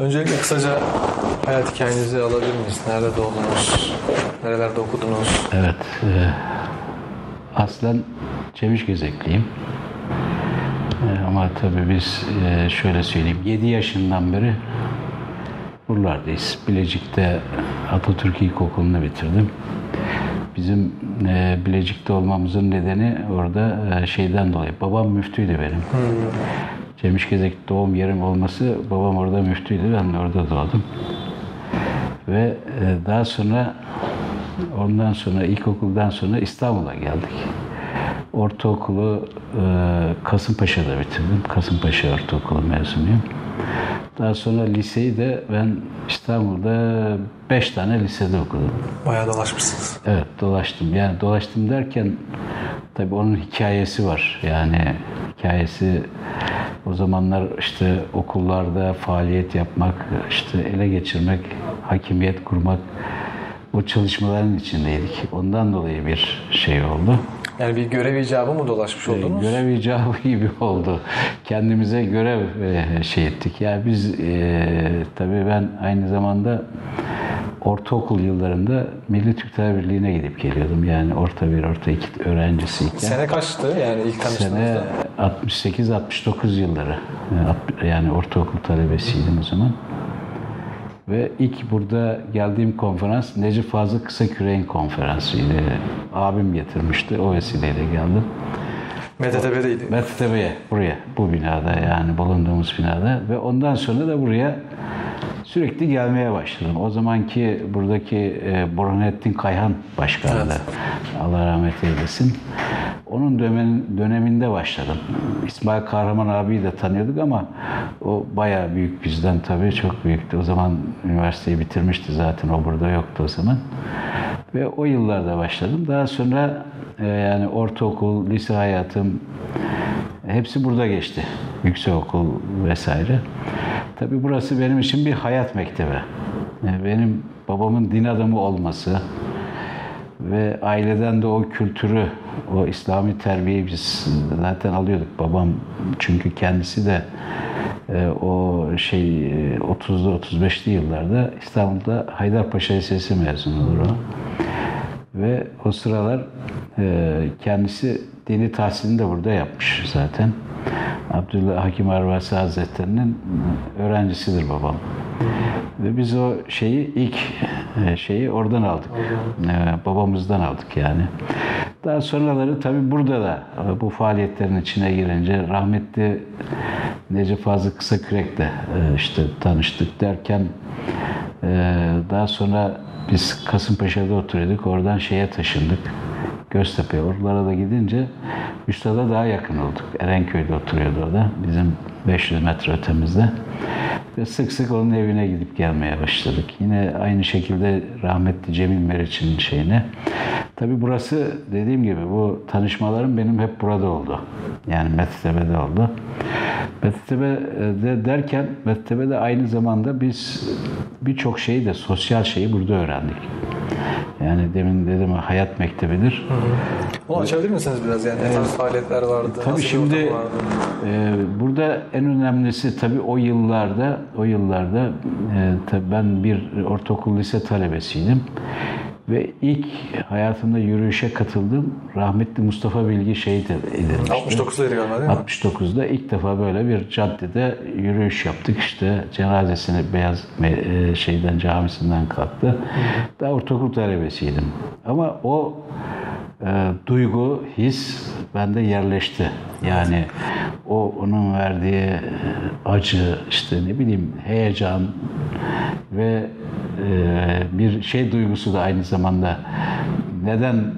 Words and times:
Öncelikle 0.00 0.36
kısaca 0.36 0.80
hayat 1.46 1.74
hikayenizi 1.74 2.22
alabilir 2.22 2.54
miyiz? 2.54 2.80
Nerede 2.88 3.16
doğdunuz? 3.16 3.92
Nerelerde 4.44 4.80
okudunuz? 4.80 5.48
Evet. 5.52 5.74
E, 6.02 6.30
aslen 7.56 7.98
Çemiş 8.54 8.86
Gezekliyim. 8.86 9.44
E, 11.02 11.26
ama 11.26 11.50
tabii 11.60 11.94
biz 11.94 12.26
e, 12.46 12.70
şöyle 12.70 13.02
söyleyeyim. 13.02 13.38
7 13.44 13.66
yaşından 13.66 14.32
beri 14.32 14.54
buralardayız. 15.88 16.58
Bilecik'te 16.68 17.40
Atatürk 17.92 18.42
İlkokulu'nu 18.42 19.02
bitirdim. 19.02 19.50
Bizim 20.56 20.92
e, 21.28 21.58
Bilecik'te 21.66 22.12
olmamızın 22.12 22.70
nedeni 22.70 23.18
orada 23.34 23.78
e, 24.02 24.06
şeyden 24.06 24.52
dolayı. 24.52 24.72
Babam 24.80 25.08
müftüydü 25.08 25.58
benim. 25.58 25.82
Cemişgezek 27.02 27.68
doğum 27.68 27.94
yerim 27.94 28.22
olması 28.22 28.76
babam 28.90 29.16
orada 29.16 29.42
müftüydü. 29.42 29.82
Ben 29.96 30.14
de 30.14 30.18
orada 30.18 30.50
doğdum. 30.50 30.82
Ve 32.28 32.54
e, 32.80 33.06
daha 33.06 33.24
sonra 33.24 33.74
ondan 34.78 35.12
sonra 35.12 35.44
ilkokuldan 35.44 36.10
sonra 36.10 36.38
İstanbul'a 36.38 36.94
geldik. 36.94 37.46
Ortaokulu 38.32 39.28
e, 39.54 39.62
Kasımpaşa'da 40.24 41.00
bitirdim. 41.00 41.42
Kasımpaşa 41.48 42.14
Ortaokulu 42.14 42.62
mezunuyum. 42.62 43.22
Daha 44.18 44.34
sonra 44.34 44.62
liseyi 44.62 45.16
de 45.16 45.44
ben 45.52 45.76
İstanbul'da 46.08 47.16
beş 47.50 47.70
tane 47.70 48.00
lisede 48.00 48.40
okudum. 48.40 48.72
Bayağı 49.06 49.26
dolaşmışsınız. 49.26 50.00
Evet 50.06 50.26
dolaştım. 50.40 50.94
Yani 50.94 51.20
dolaştım 51.20 51.70
derken 51.70 52.12
tabii 52.94 53.14
onun 53.14 53.36
hikayesi 53.36 54.06
var. 54.06 54.40
Yani 54.42 54.94
hikayesi 55.38 56.02
o 56.86 56.94
zamanlar 56.94 57.44
işte 57.58 57.96
okullarda 58.14 58.92
faaliyet 58.92 59.54
yapmak, 59.54 59.94
işte 60.30 60.58
ele 60.58 60.88
geçirmek, 60.88 61.40
hakimiyet 61.82 62.44
kurmak 62.44 62.78
o 63.72 63.82
çalışmaların 63.82 64.56
içindeydik. 64.56 65.22
Ondan 65.32 65.72
dolayı 65.72 66.06
bir 66.06 66.42
şey 66.50 66.84
oldu. 66.84 67.16
Yani 67.58 67.76
bir 67.76 67.86
görev 67.90 68.16
icabı 68.16 68.54
mı 68.54 68.68
dolaşmış 68.68 69.08
oldunuz? 69.08 69.40
Görev 69.40 69.68
icabı 69.68 70.16
gibi 70.28 70.50
oldu. 70.60 71.00
Kendimize 71.44 72.04
görev 72.04 72.40
e, 72.62 73.02
şey 73.02 73.26
ettik. 73.26 73.60
Yani 73.60 73.86
biz 73.86 74.20
e, 74.20 75.04
tabii 75.14 75.46
ben 75.46 75.68
aynı 75.82 76.08
zamanda 76.08 76.62
ortaokul 77.64 78.20
yıllarında 78.20 78.86
Milli 79.08 79.36
Türk 79.36 79.56
Tabip 79.56 79.82
Birliği'ne 79.82 80.12
gidip 80.12 80.40
geliyordum. 80.40 80.84
Yani 80.84 81.14
orta 81.14 81.50
bir, 81.50 81.64
orta 81.64 81.90
iki 81.90 82.22
öğrencisiyken. 82.22 82.98
Sene 82.98 83.26
kaçtı 83.26 83.66
yani 83.80 84.02
ilk 84.02 84.14
Sene 84.14 84.58
tanıştığınızda? 84.58 84.84
68-69 85.18 86.60
yılları. 86.60 86.96
Yani 87.84 88.12
ortaokul 88.12 88.58
talebesiydim 88.58 89.38
o 89.40 89.42
zaman. 89.42 89.72
Ve 91.08 91.32
ilk 91.38 91.70
burada 91.70 92.18
geldiğim 92.32 92.76
konferans 92.76 93.36
Necip 93.36 93.70
Fazıl 93.70 94.00
Kısa 94.00 94.26
Küreğin 94.26 94.64
konferansıydı. 94.64 95.54
Abim 96.14 96.54
getirmişti. 96.54 97.18
O 97.18 97.32
vesileyle 97.32 97.84
geldim. 97.84 98.24
Metetepe'deydi. 99.18 99.84
Metetepe'ye, 99.90 100.52
buraya, 100.70 100.96
bu 101.16 101.32
binada 101.32 101.72
yani 101.72 102.18
bulunduğumuz 102.18 102.74
binada. 102.78 103.20
Ve 103.28 103.38
ondan 103.38 103.74
sonra 103.74 104.08
da 104.08 104.22
buraya 104.22 104.56
sürekli 105.52 105.88
gelmeye 105.88 106.32
başladım. 106.32 106.76
O 106.80 106.90
zamanki 106.90 107.62
buradaki 107.74 108.16
e, 108.44 108.76
Burhanettin 108.76 109.32
Kayhan 109.32 109.74
başkanı 109.98 110.50
da 110.50 110.56
Allah 111.22 111.46
rahmet 111.46 111.84
eylesin. 111.84 112.38
Onun 113.06 113.38
dönemin, 113.38 113.98
döneminde 113.98 114.50
başladım. 114.50 114.96
İsmail 115.46 115.82
Kahraman 115.82 116.28
abiyi 116.28 116.62
de 116.62 116.70
tanıyorduk 116.70 117.18
ama 117.18 117.44
o 118.04 118.26
bayağı 118.36 118.74
büyük 118.74 119.04
bizden 119.04 119.38
tabii 119.38 119.72
çok 119.72 120.04
büyüktü. 120.04 120.36
O 120.36 120.42
zaman 120.42 120.78
üniversiteyi 121.04 121.58
bitirmişti 121.58 122.12
zaten 122.12 122.48
o 122.48 122.64
burada 122.64 122.88
yoktu 122.88 123.22
o 123.24 123.28
zaman. 123.28 123.56
Ve 124.54 124.66
o 124.66 124.84
yıllarda 124.84 125.38
başladım. 125.38 125.84
Daha 125.88 126.06
sonra 126.06 126.64
e, 126.98 127.06
yani 127.06 127.48
ortaokul, 127.48 128.30
lise 128.30 128.54
hayatım 128.54 129.20
hepsi 130.32 130.64
burada 130.64 130.86
geçti. 130.86 131.22
Yüksekokul 131.64 132.26
vesaire. 132.64 133.18
Tabii 133.96 134.22
burası 134.22 134.60
benim 134.60 134.78
için 134.78 135.06
bir 135.06 135.12
hayat 135.12 135.54
mektebi. 135.54 135.98
Benim 136.84 137.22
babamın 137.48 137.90
din 137.90 138.04
adamı 138.04 138.40
olması 138.40 139.00
ve 140.20 140.58
aileden 140.62 141.22
de 141.22 141.26
o 141.26 141.48
kültürü, 141.48 142.06
o 142.56 142.66
İslami 142.66 143.18
terbiyeyi 143.18 143.66
biz 143.66 144.08
zaten 144.40 144.72
alıyorduk. 144.72 145.18
Babam 145.18 145.48
çünkü 145.98 146.34
kendisi 146.34 146.86
de 146.86 147.02
e, 147.88 148.06
o 148.06 148.66
şey 148.76 149.26
30'lu 149.56 150.20
35'li 150.20 150.70
yıllarda 150.72 151.30
İstanbul'da 151.42 152.06
Haydarpaşa 152.10 152.74
Lisesi 152.74 153.14
mezunudur 153.14 153.78
o. 153.78 153.96
Ve 155.14 155.46
o 155.64 155.72
sıralar 155.72 156.20
e, 156.78 157.28
kendisi 157.44 158.00
dini 158.26 158.52
tahsilini 158.52 158.98
de 158.98 159.08
burada 159.08 159.30
yapmış 159.30 159.90
zaten. 159.92 160.32
Abdullah 161.12 161.64
Hakim 161.64 161.90
Arvasi 161.90 162.36
Hazretleri'nin 162.36 163.18
öğrencisidir 163.78 164.50
babam. 164.50 164.76
Ve 165.80 165.96
biz 165.96 166.16
o 166.16 166.32
şeyi 166.48 166.94
ilk 166.94 167.16
e, 167.86 167.96
şeyi 167.96 168.30
oradan 168.30 168.62
aldık. 168.62 168.90
Ee, 169.44 169.86
babamızdan 169.86 170.40
aldık 170.40 170.76
yani. 170.76 171.02
Daha 171.84 172.00
sonraları 172.00 172.60
tabii 172.60 172.90
burada 172.90 173.20
da 173.20 173.42
bu 173.80 173.90
faaliyetlerin 173.90 174.60
içine 174.60 174.92
girince 174.92 175.48
rahmetli 175.48 176.22
Necip 177.10 177.42
Fazıl 177.42 177.70
Kısakürek'le 177.70 178.40
e, 178.40 178.48
işte 178.96 179.22
tanıştık 179.40 180.00
derken 180.00 180.42
daha 182.10 182.26
sonra 182.26 182.80
biz 183.12 183.44
Kasımpaşa'da 183.44 184.14
oturuyorduk. 184.14 184.66
Oradan 184.66 184.98
şeye 184.98 185.30
taşındık. 185.30 185.78
Göztepe. 186.50 187.02
Oralara 187.02 187.46
da 187.46 187.54
gidince 187.54 188.06
Üstad'a 188.68 189.10
daha 189.10 189.24
yakın 189.24 189.58
olduk. 189.58 189.84
Erenköy'de 190.00 190.54
oturuyordu 190.54 191.06
o 191.10 191.12
da. 191.12 191.28
Bizim 191.46 191.72
500 192.06 192.42
metre 192.42 192.72
ötemizde. 192.72 193.28
Ve 194.18 194.26
sık 194.26 194.52
sık 194.52 194.70
onun 194.72 194.90
evine 194.90 195.26
gidip 195.26 195.56
gelmeye 195.56 196.00
başladık. 196.02 196.44
Yine 196.60 196.92
aynı 197.00 197.24
şekilde 197.24 197.82
rahmetli 198.02 198.52
Cemil 198.52 198.78
Meriç'in 198.78 199.38
şeyine. 199.38 199.84
Tabi 200.56 200.80
burası 200.80 201.32
dediğim 201.52 201.82
gibi 201.82 202.10
bu 202.10 202.42
tanışmalarım 202.50 203.16
benim 203.16 203.38
hep 203.38 203.60
burada 203.60 203.86
oldu. 203.86 204.20
Yani 204.66 204.88
Metetepe'de 204.96 205.58
oldu. 205.58 205.90
Metetepe'de 206.82 208.04
derken 208.04 208.46
Metetepe'de 208.64 209.18
aynı 209.18 209.48
zamanda 209.48 210.00
biz 210.00 210.48
birçok 211.02 211.38
şeyi 211.40 211.66
de 211.66 211.74
sosyal 211.74 212.24
şeyi 212.24 212.52
burada 212.52 212.72
öğrendik. 212.74 213.16
Yani 214.24 214.54
demin 214.54 214.86
dedim 214.86 215.12
hayat 215.12 215.58
mektebidir. 215.58 216.26
Hı 216.28 216.34
hı. 216.34 216.38
Onu 217.08 217.20
açabilir 217.22 217.50
misiniz 217.50 217.78
biraz 217.86 218.04
yani? 218.04 218.22
Ne 218.22 218.32
tarz 218.32 218.56
faaliyetler 218.56 219.02
vardı? 219.02 219.30
Tabii 219.44 219.54
Nasıl 219.54 219.62
şimdi 219.62 219.94
vardı? 219.94 220.30
e, 220.86 221.12
burada 221.40 221.82
en 221.92 222.04
önemlisi 222.04 222.80
tabii 222.80 223.00
o 223.00 223.16
yıllarda 223.16 224.00
o 224.16 224.24
yıllarda 224.24 224.88
e, 225.36 225.52
tabii 225.66 225.90
ben 225.90 226.24
bir 226.24 226.62
ortaokul 226.62 227.18
lise 227.18 227.42
talebesiydim. 227.42 228.24
Ve 229.08 229.30
ilk 229.42 229.66
hayatımda 230.08 230.58
yürüyüşe 230.58 231.12
katıldım. 231.12 231.74
Rahmetli 231.96 232.42
Mustafa 232.42 232.88
Bilgi 232.88 233.14
şehit 233.14 233.50
edilmişti. 233.50 234.12
69'daydı 234.12 234.74
galiba 234.74 234.98
değil 234.98 235.10
mi? 235.10 235.16
69'da 235.26 235.86
ilk 235.86 236.10
defa 236.10 236.38
böyle 236.38 236.68
bir 236.68 236.90
caddede 236.90 237.58
yürüyüş 237.76 238.26
yaptık. 238.26 238.58
İşte 238.58 239.04
cenazesini 239.12 239.92
beyaz 239.92 240.28
e, 240.42 240.94
şeyden 240.94 241.38
camisinden 241.38 242.08
kalktı. 242.08 242.58
Daha 243.20 243.32
ortaokul 243.32 243.72
talebesiydim. 243.72 244.44
Ama 244.86 245.20
o 245.24 245.56
e, 246.46 246.72
duygu, 246.86 247.44
his 247.58 248.08
bende 248.34 248.60
yerleşti. 248.60 249.30
Yani 249.68 250.04
o 250.68 250.94
onun 251.00 251.34
verdiği 251.34 251.90
acı, 252.64 253.18
işte 253.30 253.64
ne 253.64 253.78
bileyim 253.78 254.12
heyecan 254.24 254.82
ve 255.92 256.26
e, 256.88 257.42
bir 257.52 257.82
şey 257.82 258.12
duygusu 258.12 258.54
da 258.54 258.60
aynı 258.60 258.84
zamanda 258.84 259.38
neden 260.24 260.74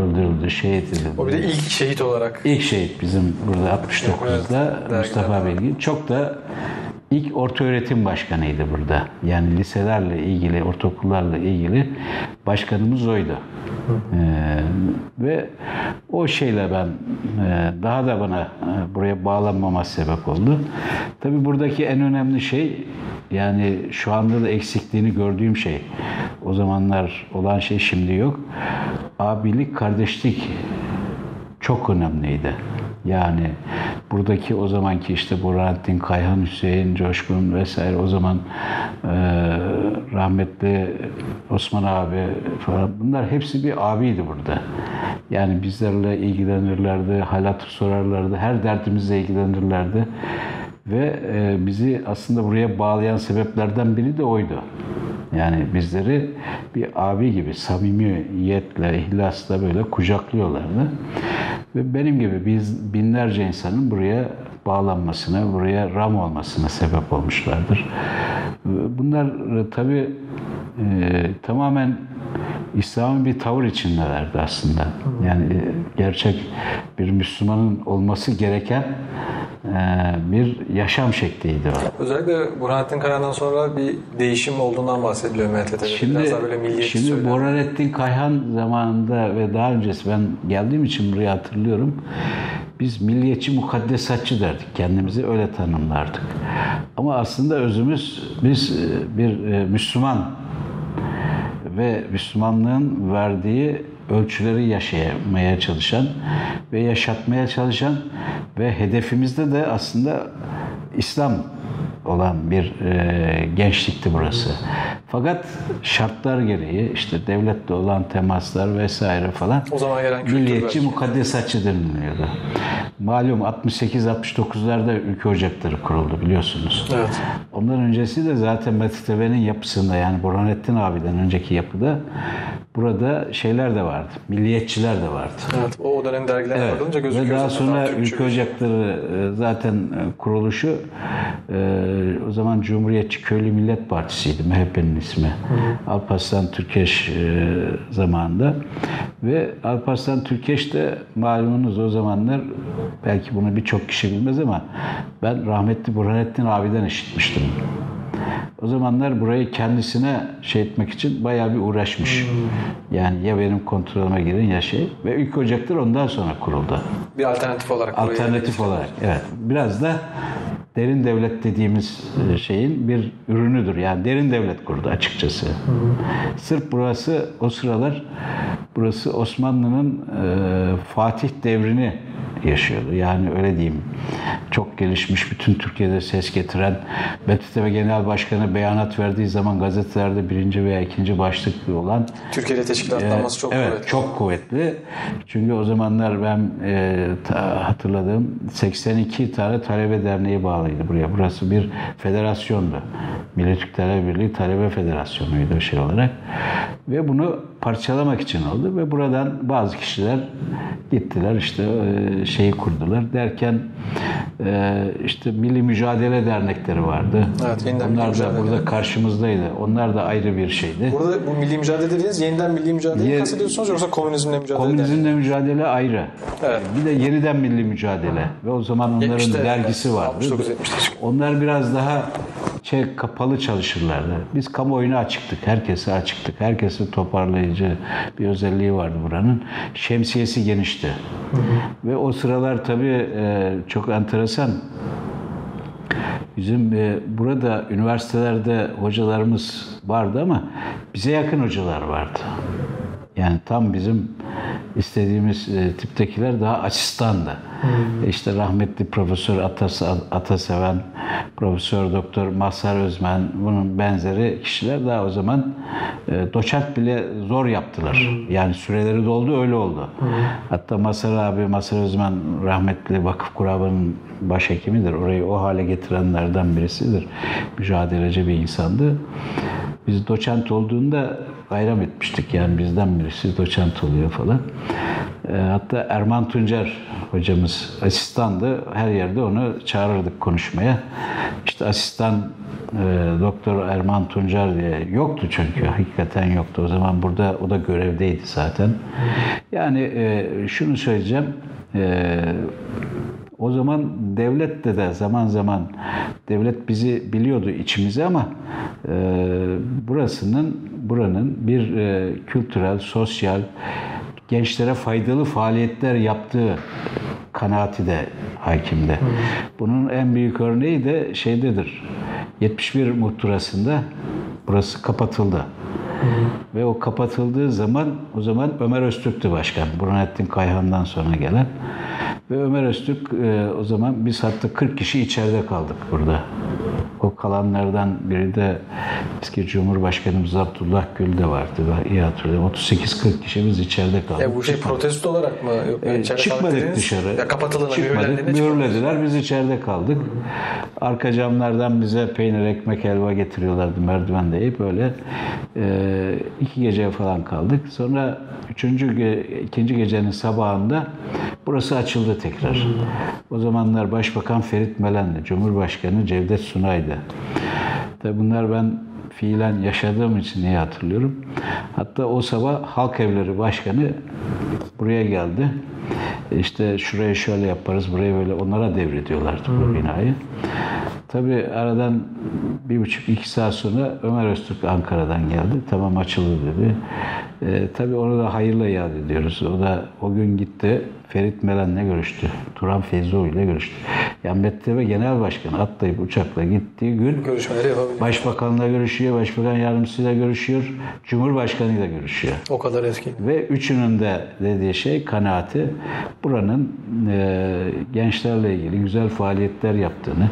öldürüldü, 0.00 0.50
şehit 0.50 0.92
edildi. 0.92 1.08
O 1.18 1.26
bir 1.26 1.32
de 1.32 1.38
ilk 1.38 1.70
şehit 1.70 2.00
olarak. 2.00 2.40
İlk 2.44 2.62
şehit 2.62 3.02
bizim 3.02 3.36
burada 3.46 3.68
69'da 3.70 4.78
Evet, 4.90 4.98
Mustafa. 4.98 5.46
Bilgi. 5.46 5.78
Çok 5.78 6.08
da 6.08 6.38
ilk 7.10 7.36
orta 7.36 7.64
öğretim 7.64 8.04
başkanıydı 8.04 8.70
burada. 8.72 9.08
Yani 9.26 9.56
liselerle 9.56 10.22
ilgili, 10.22 10.62
ortaokullarla 10.62 11.36
ilgili 11.38 11.90
başkanımız 12.46 13.08
oydu. 13.08 13.38
Ee, 14.14 14.62
ve 15.18 15.50
o 16.12 16.26
şeyle 16.26 16.68
ben 16.72 16.86
e, 17.44 17.72
daha 17.82 18.06
da 18.06 18.20
bana 18.20 18.40
e, 18.40 18.94
buraya 18.94 19.24
bağlanmama 19.24 19.84
sebep 19.84 20.28
oldu. 20.28 20.60
Tabii 21.20 21.44
buradaki 21.44 21.84
en 21.84 22.00
önemli 22.00 22.40
şey 22.40 22.86
yani 23.30 23.78
şu 23.90 24.12
anda 24.12 24.42
da 24.42 24.48
eksikliğini 24.48 25.14
gördüğüm 25.14 25.56
şey. 25.56 25.82
O 26.44 26.54
zamanlar 26.54 27.26
olan 27.34 27.58
şey 27.58 27.78
şimdi 27.78 28.14
yok. 28.14 28.40
Abilik, 29.18 29.76
kardeşlik 29.76 30.50
çok 31.60 31.90
önemliydi. 31.90 32.54
Yani 33.04 33.50
buradaki 34.10 34.54
o 34.54 34.68
zamanki 34.68 35.12
işte 35.12 35.42
Burhanettin 35.42 35.98
Kayhan, 35.98 36.42
Hüseyin 36.42 36.94
Coşkun 36.94 37.54
vesaire 37.54 37.96
o 37.96 38.06
zaman 38.06 38.36
e, 38.36 39.08
rahmetli 40.12 40.96
Osman 41.50 41.82
abi 41.82 42.26
falan 42.60 42.90
bunlar 43.00 43.30
hepsi 43.30 43.64
bir 43.64 43.92
abiydi 43.92 44.22
burada. 44.26 44.62
Yani 45.30 45.62
bizlerle 45.62 46.18
ilgilenirlerdi, 46.18 47.20
hal 47.20 47.44
hatır 47.44 47.68
sorarlardı, 47.68 48.36
her 48.36 48.62
derdimizle 48.62 49.20
ilgilenirlerdi. 49.20 50.08
Ve 50.86 51.16
e, 51.34 51.66
bizi 51.66 52.02
aslında 52.06 52.44
buraya 52.44 52.78
bağlayan 52.78 53.16
sebeplerden 53.16 53.96
biri 53.96 54.18
de 54.18 54.24
oydu. 54.24 54.62
Yani 55.36 55.66
bizleri 55.74 56.30
bir 56.74 56.88
abi 56.94 57.32
gibi 57.32 57.54
samimiyetle, 57.54 58.98
ihlasla 58.98 59.62
böyle 59.62 59.82
kucaklıyorlardı. 59.82 60.92
Ve 61.76 61.94
benim 61.94 62.20
gibi 62.20 62.46
biz 62.46 62.94
binlerce 62.94 63.46
insanın 63.46 63.90
buraya 63.90 64.28
bağlanmasına, 64.66 65.52
buraya 65.52 65.90
ram 65.94 66.16
olmasına 66.16 66.68
sebep 66.68 67.12
olmuşlardır. 67.12 67.88
Bunlar 68.98 69.30
tabii 69.70 70.10
e, 70.80 71.26
tamamen 71.42 71.96
İslam'ın 72.74 73.24
bir 73.24 73.38
tavır 73.38 73.64
içindelerdi 73.64 74.40
aslında. 74.40 74.86
Yani 75.26 75.44
e, 75.44 75.60
gerçek 75.96 76.46
bir 76.98 77.10
Müslümanın 77.10 77.80
olması 77.86 78.32
gereken 78.32 78.84
e, 79.64 80.14
bir 80.32 80.56
yaşam 80.74 81.14
şekliydi 81.14 81.68
o. 81.68 82.02
Özellikle 82.02 82.60
Burhanettin 82.60 83.00
Kayhan'dan 83.00 83.32
sonra 83.32 83.76
bir 83.76 83.96
değişim 84.18 84.60
olduğundan 84.60 85.02
bahsediliyor 85.02 85.50
MTT'de. 85.50 85.86
Şimdi, 85.86 86.18
Biraz 86.18 86.32
daha 86.32 86.42
böyle 86.42 86.56
milliyetçi 86.56 86.88
şimdi 86.88 87.06
söyleniyor. 87.06 87.34
Burhanettin 87.36 87.92
Kayhan 87.92 88.42
zamanında 88.54 89.36
ve 89.36 89.54
daha 89.54 89.72
öncesi 89.72 90.10
ben 90.10 90.20
geldiğim 90.48 90.84
için 90.84 91.12
buraya 91.12 91.32
hatırlıyorum. 91.32 92.02
Biz 92.80 93.02
milliyetçi 93.02 93.52
mukaddesatçı 93.52 94.40
derdik. 94.40 94.66
Kendimizi 94.74 95.26
öyle 95.26 95.52
tanımlardık. 95.52 96.22
Ama 96.96 97.16
aslında 97.16 97.54
özümüz 97.54 98.22
biz 98.42 98.70
e, 98.70 99.18
bir 99.18 99.64
Müslüman 99.64 100.30
ve 101.78 102.04
Müslümanlığın 102.12 103.12
verdiği 103.12 103.82
ölçüleri 104.10 104.68
yaşamaya 104.68 105.60
çalışan 105.60 106.06
ve 106.72 106.80
yaşatmaya 106.80 107.46
çalışan 107.46 107.96
ve 108.58 108.72
hedefimizde 108.72 109.52
de 109.52 109.66
aslında 109.66 110.26
İslam 110.96 111.32
olan 112.08 112.50
bir 112.50 112.80
e, 112.80 113.48
gençlikti 113.56 114.10
burası. 114.12 114.50
Fakat 115.06 115.44
şartlar 115.82 116.40
gereği 116.40 116.92
işte 116.92 117.26
devletle 117.26 117.74
olan 117.74 118.08
temaslar 118.08 118.78
vesaire 118.78 119.30
falan 119.30 119.62
O 119.70 119.78
zaman 119.78 120.02
gelen 120.02 120.24
milliyetçi 120.24 120.78
belki. 120.78 120.80
mukaddesatçı 120.80 121.64
deniliyordu. 121.64 122.28
Malum 122.98 123.40
68-69'larda 123.40 124.92
ülke 125.00 125.28
ocakları 125.28 125.82
kuruldu 125.82 126.20
biliyorsunuz. 126.20 126.88
Evet. 126.94 127.20
Ondan 127.52 127.80
öncesi 127.80 128.26
de 128.26 128.36
zaten 128.36 128.74
Metin 128.74 129.34
yapısında 129.34 129.96
yani 129.96 130.22
Burhanettin 130.22 130.76
abiden 130.76 131.18
önceki 131.18 131.54
yapıda 131.54 131.98
burada 132.76 133.32
şeyler 133.32 133.74
de 133.74 133.82
vardı. 133.82 134.08
Milliyetçiler 134.28 134.96
de 135.02 135.08
vardı. 135.08 135.32
Evet. 135.60 135.80
O, 135.80 136.04
dönem 136.04 136.28
dergilerine 136.28 136.64
Evet. 136.64 136.74
bakılınca 136.74 137.02
Ve 137.22 137.30
daha 137.30 137.50
sonra 137.50 137.88
ülke 137.90 138.24
ocakları 138.24 139.00
e, 139.32 139.36
zaten 139.36 139.74
e, 139.74 140.16
kuruluşu 140.18 140.76
e, 141.48 141.54
o 142.28 142.32
zaman 142.32 142.60
Cumhuriyetçi 142.60 143.22
Köylü 143.22 143.52
Millet 143.52 143.88
Partisi'ydi 143.88 144.42
MHP'nin 144.48 144.96
ismi. 144.96 145.32
Alparslan 145.86 146.50
Türkeş 146.50 147.08
e, 147.08 147.46
zamanında 147.90 148.54
ve 149.22 149.50
Alparslan 149.64 150.24
Türkeş 150.24 150.74
de 150.74 150.98
malumunuz 151.14 151.78
o 151.78 151.90
zamanlar 151.90 152.40
belki 153.06 153.34
bunu 153.34 153.56
birçok 153.56 153.88
kişi 153.88 154.12
bilmez 154.12 154.40
ama 154.40 154.62
ben 155.22 155.46
rahmetli 155.46 155.94
Burhanettin 155.94 156.46
abiden 156.46 156.84
işitmiştim. 156.84 157.42
O 158.62 158.66
zamanlar 158.66 159.20
burayı 159.20 159.50
kendisine 159.50 160.20
şey 160.42 160.62
etmek 160.62 160.90
için 160.90 161.24
bayağı 161.24 161.54
bir 161.54 161.58
uğraşmış. 161.58 162.26
Yani 162.90 163.26
ya 163.26 163.38
benim 163.38 163.64
kontrolüme 163.64 164.22
girin 164.22 164.46
ya 164.46 164.60
şey. 164.60 164.92
Ve 165.04 165.14
Ülke 165.14 165.40
Ocakları 165.40 165.82
ondan 165.82 166.06
sonra 166.06 166.30
kuruldu. 166.40 166.80
Bir 167.18 167.24
alternatif 167.24 167.70
olarak. 167.70 167.98
Alternatif 167.98 168.60
olarak. 168.60 168.88
Evet. 169.02 169.22
Biraz 169.38 169.82
da 169.82 169.96
derin 170.78 171.04
devlet 171.04 171.44
dediğimiz 171.44 172.00
e, 172.32 172.38
şeyin 172.38 172.88
bir 172.88 173.12
ürünüdür. 173.28 173.76
Yani 173.76 174.04
derin 174.04 174.30
devlet 174.30 174.64
kurdu 174.64 174.88
açıkçası. 174.88 175.46
Sırf 176.36 176.72
burası 176.72 177.30
o 177.40 177.50
sıralar 177.50 178.02
burası 178.76 179.12
Osmanlı'nın 179.12 180.04
e, 180.22 180.76
Fatih 180.94 181.28
devrini 181.44 181.92
yaşıyordu. 182.44 182.94
Yani 182.94 183.30
öyle 183.30 183.56
diyeyim. 183.56 183.82
Çok 184.50 184.78
gelişmiş, 184.78 185.32
bütün 185.32 185.54
Türkiye'de 185.54 186.00
ses 186.00 186.34
getiren, 186.34 186.76
BTTV 187.28 187.68
Genel 187.68 188.06
Başkanı 188.06 188.54
beyanat 188.54 188.98
verdiği 188.98 189.28
zaman 189.28 189.58
gazetelerde 189.58 190.30
birinci 190.30 190.64
veya 190.64 190.80
ikinci 190.80 191.18
başlıklı 191.18 191.78
olan 191.78 192.06
Türkiye 192.32 192.58
ile 192.58 192.66
teşkilatlanması 192.66 193.40
çok 193.40 193.52
evet, 193.52 193.70
kuvvetli. 193.70 193.86
çok 193.86 194.18
kuvvetli. 194.18 194.76
Çünkü 195.26 195.52
o 195.52 195.64
zamanlar 195.64 196.22
ben 196.22 196.50
e, 196.64 197.06
ta- 197.28 197.68
hatırladığım 197.68 198.40
82 198.52 199.32
tane 199.32 199.62
talebe 199.62 200.04
derneği 200.04 200.44
bağlıydı 200.68 200.88
buraya. 200.88 201.12
Burası 201.14 201.50
bir 201.50 201.70
federasyondu. 201.98 202.82
Milli 203.36 203.58
Türk 203.58 203.74
Talebe 203.74 204.08
Birliği 204.08 204.32
Talebe 204.32 204.70
Federasyonu'ydu 204.70 205.60
şey 205.60 205.78
olarak. 205.78 206.10
Ve 206.88 207.08
bunu 207.08 207.44
parçalamak 207.60 208.20
için 208.20 208.42
oldu 208.46 208.76
ve 208.76 208.90
buradan 208.90 209.32
bazı 209.48 209.76
kişiler 209.76 210.18
gittiler 210.90 211.34
işte 211.34 211.62
e, 212.22 212.26
şeyi 212.26 212.50
kurdular 212.50 213.12
derken 213.12 213.58
e, 214.44 214.84
işte 215.04 215.30
Milli 215.30 215.62
Mücadele 215.62 216.26
Dernekleri 216.26 216.86
vardı. 216.86 217.26
Evet, 217.46 217.66
yeniden 217.66 217.90
Milli 217.90 218.00
Onlar 218.00 218.06
da 218.06 218.10
Mücadele. 218.10 218.42
burada 218.42 218.64
karşımızdaydı. 218.64 219.42
Onlar 219.60 219.94
da 219.94 220.02
ayrı 220.02 220.36
bir 220.36 220.48
şeydi. 220.48 220.92
Burada 220.92 221.26
bu 221.26 221.30
milli 221.40 221.58
mücadele 221.58 221.90
dediğiniz 221.90 222.20
yeniden 222.20 222.50
milli 222.50 222.72
mücadeleyi 222.72 223.10
Ye- 223.10 223.18
kastediyorsunuz 223.18 223.68
yoksa 223.68 223.90
komünizmle 223.90 224.38
mücadele 224.38 224.64
Komünizmle 224.66 225.14
mücadele 225.14 225.66
ayrı. 225.66 226.04
Evet. 226.42 226.60
Bir 226.80 226.84
de 226.84 226.90
yeniden 226.90 227.36
milli 227.36 227.64
mücadele. 227.64 228.28
Ve 228.44 228.50
o 228.50 228.62
zaman 228.62 228.92
onların 228.92 229.18
70'te 229.18 229.44
dergisi 229.44 229.94
vardı. 229.94 230.14
69, 230.16 230.48
70'te 230.48 230.80
çıktı. 230.80 230.98
Onlar 231.02 231.40
biraz 231.40 231.74
daha 231.74 232.10
şey 232.70 232.96
kapalı 232.96 233.38
çalışırlardı. 233.38 234.14
Biz 234.34 234.52
kamuoyuna 234.52 234.98
açıktık. 234.98 235.46
Herkese 235.46 235.92
açıktık. 235.92 236.40
Herkese 236.40 236.90
toparlayıcı 236.90 237.76
bir 238.18 238.28
özelliği 238.28 238.74
vardı 238.74 238.94
buranın. 239.04 239.42
Şemsiyesi 239.74 240.44
genişti. 240.44 240.88
Ve 241.84 241.96
o 241.96 242.12
sıralar 242.12 242.64
tabii 242.64 243.08
e, 243.16 243.54
çok 243.68 243.88
enteresan. 243.88 244.50
Bizim 246.36 246.72
e, 246.72 246.98
burada 247.06 247.64
üniversitelerde 247.70 248.70
hocalarımız 248.80 249.68
vardı 249.86 250.22
ama 250.22 250.42
bize 250.94 251.10
yakın 251.10 251.40
hocalar 251.40 251.82
vardı. 251.82 252.18
Yani 253.16 253.38
tam 253.46 253.72
bizim 253.72 254.08
istediğimiz 254.76 255.48
e, 255.48 255.72
tiptekiler 255.72 256.40
daha 256.40 256.58
asistandı. 256.58 257.36
İşte 258.08 258.36
rahmetli 258.36 258.84
Profesör 258.84 259.38
Atas, 259.38 259.82
Ataseven, 260.10 260.82
Profesör 261.36 261.92
Doktor 261.92 262.28
Mazhar 262.28 262.76
Özmen, 262.76 263.28
bunun 263.34 263.78
benzeri 263.78 264.40
kişiler 264.42 264.86
daha 264.86 265.04
o 265.04 265.10
zaman 265.10 265.54
e, 266.08 266.26
doçent 266.32 266.76
bile 266.76 267.04
zor 267.28 267.46
yaptılar. 267.46 268.26
Yani 268.30 268.54
süreleri 268.54 269.04
doldu 269.04 269.40
öyle 269.40 269.54
oldu. 269.54 269.88
Hatta 270.50 270.78
Mazhar 270.78 271.24
abi, 271.24 271.46
Mazhar 271.46 271.82
Özmen 271.82 272.14
rahmetli 272.44 273.04
Vakıf 273.04 273.34
Kurabı'nın 273.34 273.96
başhekimidir. 274.20 274.92
Orayı 274.92 275.26
o 275.26 275.40
hale 275.40 275.64
getirenlerden 275.64 276.56
birisidir. 276.56 277.06
Mücadeleci 277.58 278.26
bir 278.26 278.34
insandı. 278.34 278.98
Biz 279.86 280.08
doçent 280.08 280.52
olduğunda 280.52 281.18
bayram 281.50 281.82
etmiştik. 281.82 282.34
Yani 282.34 282.58
bizden 282.58 283.00
birisi 283.00 283.36
doçent 283.36 283.84
oluyor 283.84 284.10
falan. 284.10 284.40
E, 285.28 285.36
hatta 285.36 285.86
Erman 285.88 286.28
Tuncer 286.28 286.72
hocamız 287.10 287.78
asistandı. 287.82 288.64
Her 288.74 288.88
yerde 288.88 289.20
onu 289.22 289.54
çağırırdık 289.66 290.20
konuşmaya. 290.20 290.78
İşte 291.46 291.64
asistan 291.64 292.14
e, 292.72 292.76
Doktor 293.20 293.68
Erman 293.68 294.08
Tuncer 294.08 294.54
diye 294.54 294.88
yoktu 294.92 295.26
çünkü. 295.30 295.66
Hakikaten 295.66 296.32
yoktu. 296.32 296.62
O 296.64 296.68
zaman 296.68 297.02
burada 297.02 297.36
o 297.44 297.50
da 297.50 297.56
görevdeydi 297.56 298.22
zaten. 298.24 298.70
Yani 299.52 299.80
e, 299.80 300.26
şunu 300.48 300.76
söyleyeceğim. 300.76 301.26
E, 301.74 302.22
o 303.38 303.52
zaman 303.52 303.90
devlet 304.16 304.64
de 304.64 304.76
de 304.76 304.94
zaman 304.94 305.26
zaman 305.26 305.62
devlet 306.28 306.68
bizi 306.68 307.12
biliyordu 307.12 307.50
içimize 307.50 308.04
ama 308.04 308.28
e, 308.88 308.92
burasının 309.88 310.56
buranın 310.82 311.36
bir 311.40 311.76
e, 311.76 312.12
kültürel, 312.26 312.78
sosyal, 312.78 313.40
gençlere 314.28 314.74
faydalı 314.74 315.24
faaliyetler 315.24 315.94
yaptığı 315.94 316.58
kanaati 317.32 317.86
de 317.86 318.06
hakimde. 318.40 318.98
Bunun 319.58 319.88
en 319.88 320.14
büyük 320.14 320.40
örneği 320.40 320.84
de 320.84 321.14
şeydedir. 321.14 321.82
71 322.40 322.90
muhtırasında 322.90 323.82
burası 324.46 324.82
kapatıldı. 324.82 325.46
Ve 326.54 326.64
o 326.64 326.78
kapatıldığı 326.78 327.52
zaman 327.52 327.88
o 328.16 328.22
zaman 328.22 328.50
Ömer 328.60 328.82
Öztürk'tü 328.82 329.30
başkan. 329.30 329.68
Burhanettin 329.80 330.26
Kayhan'dan 330.26 330.84
sonra 330.84 331.16
gelen. 331.16 331.46
Ve 332.30 332.42
Ömer 332.42 332.62
Öztürk 332.62 333.12
e, 333.12 333.50
o 333.60 333.64
zaman 333.64 334.06
biz 334.06 334.24
hatta 334.24 334.48
40 334.48 334.78
kişi 334.78 335.00
içeride 335.00 335.46
kaldık 335.46 335.76
burada. 335.90 336.22
O 337.00 337.14
kalanlardan 337.14 337.98
biri 338.10 338.34
de 338.34 338.58
eski 339.22 339.46
Cumhurbaşkanımız 339.46 340.36
Abdullah 340.36 340.84
Gül 340.98 341.18
de 341.18 341.26
vardı. 341.26 341.62
Ben 341.86 341.90
iyi 341.90 342.00
hatırlıyorum. 342.00 342.50
38-40 342.54 343.20
kişi 343.20 343.46
biz 343.46 343.58
içeride 343.60 344.06
kaldık. 344.08 344.22
Ya 344.22 344.36
bu 344.36 344.42
şey 344.42 344.56
protesto 344.56 345.10
olarak 345.10 345.44
mı? 345.44 345.50
Yok, 345.70 345.80
kaldık 345.82 346.18
Çıkmadık 346.18 346.56
dediniz. 346.56 346.76
dışarı. 346.76 347.08
Ya 347.18 347.28
kapatılığına, 347.28 347.70
Çıkmadık. 347.70 348.16
çıkmadık. 348.18 348.40
Mühürlediler. 348.40 349.02
Biz 349.04 349.14
içeride 349.14 349.60
kaldık. 349.60 349.98
Arka 350.80 351.12
camlardan 351.12 351.80
bize 351.82 352.12
peynir, 352.12 352.46
ekmek, 352.46 352.84
helva 352.84 353.12
getiriyorlardı 353.12 353.80
merdivende 353.80 354.38
eğip 354.38 354.58
böyle 354.58 354.94
e, 355.56 356.14
iki 356.40 356.60
gece 356.60 356.90
falan 356.90 357.24
kaldık. 357.24 357.60
Sonra 357.70 358.18
üçüncü, 358.50 359.20
ikinci 359.46 359.76
gecenin 359.76 360.10
sabahında 360.10 360.86
burası 361.46 361.76
açıldı 361.76 362.17
tekrar. 362.18 362.66
O 363.30 363.38
zamanlar 363.38 363.92
Başbakan 363.92 364.40
Ferit 364.40 364.80
Melen'di. 364.80 365.24
Cumhurbaşkanı 365.24 366.06
Cevdet 366.06 366.40
Sunay'dı. 366.40 366.98
Tabi 368.02 368.18
bunlar 368.18 368.52
ben 368.52 368.82
fiilen 369.10 369.58
yaşadığım 369.58 370.18
için 370.18 370.42
iyi 370.46 370.56
hatırlıyorum. 370.56 371.16
Hatta 371.76 372.04
o 372.06 372.22
sabah 372.22 372.62
Halk 372.62 373.00
Evleri 373.00 373.38
Başkanı 373.38 373.90
buraya 374.78 375.04
geldi. 375.04 375.48
İşte 376.38 376.78
şuraya 376.78 377.14
şöyle 377.14 377.46
yaparız, 377.46 377.92
buraya 377.92 378.14
böyle 378.14 378.34
onlara 378.34 378.76
devrediyorlardı 378.76 379.48
bu 379.48 379.74
binayı. 379.74 380.14
Tabii 381.08 381.46
aradan 381.54 382.02
bir 382.68 382.80
buçuk 382.80 383.08
iki 383.08 383.28
saat 383.28 383.54
sonra 383.54 383.98
Ömer 384.02 384.26
Öztürk 384.26 384.64
Ankara'dan 384.64 385.28
geldi. 385.28 385.60
Tamam 385.70 385.96
açıldı 385.96 386.36
dedi. 386.46 386.76
Ee, 387.42 387.68
tabii 387.76 387.94
onu 387.94 388.18
da 388.18 388.34
hayırla 388.34 388.68
yad 388.68 388.94
ediyoruz. 388.94 389.42
O 389.42 389.60
da 389.60 389.84
o 390.00 390.14
gün 390.14 390.36
gitti. 390.36 390.82
Ferit 391.08 391.42
Melen'le 391.42 391.84
görüştü. 391.90 392.26
Turan 392.54 392.80
Feyzoğlu 392.80 393.28
ile 393.28 393.44
görüştü. 393.44 393.74
Yani 394.24 394.46
MTV 394.46 394.82
Genel 394.82 395.20
Başkanı 395.20 395.60
atlayıp 395.60 396.00
uçakla 396.00 396.44
gittiği 396.44 396.96
gün 396.96 397.24
Görüşmeleri. 397.24 397.72
Başbakanla 398.00 398.68
görüşüyor, 398.68 399.20
başbakan 399.20 399.52
yardımcısıyla 399.56 400.14
görüşüyor, 400.14 400.72
cumhurbaşkanıyla 401.04 401.86
görüşüyor. 401.86 402.34
O 402.50 402.58
kadar 402.58 402.84
eski. 402.84 403.10
Ve 403.20 403.46
üçünün 403.46 403.98
de 403.98 404.26
dediği 404.40 404.74
şey 404.74 405.04
kanaati 405.04 405.66
buranın 406.24 406.72
e, 407.10 407.56
gençlerle 407.94 408.54
ilgili 408.54 408.80
güzel 408.80 409.08
faaliyetler 409.08 409.74
yaptığını. 409.74 410.28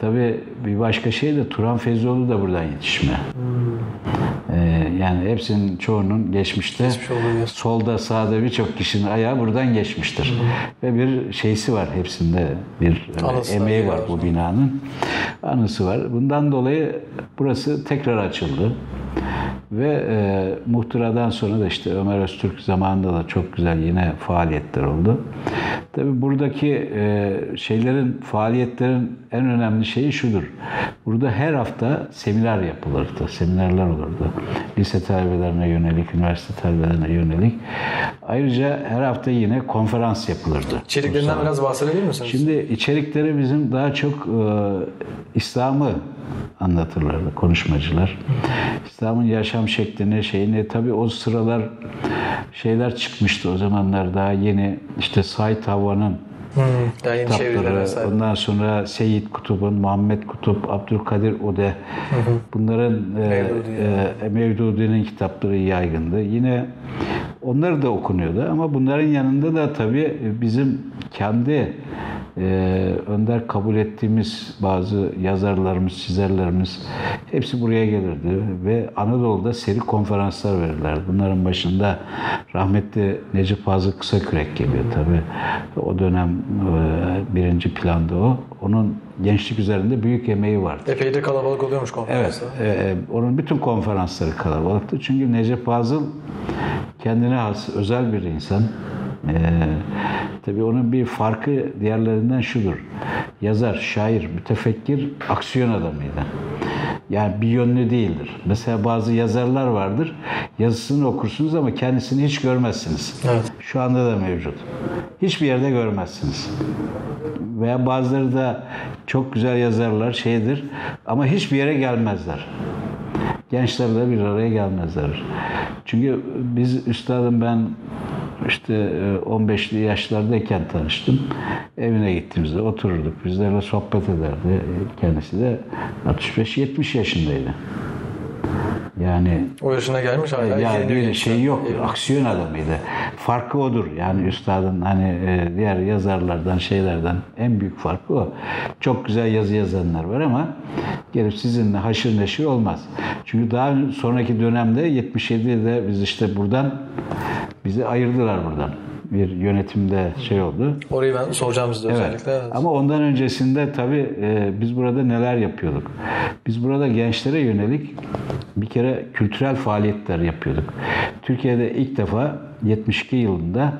Tabii 0.00 0.40
bir 0.66 0.78
başka 0.78 1.10
şey 1.10 1.36
de 1.36 1.48
Turan 1.48 1.78
Feyzoğlu 1.78 2.28
da 2.28 2.40
buradan 2.40 2.62
yetişme. 2.62 3.20
E, 4.54 4.58
yani 5.00 5.30
hepsinin 5.30 5.76
çoğunun 5.76 6.32
geçmişte 6.32 6.84
Geçmiş 6.84 7.10
olduğu 7.10 7.38
yer. 7.38 7.46
solda 7.46 7.98
sağda 7.98 8.42
birçok 8.42 8.78
kişinin 8.78 9.06
ayağı 9.06 9.38
buradan 9.38 9.74
geçmiştir. 10.06 10.34
Ve 10.82 10.94
bir 10.94 11.32
şeysi 11.32 11.72
var 11.72 11.88
hepsinde 11.94 12.48
bir 12.80 13.10
e, 13.22 13.26
Anısı 13.26 13.54
emeği 13.54 13.86
var 13.86 13.92
var. 13.98 14.00
bu 14.08 14.22
binanın. 14.22 14.80
Anısı 15.42 15.86
var. 15.86 16.12
Bundan 16.12 16.52
dolayı 16.52 17.00
burası 17.38 17.84
tekrar 17.84 18.16
açıldı. 18.16 18.72
Ve 19.72 20.06
e, 20.10 20.18
muhtıradan 20.66 21.30
sonra 21.30 21.60
da 21.60 21.66
işte 21.66 21.94
Ömer 21.94 22.18
Öztürk 22.18 22.60
zamanında 22.60 23.14
da 23.14 23.26
çok 23.26 23.56
güzel 23.56 23.78
yine 23.82 24.12
faaliyetler 24.18 24.82
oldu. 24.82 25.20
Tabi 25.96 26.22
buradaki 26.22 26.90
e, 26.94 27.36
şeylerin, 27.56 28.20
faaliyetlerin 28.32 29.18
en 29.32 29.46
önemli 29.46 29.84
şeyi 29.84 30.12
şudur. 30.12 30.42
Burada 31.06 31.30
her 31.30 31.52
hafta 31.52 32.08
seminer 32.12 32.62
yapılırdı, 32.62 33.28
seminerler 33.28 33.86
olurdu. 33.86 34.32
Lise 34.78 35.04
talebelerine 35.04 35.68
yönelik, 35.68 36.14
üniversite 36.14 36.62
talebelerine 36.62 37.12
yönelik. 37.12 37.54
Ayrıca 38.22 38.80
her 38.88 39.02
hafta 39.02 39.30
yine 39.30 39.58
konferans 39.66 40.28
yapılırdı. 40.28 40.82
İçeriklerinden 40.84 41.40
biraz 41.42 41.62
bahsedebilir 41.62 42.02
misiniz? 42.02 42.30
Şimdi 42.30 42.68
içerikleri 42.70 43.38
bizim 43.38 43.72
daha 43.72 43.94
çok 43.94 44.12
e, 44.26 44.40
İslam'ı 45.34 45.90
anlatırlardı 46.60 47.34
konuşmacılar. 47.34 48.18
İslam'ın 48.86 49.24
yaşam 49.24 49.68
şeklini, 49.68 50.24
şeyini 50.24 50.68
tabii 50.68 50.92
o 50.92 51.08
sıralar 51.08 51.62
şeyler 52.52 52.96
çıkmıştı 52.96 53.50
o 53.50 53.56
zamanlar 53.56 54.14
daha 54.14 54.32
yeni 54.32 54.78
işte 54.98 55.22
Said 55.22 55.66
Havva'nın 55.66 56.16
Hmm, 56.54 56.62
daha 57.04 57.14
yeni 57.14 57.30
çeviriler 57.30 57.86
kitapları, 57.86 58.08
ondan 58.14 58.34
sonra 58.34 58.86
Seyyid 58.86 59.26
Kutup'un, 59.32 59.74
Muhammed 59.74 60.22
Kutup, 60.22 60.70
Abdülkadir 60.70 61.40
Ode 61.40 61.74
bunların 62.54 62.94
e, 63.16 63.28
Mevdudi 63.28 63.70
e, 64.22 64.28
Mevdudi'nin 64.28 65.04
kitapları 65.04 65.56
yaygındı. 65.56 66.20
Yine 66.20 66.66
onlar 67.46 67.82
da 67.82 67.90
okunuyordu 67.90 68.48
ama 68.50 68.74
bunların 68.74 69.06
yanında 69.06 69.54
da 69.54 69.72
tabii 69.72 70.18
bizim 70.40 70.82
kendi 71.12 71.72
e, 72.38 72.42
önder 73.06 73.46
kabul 73.46 73.76
ettiğimiz 73.76 74.58
bazı 74.62 75.12
yazarlarımız, 75.20 75.92
çizerlerimiz 75.92 76.86
hepsi 77.30 77.60
buraya 77.60 77.86
gelirdi 77.86 78.42
ve 78.64 78.90
Anadolu'da 78.96 79.52
seri 79.52 79.78
konferanslar 79.78 80.60
verirlerdi. 80.60 81.00
Bunların 81.08 81.44
başında 81.44 81.98
rahmetli 82.54 83.20
Necip 83.34 83.64
Fazıl 83.64 83.92
Kısakürek 83.92 84.56
geliyor 84.56 84.84
tabii. 84.94 85.22
O 85.86 85.98
dönem 85.98 86.28
e, 86.28 87.34
birinci 87.34 87.74
planda 87.74 88.14
o. 88.14 88.36
Onun 88.62 88.96
gençlik 89.24 89.58
üzerinde 89.58 90.02
büyük 90.02 90.28
emeği 90.28 90.62
vardı. 90.62 90.82
Epey 90.86 91.14
de 91.14 91.22
kalabalık 91.22 91.62
oluyormuş 91.62 91.90
konferansta. 91.90 92.46
Evet, 92.62 92.78
e, 92.80 92.94
onun 93.12 93.38
bütün 93.38 93.58
konferansları 93.58 94.30
kalabalıktı. 94.30 95.00
Çünkü 95.00 95.32
Necip 95.32 95.66
Fazıl 95.66 96.02
kendine 97.02 97.34
has, 97.34 97.68
özel 97.68 98.12
bir 98.12 98.22
insan. 98.22 98.62
E, 99.28 99.34
tabii 100.44 100.62
onun 100.62 100.92
bir 100.92 101.04
farkı 101.04 101.66
diğerlerinden 101.80 102.40
şudur. 102.40 102.84
Yazar, 103.42 103.74
şair, 103.74 104.26
mütefekkir, 104.26 105.08
aksiyon 105.28 105.70
adamıydı. 105.72 106.22
Yani 107.10 107.40
bir 107.40 107.48
yönlü 107.48 107.90
değildir. 107.90 108.36
Mesela 108.44 108.84
bazı 108.84 109.12
yazarlar 109.12 109.66
vardır. 109.66 110.16
Yazısını 110.58 111.08
okursunuz 111.08 111.54
ama 111.54 111.74
kendisini 111.74 112.24
hiç 112.24 112.40
görmezsiniz. 112.40 113.20
Evet. 113.24 113.52
Şu 113.60 113.80
anda 113.80 114.12
da 114.12 114.16
mevcut. 114.16 114.54
Hiçbir 115.22 115.46
yerde 115.46 115.70
görmezsiniz. 115.70 116.50
Veya 117.60 117.86
bazıları 117.86 118.34
da 118.34 118.62
çok 119.06 119.32
güzel 119.32 119.56
yazarlar 119.56 120.12
şeydir 120.12 120.64
ama 121.06 121.26
hiçbir 121.26 121.56
yere 121.56 121.74
gelmezler. 121.74 122.46
Gençlerle 123.50 124.10
bir 124.10 124.20
araya 124.20 124.48
gelmezler. 124.48 125.22
Çünkü 125.84 126.20
biz 126.36 126.88
üstadım 126.88 127.40
ben 127.40 127.68
işte 128.48 128.74
e, 128.74 129.28
15'li 129.28 129.78
yaşlardayken 129.78 130.68
tanıştım. 130.72 131.20
Evine 131.78 132.14
gittiğimizde 132.14 132.60
otururduk. 132.60 133.24
Bizlerle 133.24 133.62
sohbet 133.62 134.08
ederdi. 134.08 134.62
Kendisi 135.00 135.40
de 135.40 135.60
65-70 136.06 136.98
yaşındaydı. 136.98 137.54
Yani 139.00 139.44
O 139.62 139.72
yaşına 139.72 140.00
gelmiş 140.00 140.32
hala. 140.32 140.44
yani 140.46 140.56
ilgileniyor 140.60 140.88
bir 140.88 141.00
gençler. 141.06 141.14
şey 141.32 141.42
yok. 141.42 141.62
Eyvallah. 141.68 141.90
Aksiyon 141.90 142.24
adamıydı. 142.24 142.78
Farkı 143.16 143.58
odur. 143.58 143.84
Yani 143.98 144.26
üstadın 144.26 144.80
hani 144.80 145.08
e, 145.08 145.52
diğer 145.56 145.76
yazarlardan, 145.76 146.58
şeylerden 146.58 147.16
en 147.38 147.60
büyük 147.60 147.78
farkı 147.78 148.14
o. 148.14 148.32
Çok 148.80 149.06
güzel 149.06 149.34
yazı 149.34 149.54
yazanlar 149.54 150.04
var 150.04 150.20
ama 150.20 150.48
gelip 151.12 151.34
sizinle 151.34 151.76
haşır 151.78 152.20
neşir 152.20 152.44
olmaz. 152.44 152.84
Çünkü 153.24 153.50
daha 153.50 153.74
sonraki 154.00 154.40
dönemde 154.40 154.88
77'de 154.88 155.88
biz 155.88 156.02
işte 156.02 156.36
buradan 156.36 156.74
bizi 157.64 157.86
ayırdılar 157.86 158.38
buradan. 158.44 158.70
Bir 159.10 159.28
yönetimde 159.28 160.12
şey 160.28 160.42
oldu. 160.42 160.74
Orayı 160.90 161.14
ben 161.14 161.32
soracağım 161.32 161.74
size 161.74 161.88
Evet. 161.88 161.98
özellikle. 162.00 162.32
Evet. 162.32 162.56
Ama 162.56 162.72
ondan 162.72 163.02
öncesinde 163.02 163.72
tabii 163.72 164.14
e, 164.20 164.52
biz 164.60 164.76
burada 164.76 165.02
neler 165.02 165.36
yapıyorduk? 165.36 165.90
Biz 166.46 166.64
burada 166.64 166.88
gençlere 166.88 167.38
yönelik 167.40 167.94
bir 168.56 168.66
kere 168.66 169.04
kültürel 169.14 169.56
faaliyetler 169.56 170.18
yapıyorduk. 170.18 170.74
Türkiye'de 171.22 171.72
ilk 171.74 171.96
defa 171.96 172.38
72 172.64 173.16
yılında 173.16 173.72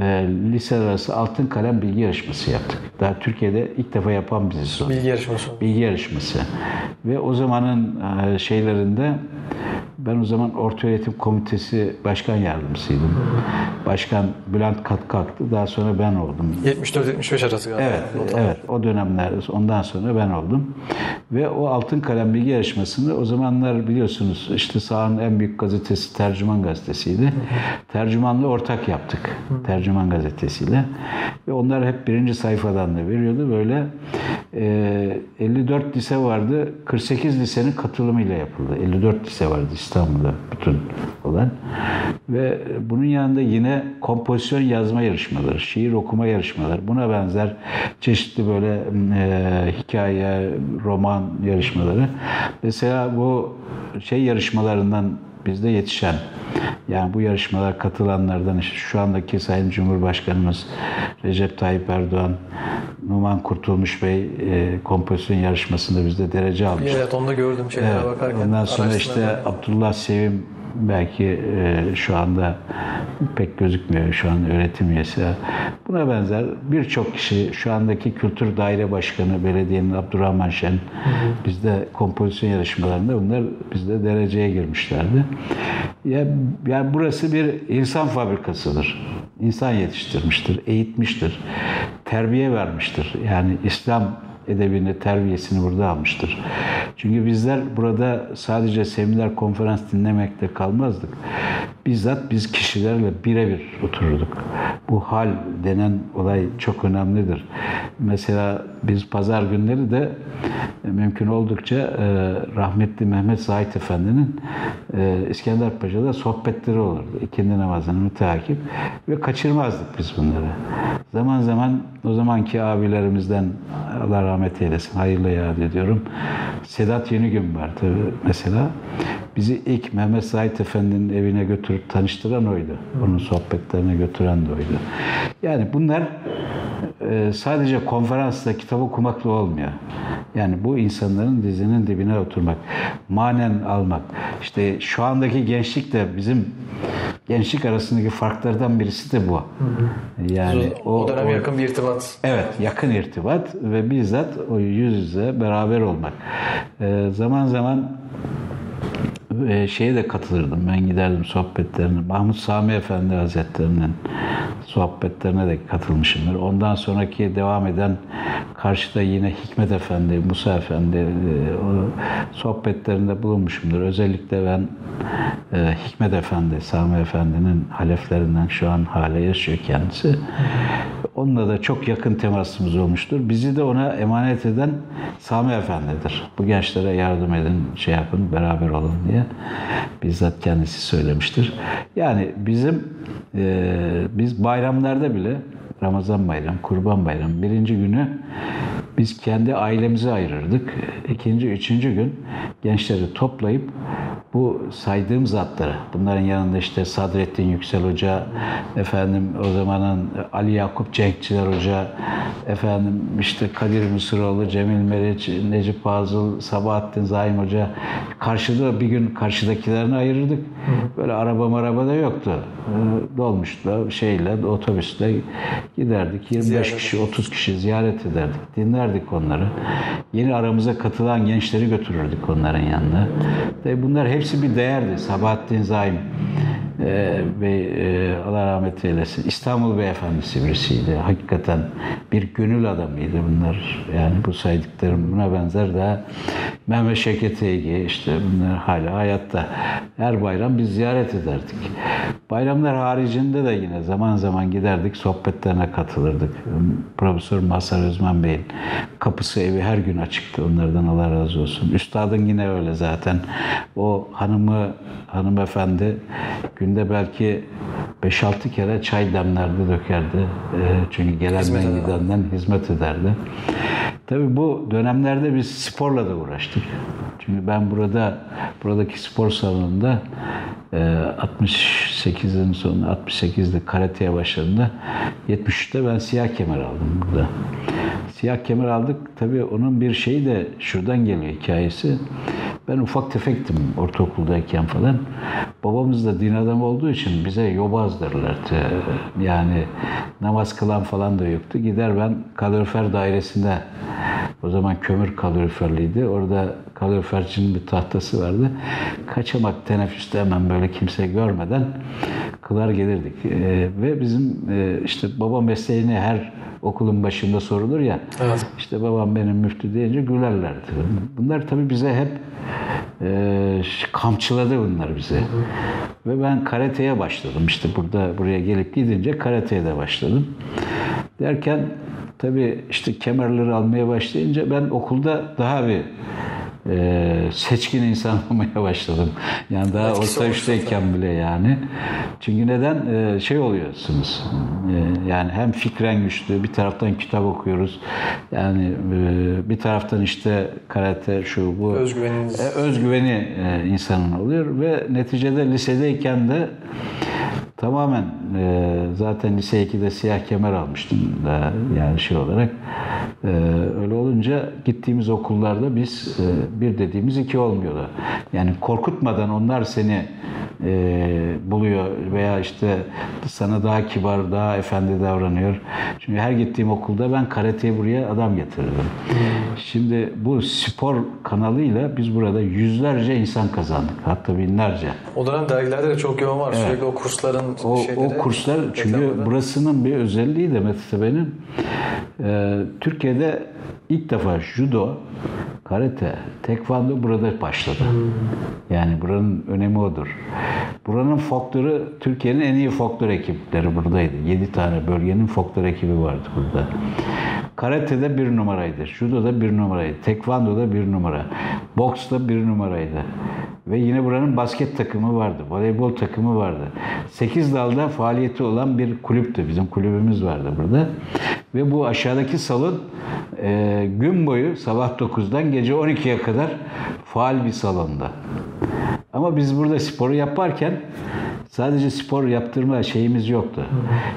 e, 0.00 0.04
liseler 0.52 0.86
arası 0.86 1.16
altın 1.16 1.46
kalem 1.46 1.82
bilgi 1.82 2.00
yarışması 2.00 2.50
yaptık. 2.50 2.78
Daha 3.00 3.18
Türkiye'de 3.18 3.72
ilk 3.76 3.94
defa 3.94 4.12
yapan 4.12 4.50
biziz 4.50 4.82
o 4.82 4.88
Bilgi 4.88 5.08
yarışması. 5.08 5.50
bilgi 5.60 5.80
yarışması. 5.80 6.38
Ve 7.04 7.18
o 7.18 7.34
zamanın 7.34 8.00
e, 8.34 8.38
şeylerinde 8.38 9.14
ben 9.98 10.20
o 10.20 10.24
zaman 10.24 10.54
Orta 10.54 10.88
Öğretim 10.88 11.12
Komitesi 11.12 11.96
Başkan 12.04 12.36
Yardımcısıydım. 12.36 13.16
Başkan 13.86 14.26
Bülent 14.46 14.82
Katkalk'tı. 14.82 15.50
Daha 15.50 15.66
sonra 15.66 15.98
ben 15.98 16.14
oldum. 16.14 16.56
74-75 16.64 17.46
arası 17.46 17.70
galiba. 17.70 17.84
Evet, 17.88 18.34
evet. 18.36 18.56
O 18.68 18.82
dönemler, 18.82 19.32
ondan 19.52 19.82
sonra 19.82 20.16
ben 20.16 20.30
oldum. 20.30 20.74
Ve 21.32 21.48
o 21.48 21.66
Altın 21.66 22.00
Kalem 22.00 22.34
Bilgi 22.34 22.50
Yarışması'nı 22.50 23.14
o 23.14 23.24
zamanlar 23.24 23.88
biliyorsunuz 23.88 24.50
işte 24.54 24.80
sahanın 24.80 25.18
en 25.18 25.38
büyük 25.38 25.60
gazetesi 25.60 26.16
Tercüman 26.16 26.62
Gazetesi'ydi. 26.62 27.32
Tercümanla 27.96 28.46
ortak 28.46 28.88
yaptık. 28.88 29.36
Tercüman 29.66 30.10
Gazetesi'yle. 30.10 30.84
Ve 31.48 31.52
onlar 31.52 31.86
hep 31.86 32.06
birinci 32.06 32.34
sayfadan 32.34 32.96
da 32.96 33.08
veriyordu. 33.08 33.50
Böyle 33.50 33.86
e, 34.54 35.20
54 35.40 35.96
lise 35.96 36.16
vardı. 36.16 36.74
48 36.84 37.40
lisenin 37.40 37.72
katılımıyla 37.72 38.34
yapıldı. 38.34 38.76
54 38.82 39.26
lise 39.26 39.50
vardı 39.50 39.68
İstanbul'da 39.74 40.34
bütün 40.52 40.78
olan. 41.24 41.50
Ve 42.28 42.58
bunun 42.80 43.04
yanında 43.04 43.40
yine 43.40 43.84
kompozisyon 44.00 44.60
yazma 44.60 45.02
yarışmaları, 45.02 45.60
şiir 45.60 45.92
okuma 45.92 46.26
yarışmaları, 46.26 46.88
buna 46.88 47.10
benzer 47.10 47.56
çeşitli 48.00 48.46
böyle 48.46 48.80
e, 49.16 49.72
hikaye, 49.78 50.50
roman 50.84 51.22
yarışmaları. 51.44 52.08
Mesela 52.62 53.16
bu 53.16 53.56
şey 54.00 54.22
yarışmalarından 54.22 55.18
bizde 55.46 55.68
yetişen 55.68 56.14
yani 56.88 57.14
bu 57.14 57.20
yarışmalara 57.20 57.78
katılanlardan 57.78 58.58
işte 58.58 58.76
şu 58.76 59.00
andaki 59.00 59.40
Sayın 59.40 59.70
Cumhurbaşkanımız 59.70 60.66
Recep 61.24 61.58
Tayyip 61.58 61.90
Erdoğan, 61.90 62.36
Numan 63.08 63.42
Kurtulmuş 63.42 64.02
Bey 64.02 64.22
e, 64.24 64.78
kompozisyon 64.84 65.36
yarışmasında 65.36 66.06
bizde 66.06 66.32
derece 66.32 66.66
almış. 66.66 66.92
Evet 66.96 67.14
onu 67.14 67.26
da 67.26 67.32
gördüm 67.32 67.70
şeylere 67.70 67.92
Evet, 67.92 68.04
bakarken. 68.04 68.40
Ondan 68.40 68.64
sonra 68.64 68.94
işte. 68.94 69.36
Abdullah 69.44 69.92
Sevim 69.92 70.46
belki 70.80 71.40
e, 71.56 71.84
şu 71.94 72.16
anda 72.16 72.56
pek 73.36 73.58
gözükmüyor 73.58 74.12
şu 74.12 74.30
an 74.30 74.50
öğretim 74.50 74.90
üyesi. 74.90 75.22
Buna 75.88 76.08
benzer 76.08 76.44
birçok 76.62 77.14
kişi 77.14 77.50
şu 77.52 77.72
andaki 77.72 78.14
Kültür 78.14 78.56
Daire 78.56 78.90
Başkanı 78.90 79.44
belediyenin 79.44 79.92
Abdurrahman 79.92 80.50
Şen 80.50 80.74
bizde 81.46 81.88
kompozisyon 81.92 82.50
yarışmalarında 82.50 83.14
bunlar 83.14 83.42
bizde 83.74 84.04
dereceye 84.04 84.50
girmişlerdi. 84.50 85.24
Ya, 86.04 86.26
yani 86.66 86.94
burası 86.94 87.32
bir 87.32 87.68
insan 87.68 88.08
fabrikasıdır. 88.08 89.06
İnsan 89.40 89.72
yetiştirmiştir, 89.72 90.60
eğitmiştir, 90.66 91.40
terbiye 92.04 92.52
vermiştir. 92.52 93.14
Yani 93.30 93.56
İslam 93.64 94.02
edebini, 94.48 94.98
terbiyesini 94.98 95.62
burada 95.62 95.88
almıştır. 95.88 96.44
Çünkü 96.96 97.26
bizler 97.26 97.60
burada 97.76 98.26
sadece 98.34 98.84
seminer, 98.84 99.34
konferans 99.34 99.80
dinlemekte 99.92 100.54
kalmazdık. 100.54 101.10
Bizzat 101.86 102.30
biz 102.30 102.52
kişilerle 102.52 103.12
birebir 103.24 103.62
otururduk. 103.82 104.44
Bu 104.90 105.00
hal 105.00 105.28
denen 105.64 105.98
olay 106.14 106.44
çok 106.58 106.84
önemlidir. 106.84 107.44
Mesela 107.98 108.62
biz 108.82 109.10
pazar 109.10 109.42
günleri 109.42 109.90
de 109.90 110.12
e, 110.84 110.88
mümkün 110.88 111.26
oldukça 111.26 111.76
e, 111.76 112.06
rahmetli 112.56 113.06
Mehmet 113.06 113.40
Zahit 113.40 113.76
Efendi'nin 113.76 114.40
e, 114.96 115.18
İskenderpaşa'da 115.30 116.12
sohbetleri 116.12 116.78
olurdu. 116.78 117.20
İkindi 117.22 117.58
namazını 117.58 117.98
müteakip 117.98 118.56
ve 119.08 119.20
kaçırmazdık 119.20 119.98
biz 119.98 120.14
bunları. 120.16 120.50
Zaman 121.12 121.40
zaman 121.40 121.80
o 122.04 122.14
zamanki 122.14 122.62
abilerimizden 122.62 123.44
Allah 124.02 124.22
rahmet 124.22 124.62
eylesin, 124.62 124.98
hayırlı 124.98 125.30
yad 125.30 125.58
ediyorum. 125.58 126.02
Sedat 126.62 127.12
Yenigün 127.12 127.54
vardı 127.54 127.96
mesela. 128.24 128.70
Bizi 129.36 129.62
ilk 129.66 129.94
Mehmet 129.94 130.24
Zahit 130.24 130.60
Efendi'nin 130.60 131.08
evine 131.08 131.44
götürüp 131.44 131.75
tanıştıran 131.88 132.46
oydu. 132.46 132.76
Onun 133.04 133.18
sohbetlerine 133.18 133.94
götüren 133.94 134.46
de 134.46 134.52
oydu. 134.52 134.78
Yani 135.42 135.66
bunlar 135.72 136.02
e, 137.10 137.32
sadece 137.32 137.84
konferansta 137.84 138.56
kitap 138.56 138.80
okumakla 138.80 139.30
olmuyor. 139.30 139.68
Yani 140.34 140.64
bu 140.64 140.78
insanların 140.78 141.42
dizinin 141.42 141.86
dibine 141.86 142.18
oturmak, 142.18 142.56
manen 143.08 143.62
almak. 143.62 144.02
İşte 144.42 144.80
şu 144.80 145.04
andaki 145.04 145.44
gençlik 145.44 145.92
de 145.92 146.06
bizim 146.16 146.54
gençlik 147.28 147.64
arasındaki 147.64 148.10
farklardan 148.10 148.80
birisi 148.80 149.12
de 149.12 149.28
bu. 149.28 149.42
Yani 150.34 150.72
o, 150.84 151.04
o 151.04 151.08
dönem 151.08 151.28
yakın 151.28 151.58
bir 151.58 151.64
irtibat. 151.68 152.18
Evet, 152.24 152.46
yakın 152.60 152.90
irtibat 152.90 153.54
ve 153.54 153.90
bizzat 153.90 154.38
o 154.50 154.58
yüz 154.58 154.94
yüze 154.94 155.40
beraber 155.40 155.80
olmak. 155.80 156.12
Ee, 156.80 157.08
zaman 157.12 157.46
zaman 157.46 157.90
e, 159.48 159.68
şeye 159.68 159.94
de 159.94 160.08
katılırdım. 160.08 160.60
Ben 160.68 160.86
giderdim 160.86 161.24
sohbetlerine. 161.24 162.00
Mahmut 162.08 162.36
Sami 162.36 162.72
Efendi 162.72 163.14
Hazretleri'nin 163.14 163.92
sohbetlerine 164.66 165.46
de 165.46 165.58
katılmışımdır. 165.66 166.34
Ondan 166.34 166.74
sonraki 166.74 167.36
devam 167.36 167.66
eden 167.66 167.96
karşıda 168.54 169.02
yine 169.02 169.30
Hikmet 169.30 169.72
Efendi, 169.72 170.18
Musa 170.28 170.54
Efendi 170.54 170.96
e, 170.96 171.02
o 171.54 171.90
sohbetlerinde 172.32 173.22
bulunmuşumdur. 173.22 173.80
Özellikle 173.80 174.46
ben 174.46 174.68
e, 175.58 175.76
Hikmet 175.86 176.12
Efendi, 176.12 176.60
Sami 176.60 177.00
Efendi'nin 177.00 177.64
haleflerinden 177.70 178.46
şu 178.46 178.70
an 178.70 178.84
hala 178.84 179.18
yaşıyor 179.18 179.58
kendisi. 179.66 180.18
Onunla 181.16 181.48
da 181.48 181.62
çok 181.62 181.88
yakın 181.88 182.14
temasımız 182.14 182.76
olmuştur. 182.76 183.20
Bizi 183.22 183.56
de 183.56 183.62
ona 183.62 183.92
emanet 183.92 184.46
eden 184.46 184.70
Sami 185.18 185.52
Efendi'dir. 185.52 186.22
Bu 186.38 186.46
gençlere 186.46 186.90
yardım 186.90 187.34
edin, 187.34 187.62
şey 187.76 187.94
yapın, 187.94 188.32
beraber 188.32 188.68
olun 188.68 188.92
diye 189.08 189.22
bizzat 190.02 190.40
kendisi 190.40 190.80
söylemiştir. 190.80 191.52
Yani 191.96 192.32
bizim 192.36 192.84
e, 193.34 193.72
biz 194.12 194.44
bayramlarda 194.44 195.14
bile 195.14 195.36
Ramazan 195.82 196.28
bayramı, 196.28 196.62
Kurban 196.62 197.06
bayramı 197.06 197.42
birinci 197.42 197.76
günü 197.76 198.08
biz 198.98 199.20
kendi 199.20 199.54
ailemize 199.54 200.12
ayırırdık. 200.12 200.74
İkinci, 201.08 201.50
üçüncü 201.50 201.94
gün 201.94 202.14
gençleri 202.62 203.14
toplayıp 203.14 203.70
bu 204.34 204.62
saydığım 204.70 205.26
zatları, 205.26 205.74
bunların 205.94 206.20
yanında 206.20 206.58
işte 206.58 206.84
Sadrettin 206.84 207.48
Yüksel 207.48 207.82
Hoca, 207.82 208.26
efendim 208.76 209.32
o 209.40 209.44
zamanın 209.44 210.10
Ali 210.32 210.52
Yakup 210.52 210.92
Cenkçiler 211.06 211.46
Hoca, 211.46 211.86
efendim 212.46 213.02
işte 213.20 213.48
Kadir 213.54 213.90
Mısıroğlu, 213.90 214.48
Cemil 214.48 214.76
Meriç, 214.76 215.28
Necip 215.28 215.84
Fazıl, 215.84 216.40
Sabahattin 216.40 217.04
Zaim 217.04 217.38
Hoca. 217.38 217.70
Karşıda 218.18 218.80
bir 218.80 218.86
gün 218.86 219.06
karşıdakilerini 219.06 219.96
ayırırdık. 219.96 220.38
Böyle 220.96 221.12
araba 221.12 221.48
maraba 221.48 221.86
da 221.86 221.94
yoktu. 221.94 222.30
Ee, 222.34 223.16
Dolmuşla, 223.16 223.90
şeyle, 223.90 224.46
otobüsle 224.46 225.14
giderdik. 225.76 226.32
25 226.32 226.46
Ziyaret 226.46 226.76
kişi, 226.76 226.98
30 226.98 227.30
kişi 227.30 227.58
ziyaret 227.58 228.06
ederdik. 228.06 228.56
Dinlerdik 228.56 229.12
onları. 229.12 229.46
Yeni 230.12 230.34
aramıza 230.34 230.78
katılan 230.78 231.26
gençleri 231.26 231.68
götürürdük 231.68 232.28
onların 232.28 232.62
yanına. 232.62 233.08
Tabii 233.64 233.82
bunlar 233.82 234.08
hepsi 234.08 234.42
bir 234.42 234.56
değerdi. 234.56 234.98
Sabahattin 234.98 235.62
Zaim 235.62 235.98
ve 237.40 237.52
e, 237.60 238.16
Allah 238.28 238.46
rahmet 238.46 238.84
eylesin. 238.84 239.28
İstanbul 239.28 239.78
Beyefendisi 239.78 240.44
birisiydi. 240.44 240.94
Hakikaten 240.94 241.58
bir 242.12 242.34
gönül 242.34 242.70
adamıydı 242.70 243.16
bunlar. 243.28 243.86
Yani 243.96 244.14
bu 244.26 244.32
saydıklarım 244.32 245.12
buna 245.12 245.32
benzer 245.32 245.74
daha 245.74 246.00
Mehmet 246.66 246.96
Şevket 246.96 247.42
Eygi 247.42 247.84
işte 247.86 248.12
bunlar 248.12 248.58
hala 248.58 248.94
hayatta. 248.94 249.46
Her 249.96 250.22
bayram 250.22 250.58
biz 250.58 250.74
ziyaret 250.74 251.14
ederdik. 251.14 251.56
Bayramlar 252.30 252.76
haricinde 252.76 253.44
de 253.44 253.52
yine 253.52 253.82
zaman 253.82 254.16
zaman 254.16 254.50
giderdik 254.50 254.96
sohbetlerine 254.96 255.70
katılırdık. 255.72 256.34
Profesör 256.98 257.40
Mazhar 257.40 257.86
Özmen 257.86 258.22
Bey'in 258.22 258.44
kapısı 258.98 259.40
evi 259.40 259.60
her 259.60 259.78
gün 259.78 259.98
açıktı. 259.98 260.44
Onlardan 260.44 260.86
Allah 260.86 261.10
razı 261.10 261.40
olsun. 261.40 261.70
Üstadın 261.70 262.26
yine 262.26 262.50
öyle 262.50 262.74
zaten. 262.74 263.16
O 263.76 264.08
hanımı, 264.12 264.68
hanımefendi 265.06 265.96
günde 266.66 266.90
belki 266.90 267.44
5-6 268.02 268.50
kere 268.50 268.82
çay 268.82 269.12
demlerdi, 269.12 269.68
dökerdi. 269.68 270.16
Ee, 270.16 270.76
çünkü 270.90 271.18
gelenden 271.18 271.40
Hizmet 271.40 271.86
gidenden 271.86 272.24
hizmet 272.32 272.70
ederdi. 272.70 273.14
Tabii 274.06 274.36
bu 274.36 274.68
dönemlerde 274.70 275.34
biz 275.34 275.50
sporla 275.50 276.06
da 276.10 276.16
uğraştık. 276.16 276.62
Çünkü 277.18 277.46
ben 277.46 277.70
burada, 277.70 278.18
buradaki 278.64 279.00
spor 279.00 279.30
salonunda 279.30 280.02
e, 280.72 280.76
68'in 281.40 282.52
sonu, 282.52 282.86
68'de 282.86 283.64
karateye 283.66 284.12
başladığımda 284.12 284.70
73'te 285.28 285.86
ben 285.86 285.98
siyah 285.98 286.28
kemer 286.36 286.58
aldım 286.58 287.02
burada. 287.06 287.26
Siyah 288.12 288.44
kemer 288.44 288.68
aldık. 288.68 288.96
Tabii 289.16 289.44
onun 289.44 289.80
bir 289.80 289.94
şeyi 289.94 290.26
de 290.26 290.46
şuradan 290.58 291.04
geliyor 291.04 291.32
hikayesi. 291.32 291.98
Ben 292.68 292.78
ufak 292.78 293.12
tefektim 293.12 293.56
ortaokuldayken 293.76 294.66
falan. 294.66 294.98
Babamız 295.64 296.06
da 296.06 296.20
din 296.20 296.34
adamı 296.34 296.55
olduğu 296.62 296.90
için 296.90 297.24
bize 297.24 297.42
yobaz 297.42 298.00
derlerdi. 298.00 298.66
Yani 299.20 299.64
namaz 300.20 300.56
kılan 300.56 300.82
falan 300.82 301.18
da 301.18 301.26
yoktu. 301.28 301.58
Gider 301.58 301.98
ben 301.98 302.14
kalorifer 302.34 302.92
dairesinde 302.92 303.58
o 304.42 304.50
zaman 304.50 304.80
kömür 304.80 305.16
kaloriferliydi. 305.16 306.06
Orada 306.06 306.54
kalorifercinin 306.74 307.54
bir 307.54 307.66
tahtası 307.66 308.22
vardı. 308.22 308.50
Kaçamak 309.06 309.66
teneffüste 309.66 310.20
hemen 310.20 310.50
böyle 310.50 310.70
kimse 310.70 311.06
görmeden 311.06 311.64
kılar 312.40 312.70
gelirdik. 312.70 313.14
Ee, 313.24 313.68
ve 313.82 314.00
bizim 314.00 314.36
e, 314.50 314.80
işte 314.84 315.08
baba 315.20 315.40
mesleğini 315.40 315.94
her 315.94 316.32
okulun 316.62 317.02
başında 317.02 317.40
sorulur 317.40 317.80
ya. 317.80 318.00
Evet. 318.20 318.46
İşte 318.58 318.82
babam 318.82 319.16
benim 319.16 319.36
müftü 319.36 319.74
deyince 319.74 320.00
gülerlerdi. 320.00 320.66
Bunlar 321.18 321.48
tabii 321.48 321.70
bize 321.70 321.94
hep 321.94 322.08
e, 323.02 323.62
kamçıladı 323.92 324.58
bunlar 324.58 324.96
bize. 324.96 325.20
Ve 326.06 326.22
ben 326.22 326.44
karateye 326.44 326.98
başladım. 326.98 327.42
İşte 327.46 327.68
burada 327.76 328.18
buraya 328.18 328.40
gelip 328.40 328.74
gidince 328.74 329.18
karateye 329.18 329.64
de 329.64 329.76
başladım. 329.76 330.26
Derken 331.20 331.66
tabii 332.18 332.64
işte 332.70 332.98
kemerleri 332.98 333.52
almaya 333.52 333.88
başlayınca 333.88 334.50
ben 334.50 334.62
okulda 334.70 335.24
daha 335.38 335.68
bir 335.68 335.80
e, 336.70 337.28
seçkin 337.32 337.82
insan 337.82 338.18
olmaya 338.30 338.62
başladım. 338.62 339.10
Yani 339.50 339.72
daha 339.72 339.90
Etkisi 339.90 340.20
orta 340.20 340.30
üçteyken 340.30 340.94
bile 340.94 341.06
yani. 341.06 341.58
Çünkü 342.20 342.46
neden? 342.46 342.86
E, 342.86 343.20
şey 343.20 343.38
oluyorsunuz. 343.38 344.24
E, 344.70 345.08
yani 345.08 345.32
hem 345.32 345.52
fikren 345.52 346.02
güçlü, 346.02 346.42
bir 346.42 346.52
taraftan 346.52 346.98
kitap 346.98 347.24
okuyoruz. 347.24 347.80
Yani 348.32 348.72
e, 348.92 349.48
bir 349.48 349.58
taraftan 349.58 350.02
işte 350.02 350.50
karate 350.68 351.24
şu 351.24 351.54
bu. 351.60 351.72
Özgüveniniz. 351.72 352.40
E, 352.40 352.48
özgüveni 352.48 353.28
e, 353.38 353.66
insanın 353.68 354.12
oluyor 354.12 354.60
ve 354.60 354.86
neticede 354.90 355.46
lisedeyken 355.46 356.28
de 356.28 356.48
tamamen 357.56 358.04
e, 358.38 358.74
zaten 358.94 359.38
lise 359.38 359.62
2'de 359.62 359.90
siyah 359.90 360.26
kemer 360.26 360.52
almıştım 360.52 360.98
da 361.26 361.52
yani 361.78 362.00
şey 362.00 362.16
olarak 362.16 362.50
E, 363.24 363.28
öyle 363.80 363.94
olunca 363.94 364.50
gittiğimiz 364.64 365.08
okullarda 365.08 365.76
biz 365.76 366.20
e, 366.20 366.60
bir 366.60 366.78
dediğimiz 366.78 367.18
iki 367.18 367.38
olmuyordu. 367.38 367.86
Yani 368.32 368.50
korkutmadan 368.60 369.30
onlar 369.30 369.64
seni 369.64 370.04
e, 370.64 371.34
buluyor 371.44 371.86
veya 372.12 372.40
işte 372.40 372.76
sana 373.26 373.62
daha 373.62 373.86
kibar, 373.86 374.32
daha 374.32 374.56
efendi 374.56 375.02
davranıyor. 375.02 375.60
Çünkü 375.98 376.18
her 376.20 376.32
gittiğim 376.32 376.70
okulda 376.70 377.12
ben 377.12 377.28
karateyi 377.28 377.78
buraya 377.78 378.10
adam 378.10 378.36
getirdim. 378.36 378.72
Şimdi 379.56 380.12
bu 380.16 380.42
spor 380.42 380.96
kanalıyla 381.22 381.96
biz 381.96 382.14
burada 382.16 382.40
yüzlerce 382.40 383.16
insan 383.16 383.48
kazandık. 383.48 383.96
Hatta 384.04 384.38
binlerce. 384.38 384.88
O 385.16 385.26
dönem 385.26 385.48
dergilerde 385.48 385.88
de 385.88 385.96
çok 385.98 386.20
yoğun 386.20 386.40
var. 386.40 386.52
Sürekli 386.52 386.84
o 386.84 386.94
kursların 386.94 387.44
O, 387.64 387.76
şeyleri. 387.76 388.06
o 388.06 388.18
kurslar 388.18 388.60
çünkü 388.74 389.00
reklamları. 389.00 389.26
burasının 389.26 389.84
bir 389.84 389.96
özelliği 389.96 390.52
de 390.52 390.60
Metetepe'nin 390.60 391.34
e, 392.22 392.58
Türkiye'de 392.80 393.42
ilk 393.88 394.10
defa 394.10 394.40
judo, 394.40 394.96
karate, 395.64 396.14
tekvando 396.42 397.02
burada 397.02 397.40
başladı. 397.40 397.84
Yani 398.70 399.00
buranın 399.00 399.44
önemi 399.48 399.78
odur. 399.78 400.16
Buranın 400.86 401.16
folkloru 401.16 401.92
Türkiye'nin 402.00 402.40
en 402.40 402.54
iyi 402.54 402.70
folklor 402.70 403.08
ekipleri 403.08 403.76
buradaydı. 403.76 404.16
7 404.26 404.52
tane 404.52 404.86
bölgenin 404.86 405.26
folklor 405.26 405.64
ekibi 405.64 405.98
vardı 405.98 406.28
burada. 406.36 406.66
Karate'de 407.56 408.18
bir 408.18 408.36
numaraydı. 408.36 408.86
Judo'da 408.86 409.40
bir 409.40 409.56
numaraydı. 409.56 409.96
Tekvando'da 410.04 410.72
bir 410.72 410.92
numara. 410.92 411.26
Boks'ta 411.76 412.28
bir 412.28 412.46
numaraydı. 412.46 413.02
Ve 413.66 413.78
yine 413.78 414.04
buranın 414.04 414.36
basket 414.36 414.76
takımı 414.76 415.16
vardı. 415.16 415.42
Voleybol 415.50 415.96
takımı 415.96 416.36
vardı. 416.36 416.64
8 417.10 417.35
dalda 417.54 417.88
faaliyeti 417.88 418.42
olan 418.42 418.78
bir 418.78 419.02
kulüptü. 419.02 419.48
Bizim 419.48 419.66
kulübümüz 419.66 420.24
vardı 420.24 420.52
burada. 420.58 420.88
Ve 421.54 421.70
bu 421.70 421.86
aşağıdaki 421.86 422.38
salon 422.38 422.74
e, 423.42 423.86
gün 423.98 424.26
boyu 424.26 424.56
sabah 424.56 424.90
9'dan 424.98 425.52
gece 425.52 425.72
12'ye 425.72 426.22
kadar 426.22 426.50
faal 427.04 427.44
bir 427.44 427.52
salonda. 427.52 428.10
Ama 429.12 429.36
biz 429.36 429.58
burada 429.58 429.78
sporu 429.78 430.14
yaparken 430.14 430.80
sadece 431.48 431.90
spor 431.90 432.24
yaptırma 432.24 432.82
şeyimiz 432.82 433.28
yoktu. 433.28 433.66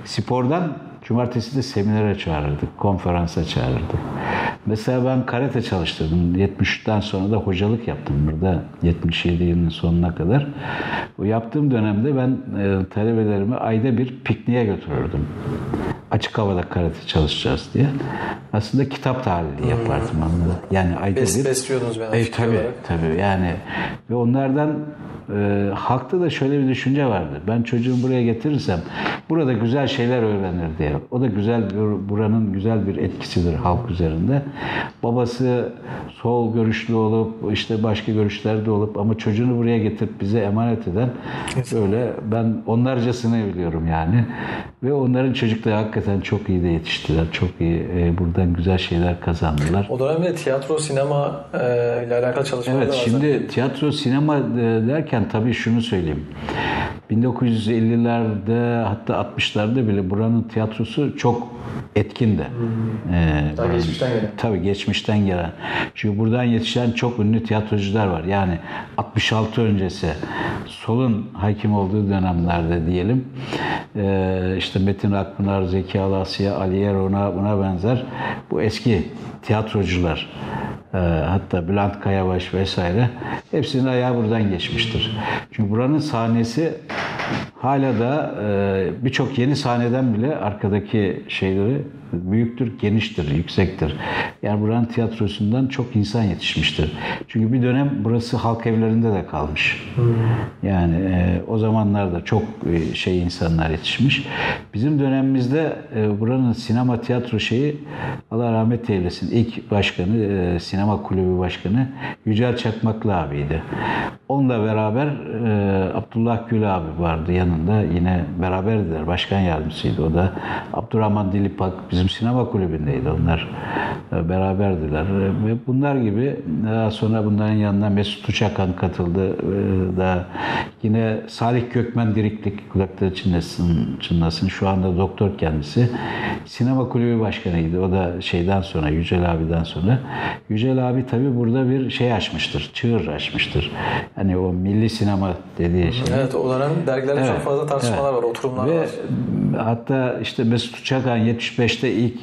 Spordan 0.06 0.78
cumartesi 1.04 1.58
de 1.58 1.62
seminere 1.62 2.18
çağırırdık, 2.18 2.78
konferansa 2.78 3.46
çağırırdık. 3.46 4.00
Mesela 4.66 5.06
ben 5.06 5.26
karate 5.26 5.62
çalıştırdım. 5.62 6.36
73'ten 6.36 7.00
sonra 7.00 7.32
da 7.32 7.36
hocalık 7.38 7.88
yaptım 7.88 8.16
burada 8.32 8.64
77 8.84 9.44
yılının 9.44 9.70
sonuna 9.70 10.16
kadar. 10.16 10.48
Bu 11.18 11.26
yaptığım 11.26 11.72
dönemde 11.72 12.16
ben 12.18 12.30
e, 12.62 12.86
talebelerimi 12.90 13.56
ayda 13.56 13.98
bir 13.98 14.16
pikniğe 14.24 14.66
götürürdüm. 14.66 15.28
Açık 16.12 16.38
havada 16.38 16.62
karate 16.62 17.08
çalışacağız 17.08 17.70
diye. 17.74 17.86
Aslında 18.54 18.90
kitap 18.90 19.24
tahlili 19.24 19.70
yapardım 19.70 20.24
anında. 20.24 20.60
Yani 20.72 20.96
ayda 20.98 21.22
Bes, 21.22 21.40
bir. 21.40 21.50
besliyorsunuz 21.50 22.00
beni 22.00 22.16
E, 22.22 22.32
tabii, 22.32 22.50
olarak. 22.50 22.74
tabii 22.88 23.20
yani 23.20 23.54
ve 24.10 24.16
onlardan 24.16 24.80
e, 25.36 25.70
halkta 25.76 26.22
da 26.22 26.30
şöyle 26.30 26.60
bir 26.60 26.68
düşünce 26.68 27.06
vardı. 27.06 27.42
Ben 27.48 27.64
çocuğumu 27.64 28.04
buraya 28.04 28.24
getirirsem 28.24 28.80
burada 29.30 29.54
güzel 29.54 29.88
şeyler 29.88 30.24
öğrenir 30.24 30.78
diye. 30.78 30.94
O 31.12 31.22
da 31.22 31.28
güzel 31.28 31.70
bir, 31.70 32.10
buranın 32.10 32.54
güzel 32.54 32.88
bir 32.88 32.98
etkisidir 32.98 33.54
halk 33.54 33.92
üzerinde. 33.92 34.42
Babası 35.04 35.74
sol 36.12 36.54
görüşlü 36.54 36.94
olup 36.94 37.54
işte 37.54 37.84
başka 37.84 38.12
görüşlerde 38.12 38.72
olup 38.72 38.98
ama 38.98 39.18
çocuğunu 39.18 39.58
buraya 39.58 39.78
getirip 39.78 40.22
bize 40.22 40.40
emanet 40.40 40.88
eden 40.88 41.10
öyle 41.76 42.14
ben 42.32 42.64
onlarcasını 42.68 43.54
biliyorum 43.54 43.88
yani. 43.88 44.26
Ve 44.84 44.94
onların 44.94 45.34
çocukları 45.34 45.76
hakikaten 45.76 46.22
çok 46.22 46.50
iyi 46.50 46.64
de 46.64 46.68
yetiştiler. 46.68 47.26
Çok 47.32 47.50
iyi 47.60 47.88
e, 47.98 48.18
buradan 48.18 48.54
güzel 48.54 48.78
şeyler 48.78 49.22
kazandılar. 49.22 49.88
O 49.90 50.00
dönemde 50.00 50.36
tiyatro, 50.36 50.80
sinema 50.80 51.46
e, 51.54 51.58
ile 52.08 52.16
alakalı 52.16 52.46
çalışmalar 52.46 52.82
Evet 52.82 52.94
şimdi 52.94 53.48
tiyatro 53.48 53.92
sinema 53.92 54.38
e, 54.38 54.42
derken 55.20 55.30
tabii 55.32 55.54
şunu 55.54 55.82
söyleyeyim. 55.82 56.26
1950'lerde 57.12 58.84
hatta 58.84 59.14
60'larda 59.38 59.88
bile 59.88 60.10
buranın 60.10 60.44
tiyatrosu 60.44 61.18
çok 61.18 61.48
etkindi. 61.96 62.42
Ee, 63.14 63.44
Daha 63.58 63.66
buranın- 63.68 63.78
geçmişten 63.78 64.10
gelen. 64.10 64.32
Tabii 64.38 64.62
geçmişten 64.62 65.26
gelen. 65.26 65.52
Çünkü 65.96 66.20
buradan 66.20 66.44
yetişen 66.44 66.92
çok 66.92 67.20
ünlü 67.20 67.44
tiyatrocular 67.44 68.08
var. 68.08 68.24
Yani 68.24 68.60
66 68.98 69.62
öncesi 69.62 70.08
solun 70.66 71.30
hakim 71.34 71.74
olduğu 71.74 72.10
dönemlerde 72.10 72.86
diyelim. 72.86 73.26
Ee, 73.96 74.56
işte 74.58 74.80
Metin 74.80 75.12
Akpınar, 75.12 75.64
Zeki 75.64 76.00
Alasya, 76.00 76.56
Ali 76.56 76.78
Yer 76.78 76.94
ona 76.94 77.36
buna 77.36 77.62
benzer 77.62 78.04
bu 78.52 78.62
eski 78.62 79.08
tiyatrocular. 79.42 80.30
Ee, 80.94 80.98
hatta 81.28 81.68
Bülent 81.68 82.00
Kayabaş 82.00 82.54
vesaire 82.54 83.10
hepsinin 83.52 83.86
ayağı 83.88 84.16
buradan 84.16 84.52
geçmiştir. 85.00 85.22
Çünkü 85.52 85.72
buranın 85.72 86.00
sahnesi 86.00 86.74
hala 87.56 88.00
da 88.00 88.36
e, 88.44 89.06
birçok 89.06 89.38
yeni 89.40 89.56
sahneden 89.56 90.14
bile 90.14 90.36
arkadaki 90.36 91.24
şeyleri 91.28 91.82
büyüktür, 92.14 92.80
geniştir, 92.80 93.36
yüksektir. 93.36 93.96
Yani 94.42 94.62
buranın 94.62 94.86
tiyatrosundan 94.86 95.68
çok 95.68 95.96
insan 95.96 96.24
yetişmiştir. 96.24 96.92
Çünkü 97.28 97.54
bir 97.54 97.62
dönem 97.62 97.92
burası 98.04 98.38
halk 98.38 98.68
evlerinde 98.68 99.14
de 99.14 99.26
kalmış. 99.26 99.88
Yani 100.64 100.96
e, 100.96 101.42
o 101.48 101.58
zamanlarda 101.58 102.26
çok 102.26 102.44
e, 102.74 102.96
şey 102.96 103.20
insanlar 103.20 103.70
yetişmiş. 103.70 104.26
Bizim 104.74 105.00
dönemimizde 105.00 105.76
e, 105.96 106.20
buranın 106.20 106.54
sinema 106.54 107.02
tiyatro 107.02 107.40
şeyi 107.40 107.78
Allah 108.32 108.54
rahmet 108.54 108.90
eylesin. 108.90 109.32
İlk 109.32 109.72
başkanı, 109.72 110.18
e, 110.18 110.60
sinema 110.60 111.04
kulübü 111.04 111.40
başkanı 111.40 111.88
Yücel 112.26 112.58
Çakmaklı 112.58 113.16
abiydi. 113.16 113.64
Onunla 114.30 114.64
beraber 114.66 115.08
e, 115.08 115.94
Abdullah 115.94 116.50
Gül 116.50 116.76
abi 116.76 117.02
vardı 117.02 117.32
yanında. 117.32 117.82
Yine 117.82 118.26
beraberdiler. 118.42 119.08
Başkan 119.08 119.40
yardımcısıydı 119.40 120.04
o 120.04 120.14
da. 120.14 120.34
Abdurrahman 120.74 121.32
Dilipak 121.32 121.74
bizim 121.92 121.99
sinema 122.08 122.50
kulübündeydi. 122.50 123.10
Onlar 123.10 123.48
e, 124.14 124.30
beraberdiler. 124.30 125.02
E, 125.04 125.48
Ve 125.48 125.56
bunlar 125.68 125.96
gibi 125.96 126.36
daha 126.66 126.92
sonra 126.92 127.26
bunların 127.26 127.54
yanına 127.54 127.90
Mesut 127.90 128.30
Uçakan 128.30 128.74
katıldı. 128.76 129.28
E, 129.36 129.98
da 129.98 130.26
yine 130.84 131.18
Salih 131.28 131.64
Gökmen 131.74 132.16
Diriklik 132.16 132.72
kulakları 132.74 133.16
çınlasın, 133.16 133.98
çınlasın. 134.02 134.48
Şu 134.48 134.68
anda 134.70 134.98
doktor 134.98 135.38
kendisi. 135.38 135.90
Sinema 136.46 136.90
kulübü 136.90 137.20
başkanıydı. 137.20 137.82
O 137.82 137.92
da 137.92 138.22
şeyden 138.22 138.62
sonra 138.62 138.90
Yücel 138.90 139.32
abiden 139.32 139.64
sonra. 139.64 140.00
Yücel 140.50 140.90
abi 140.90 141.06
tabii 141.12 141.36
burada 141.36 141.70
bir 141.70 141.90
şey 141.90 142.14
açmıştır. 142.14 142.70
Çığır 142.74 143.08
açmıştır. 143.08 143.72
Hani 144.16 144.38
o 144.38 144.54
milli 144.54 144.90
sinema 144.90 145.30
dediği 145.58 145.94
şey. 145.94 146.04
Evet 146.16 146.36
o 146.36 146.54
dönem 146.54 146.70
dergilerde 146.88 147.20
çok 147.20 147.30
Evet, 147.30 147.42
fazla 147.42 147.66
tartışmalar 147.66 148.14
var, 148.14 148.24
oturumlar 148.24 148.68
Ve 148.68 148.80
var. 148.80 148.88
hatta 149.58 150.20
işte 150.22 150.44
Mesut 150.44 150.80
Uçakan 150.80 151.20
75'te 151.20 151.89
ilk 151.94 152.18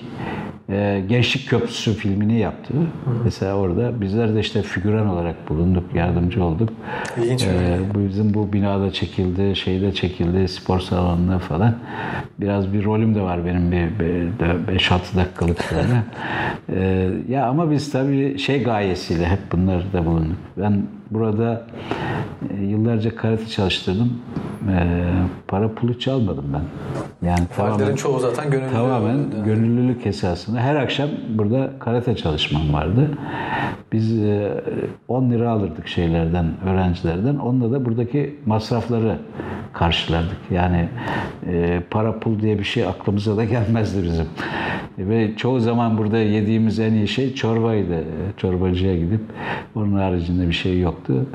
e, 0.70 1.02
Gençlik 1.08 1.48
Köprüsü 1.48 1.94
filmini 1.94 2.38
yaptı. 2.38 2.74
Mesela 3.24 3.54
orada 3.54 4.00
bizler 4.00 4.34
de 4.34 4.40
işte 4.40 4.62
figüran 4.62 5.08
olarak 5.08 5.48
bulunduk, 5.48 5.84
yardımcı 5.94 6.44
olduk. 6.44 6.68
İlginç 7.22 7.46
bir 7.46 7.48
E, 7.48 7.78
bu 7.94 8.08
bizim 8.08 8.34
bu 8.34 8.52
binada 8.52 8.92
çekildi, 8.92 9.56
şeyde 9.56 9.92
çekildi, 9.92 10.48
spor 10.48 10.80
salonunda 10.80 11.38
falan. 11.38 11.74
Biraz 12.40 12.72
bir 12.72 12.84
rolüm 12.84 13.14
de 13.14 13.20
var 13.20 13.46
benim 13.46 13.72
bir 13.72 13.78
5-6 13.78 15.16
dakikalık 15.16 15.64
böyle. 15.74 16.02
E, 16.80 17.10
ya 17.28 17.46
ama 17.46 17.70
biz 17.70 17.92
tabii 17.92 18.38
şey 18.38 18.62
gayesiyle 18.62 19.26
hep 19.26 19.38
bunları 19.52 19.92
da 19.92 20.06
bulunduk. 20.06 20.36
Ben 20.56 20.82
burada 21.10 21.66
e, 22.50 22.64
yıllarca 22.64 23.16
karate 23.16 23.46
çalıştırdım. 23.46 24.12
E, 24.68 25.04
para 25.48 25.74
pulu 25.74 25.98
çalmadım 25.98 26.44
ben. 26.52 26.62
Yani 27.28 27.46
Faalilerin 27.50 27.78
tamamen, 27.78 27.96
çoğu 27.96 28.18
zaten 28.18 28.50
gönüllü. 28.50 28.70
tamamen 28.72 29.14
oluyordu. 29.14 29.44
gönüllülük 29.44 30.06
esasında. 30.06 30.60
Her 30.60 30.76
akşam 30.76 31.08
burada 31.28 31.70
karate 31.78 32.16
çalışmam 32.16 32.72
vardı. 32.72 33.10
Biz 33.92 34.18
e, 34.18 34.52
10 35.08 35.30
lira 35.30 35.50
alırdık 35.50 35.88
şeylerden, 35.88 36.46
öğrencilerden. 36.66 37.36
Onunla 37.36 37.72
da 37.72 37.84
buradaki 37.84 38.36
masrafları 38.46 39.18
karşılardık. 39.72 40.38
Yani 40.50 40.88
e, 41.46 41.82
para 41.90 42.18
pul 42.20 42.40
diye 42.40 42.58
bir 42.58 42.64
şey 42.64 42.86
aklımıza 42.86 43.36
da 43.36 43.44
gelmezdi 43.44 44.02
bizim. 44.02 44.26
Ve 44.98 45.36
çoğu 45.36 45.60
zaman 45.60 45.98
burada 45.98 46.18
yediğimiz 46.18 46.78
en 46.78 46.92
iyi 46.92 47.08
şey 47.08 47.34
çorbaydı. 47.34 48.04
Çorbacıya 48.36 48.96
gidip 48.96 49.20
onun 49.74 49.92
haricinde 49.92 50.48
bir 50.48 50.52
şey 50.52 50.80
yoktu. 50.80 51.26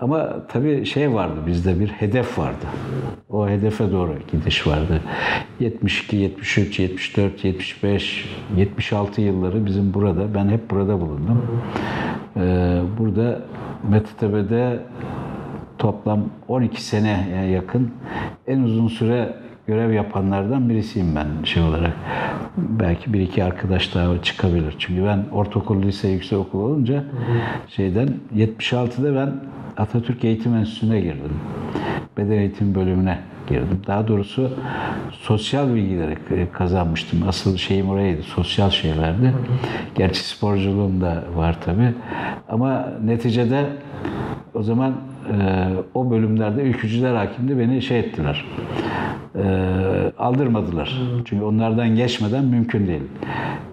Ama 0.00 0.28
tabii 0.48 0.86
şey 0.86 1.14
vardı 1.14 1.40
bizde 1.46 1.80
bir 1.80 1.88
hedef 1.88 2.38
vardı. 2.50 2.66
O 3.30 3.48
hedefe 3.48 3.92
doğru 3.92 4.14
gidiş 4.32 4.66
vardı. 4.66 5.00
72, 5.60 6.16
73, 6.16 6.78
74, 6.78 7.44
75, 7.44 8.28
76 8.56 9.20
yılları 9.20 9.66
bizim 9.66 9.94
burada. 9.94 10.34
Ben 10.34 10.48
hep 10.48 10.70
burada 10.70 11.00
bulundum. 11.00 11.62
Ee, 12.36 12.80
burada 12.98 13.40
Metetepe'de 13.90 14.80
toplam 15.78 16.24
12 16.48 16.82
seneye 16.82 17.46
yakın 17.50 17.90
en 18.46 18.60
uzun 18.60 18.88
süre 18.88 19.34
görev 19.70 19.92
yapanlardan 19.92 20.68
birisiyim 20.68 21.16
ben 21.16 21.44
şey 21.44 21.62
olarak. 21.62 21.92
Belki 22.56 23.12
bir 23.12 23.20
iki 23.20 23.44
arkadaş 23.44 23.94
daha 23.94 24.22
çıkabilir. 24.22 24.74
Çünkü 24.78 25.04
ben 25.04 25.24
ortaokul, 25.32 25.82
lise, 25.82 26.08
yüksekokul 26.08 26.58
olunca 26.58 27.04
şeyden 27.68 28.08
76'da 28.36 29.14
ben 29.14 29.34
Atatürk 29.76 30.24
Eğitim 30.24 30.54
Enstitüsü'ne 30.54 31.00
girdim. 31.00 31.32
Beden 32.16 32.30
eğitim 32.30 32.74
bölümüne 32.74 33.18
girdim. 33.48 33.82
Daha 33.86 34.08
doğrusu 34.08 34.50
sosyal 35.12 35.74
bilgileri 35.74 36.16
kazanmıştım. 36.52 37.28
Asıl 37.28 37.56
şeyim 37.56 37.88
oraydı. 37.88 38.22
Sosyal 38.22 38.70
şeylerdi. 38.70 39.32
Gerçi 39.94 40.28
sporculuğum 40.28 41.00
da 41.00 41.24
var 41.36 41.56
tabii. 41.64 41.94
Ama 42.48 42.88
neticede 43.04 43.66
o 44.54 44.62
zaman 44.62 44.94
e, 45.28 45.68
o 45.94 46.10
bölümlerde 46.10 46.62
ülkücüler 46.62 47.14
hakimdi 47.14 47.58
beni 47.58 47.82
şey 47.82 47.98
ettiler. 47.98 48.44
E, 49.34 49.44
aldırmadılar. 50.18 51.00
Çünkü 51.24 51.44
onlardan 51.44 51.96
geçmeden 51.96 52.44
mümkün 52.44 52.86
değil. 52.86 53.02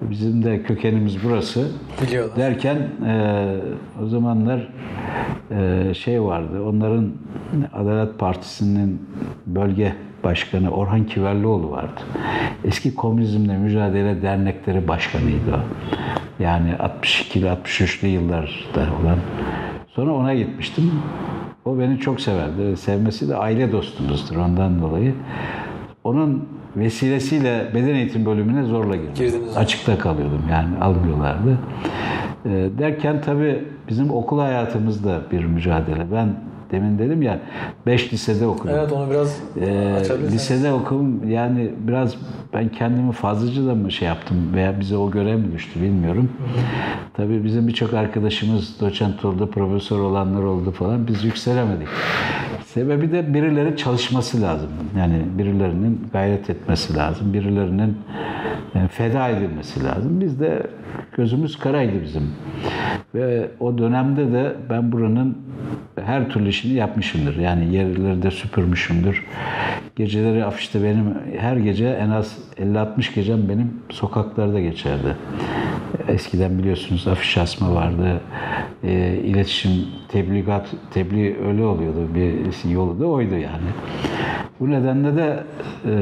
Bizim 0.01 0.43
de 0.43 0.63
kökenimiz 0.63 1.23
burası. 1.23 1.67
Biliyorlar. 2.01 2.37
Derken 2.37 2.77
e, 3.07 3.45
o 4.03 4.07
zamanlar 4.07 4.67
e, 5.51 5.93
şey 5.93 6.21
vardı. 6.21 6.63
Onların 6.63 7.11
Adalet 7.73 8.19
Partisi'nin 8.19 9.01
bölge 9.45 9.93
başkanı 10.23 10.71
Orhan 10.71 11.05
Kiverlioğlu 11.05 11.71
vardı. 11.71 12.01
Eski 12.63 12.95
Komünizmle 12.95 13.57
Mücadele 13.57 14.21
Dernekleri 14.21 14.87
Başkanıydı 14.87 15.53
o. 15.53 15.59
Yani 16.43 16.71
62'li 16.71 17.45
63'lü 17.45 18.07
yıllarda 18.07 18.87
olan. 19.01 19.17
Sonra 19.97 20.13
ona 20.13 20.33
gitmiştim. 20.33 20.91
O 21.65 21.79
beni 21.79 21.99
çok 21.99 22.21
severdi. 22.21 22.77
Sevmesi 22.77 23.29
de 23.29 23.35
aile 23.35 23.71
dostumuzdur 23.71 24.35
ondan 24.35 24.81
dolayı. 24.81 25.13
Onun 26.03 26.47
vesilesiyle 26.75 27.71
beden 27.75 27.95
eğitim 27.95 28.25
bölümüne 28.25 28.63
zorla 28.63 28.95
girdim. 28.95 29.13
Girdiniz. 29.15 29.57
Açıkta 29.57 29.97
kalıyordum 29.97 30.41
yani 30.51 30.77
almıyorlardı. 30.81 31.57
E, 32.45 32.49
derken 32.79 33.21
tabii 33.21 33.63
bizim 33.89 34.11
okul 34.11 34.39
hayatımızda 34.39 35.21
bir 35.31 35.45
mücadele. 35.45 36.11
Ben 36.11 36.35
demin 36.71 36.99
dedim 36.99 37.21
ya 37.21 37.39
5 37.85 38.13
lisede 38.13 38.47
okudum. 38.47 38.75
Evet 38.77 38.91
onu 38.91 39.09
biraz 39.09 39.41
Ee, 39.61 40.03
lisede 40.31 40.71
okum 40.71 41.29
yani 41.29 41.71
biraz 41.87 42.15
ben 42.53 42.69
kendimi 42.69 43.11
fazlaca 43.11 43.67
da 43.67 43.75
mı 43.75 43.91
şey 43.91 44.07
yaptım 44.07 44.37
veya 44.55 44.79
bize 44.79 44.97
o 44.97 45.11
görev 45.11 45.37
mi 45.37 45.53
düştü 45.53 45.81
bilmiyorum. 45.81 46.29
Tabii 47.13 47.43
bizim 47.43 47.67
birçok 47.67 47.93
arkadaşımız 47.93 48.81
doçent 48.81 49.25
oldu, 49.25 49.51
profesör 49.51 49.99
olanlar 49.99 50.43
oldu 50.43 50.71
falan. 50.71 51.07
Biz 51.07 51.23
yükselemedik. 51.23 51.87
Sebebi 52.65 53.11
de 53.11 53.33
birileri 53.33 53.77
çalışması 53.77 54.41
lazım. 54.41 54.69
Yani 54.97 55.21
birilerinin 55.37 56.07
gayret 56.13 56.49
etmesi 56.49 56.95
lazım. 56.95 57.33
Birilerinin 57.33 57.97
yani 58.75 58.87
feda 58.87 59.29
edilmesi 59.29 59.83
lazım. 59.83 60.21
Biz 60.21 60.39
de 60.39 60.63
gözümüz 61.17 61.59
karaydı 61.59 62.03
bizim. 62.03 62.23
Ve 63.15 63.47
o 63.59 63.77
dönemde 63.77 64.31
de 64.31 64.55
ben 64.69 64.91
buranın 64.91 65.37
her 66.05 66.29
türlü 66.29 66.49
işini 66.57 66.73
yapmışımdır. 66.73 67.35
Yani 67.35 67.75
yerleri 67.75 68.21
de 68.21 68.31
süpürmüşümdür. 68.31 69.25
Geceleri 69.95 70.45
afişte 70.45 70.83
benim 70.83 71.17
her 71.39 71.57
gece 71.57 71.87
en 71.87 72.09
az 72.09 72.37
50-60 72.57 73.15
gecem 73.15 73.49
benim 73.49 73.73
sokaklarda 73.89 74.59
geçerdi. 74.59 75.15
Eskiden 76.07 76.57
biliyorsunuz 76.57 77.07
afiş 77.07 77.37
asma 77.37 77.75
vardı. 77.75 78.21
E, 78.83 79.17
iletişim, 79.23 79.71
tebligat, 80.07 80.67
tebliğ 80.93 81.35
öyle 81.47 81.63
oluyordu. 81.63 82.07
Bir 82.15 82.69
yolu 82.69 82.99
da 82.99 83.05
oydu 83.05 83.35
yani. 83.35 83.69
Bu 84.59 84.71
nedenle 84.71 85.15
de 85.15 85.43
e, 85.85 85.93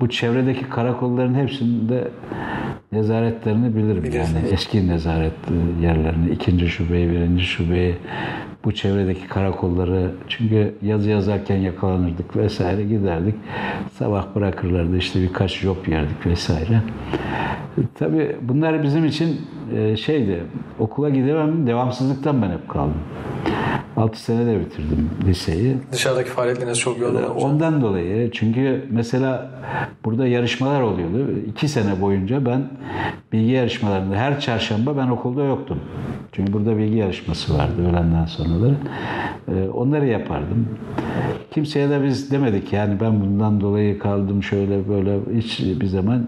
bu 0.00 0.08
çevredeki 0.08 0.68
karakolların 0.68 1.34
hepsinde 1.34 2.08
nezaretlerini 2.92 3.76
bilirim. 3.76 4.02
Biliyorsunuz. 4.02 4.42
Yani 4.42 4.52
eski 4.52 4.88
nezaret 4.88 5.32
yerlerini, 5.82 6.30
ikinci 6.30 6.68
şubeyi, 6.68 7.10
birinci 7.10 7.44
şubeyi, 7.44 7.94
bu 8.64 8.72
çevredeki 8.72 9.28
karakolları 9.28 10.10
çünkü 10.28 10.74
yazı 10.82 11.10
yazarken 11.10 11.56
yakalanırdık 11.56 12.36
vesaire 12.36 12.82
giderdik. 12.82 13.34
Sabah 13.92 14.34
bırakırlardı 14.34 14.96
işte 14.98 15.22
birkaç 15.22 15.58
job 15.58 15.88
yerdik 15.88 16.26
vesaire. 16.26 16.82
Tabii 17.94 18.36
bunlar 18.42 18.82
bizim 18.82 19.04
için 19.04 19.40
e, 19.76 19.96
şeydi, 19.96 20.40
okula 20.78 21.10
gidemem, 21.10 21.66
devamsızlıktan 21.66 22.42
ben 22.42 22.50
hep 22.50 22.68
kaldım. 22.68 23.00
6 23.96 24.20
sene 24.22 24.46
de 24.46 24.60
bitirdim 24.60 25.10
liseyi. 25.26 25.76
Dışarıdaki 25.92 26.30
faaliyetleriniz 26.30 26.78
çok 26.78 26.98
yoğun 26.98 27.14
olunca. 27.14 27.28
Ondan 27.32 27.82
dolayı 27.82 28.30
çünkü 28.30 28.86
mesela 28.90 29.50
burada 30.04 30.26
yarışmalar 30.26 30.80
oluyordu. 30.80 31.30
İki 31.48 31.68
sene 31.68 32.00
boyunca 32.00 32.46
ben 32.46 32.62
bilgi 33.32 33.50
yarışmalarında 33.50 34.16
her 34.16 34.40
çarşamba 34.40 34.96
ben 34.96 35.08
okulda 35.08 35.44
yoktum. 35.44 35.80
Çünkü 36.32 36.52
burada 36.52 36.76
bilgi 36.78 36.96
yarışması 36.96 37.58
vardı 37.58 37.88
öğlenden 37.90 38.24
sonraları. 38.24 38.74
Ee, 39.48 39.68
Onları 39.68 40.06
yapardım. 40.06 40.68
Kimseye 41.50 41.90
de 41.90 42.04
biz 42.04 42.30
demedik 42.30 42.72
yani 42.72 43.00
ben 43.00 43.20
bundan 43.20 43.60
dolayı 43.60 43.98
kaldım 43.98 44.42
şöyle 44.42 44.88
böyle 44.88 45.18
hiç 45.34 45.60
bir 45.60 45.86
zaman 45.86 46.26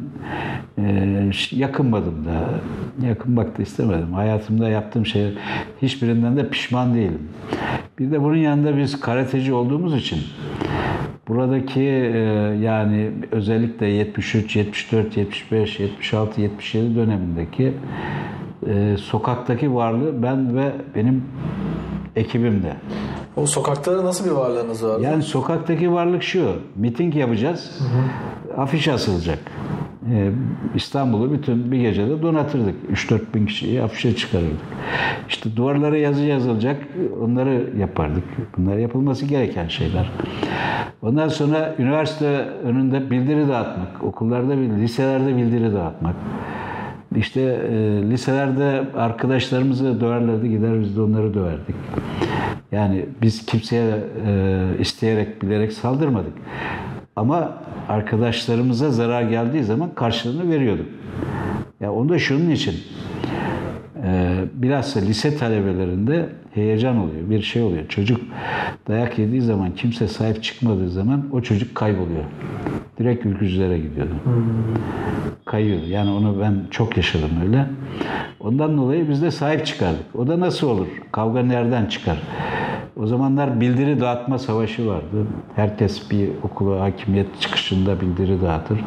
e, 0.79 1.31
yakınmadım 1.51 2.25
da. 2.25 2.49
Yakınmak 3.07 3.59
da 3.59 3.63
istemedim. 3.63 4.13
Hayatımda 4.13 4.69
yaptığım 4.69 5.07
şey 5.07 5.35
hiçbirinden 5.83 6.37
de 6.37 6.49
pişman 6.49 6.95
değilim. 6.95 7.29
Bir 7.99 8.11
de 8.11 8.23
bunun 8.23 8.37
yanında 8.37 8.77
biz 8.77 9.01
karateci 9.01 9.53
olduğumuz 9.53 9.97
için 9.97 10.19
buradaki 11.29 11.81
e, 11.81 12.19
yani 12.63 13.11
özellikle 13.33 13.87
73, 13.87 14.57
74, 14.57 15.17
75, 15.17 15.81
76, 15.81 16.41
77 16.41 16.97
dönemindeki 16.97 17.73
e, 18.67 18.97
sokaktaki 18.97 19.75
varlığı 19.75 20.23
ben 20.23 20.57
ve 20.57 20.73
benim 20.95 21.25
ekibimde. 22.17 22.77
O 23.37 23.47
sokakta 23.47 24.05
nasıl 24.05 24.25
bir 24.25 24.31
varlığınız 24.31 24.85
vardı? 24.85 25.03
Yani 25.03 25.23
sokaktaki 25.23 25.93
varlık 25.93 26.23
şu, 26.23 26.53
miting 26.77 27.17
yapacağız, 27.17 27.83
afiş 28.57 28.89
asılacak. 28.89 29.39
Ee, 30.13 30.31
İstanbul'u 30.75 31.33
bütün 31.33 31.73
bir 31.73 31.81
gecede 31.81 32.23
donatırdık. 32.23 32.75
3-4 32.93 33.21
bin 33.35 33.47
kişiyi 33.47 33.83
afişe 33.83 34.17
çıkarırdık. 34.17 34.61
İşte 35.29 35.57
duvarlara 35.57 35.97
yazı 35.97 36.25
yazılacak, 36.25 36.83
onları 37.23 37.71
yapardık. 37.79 38.25
Bunlar 38.57 38.77
yapılması 38.77 39.27
gereken 39.27 39.69
şeyler. 39.69 40.11
Ondan 41.03 41.29
sonra 41.29 41.75
üniversite 41.79 42.27
önünde 42.65 43.11
bildiri 43.11 43.49
dağıtmak, 43.49 44.05
okullarda, 44.05 44.53
liselerde 44.53 45.37
bildiri 45.37 45.73
dağıtmak. 45.73 46.15
İşte 47.17 47.41
e, 47.41 47.75
liselerde 48.11 48.85
arkadaşlarımızı 48.97 50.01
döverlerdi, 50.01 50.51
gider 50.51 50.81
biz 50.81 50.97
de 50.97 51.01
onları 51.01 51.35
döverdik. 51.35 51.77
Yani 52.73 53.07
biz 53.23 53.47
kimseye 53.47 53.97
e, 54.27 54.63
isteyerek, 54.79 55.43
bilerek 55.43 55.73
saldırmadık. 55.73 56.33
Ama 57.17 57.55
arkadaşlarımıza 57.89 58.91
zarar 58.91 59.23
geldiği 59.23 59.65
zaman 59.65 59.95
karşılığını 59.95 60.51
veriyorduk. 60.51 60.87
Ya 61.81 61.93
onu 61.93 62.09
da 62.09 62.19
şunun 62.19 62.51
için. 62.51 62.75
E, 64.05 64.35
bilhassa 64.55 65.01
lise 65.01 65.37
talebelerinde 65.37 66.29
heyecan 66.55 66.97
oluyor, 66.97 67.31
bir 67.31 67.43
şey 67.43 67.63
oluyor. 67.63 67.89
Çocuk 67.89 68.21
dayak 68.89 69.19
yediği 69.19 69.41
zaman, 69.41 69.75
kimse 69.75 70.09
sahip 70.09 70.43
çıkmadığı 70.43 70.91
zaman 70.91 71.25
o 71.33 71.41
çocuk 71.41 71.75
kayboluyor. 71.75 72.25
Direkt 72.99 73.27
ülkücülere 73.27 73.79
gidiyordu. 73.79 74.15
Kayıyordu. 75.45 75.87
Yani 75.89 76.11
onu 76.11 76.41
ben 76.41 76.55
çok 76.71 76.97
yaşadım 76.97 77.31
öyle. 77.47 77.67
Ondan 78.41 78.79
dolayı 78.79 79.09
biz 79.09 79.23
de 79.23 79.31
sahip 79.31 79.67
çıkardık. 79.67 80.07
O 80.15 80.27
da 80.27 80.41
nasıl 80.41 80.69
olur? 80.69 80.87
Kavga 81.13 81.43
nereden 81.43 81.87
çıkar? 81.87 82.19
O 82.97 83.07
zamanlar 83.07 83.61
bildiri 83.61 84.01
dağıtma 84.01 84.39
savaşı 84.39 84.87
vardı. 84.87 85.27
Herkes 85.57 86.11
bir 86.11 86.31
okula 86.43 86.81
hakimiyet 86.81 87.41
çıkışında 87.41 88.01
bildiri 88.01 88.43
dağıtır. 88.43 88.81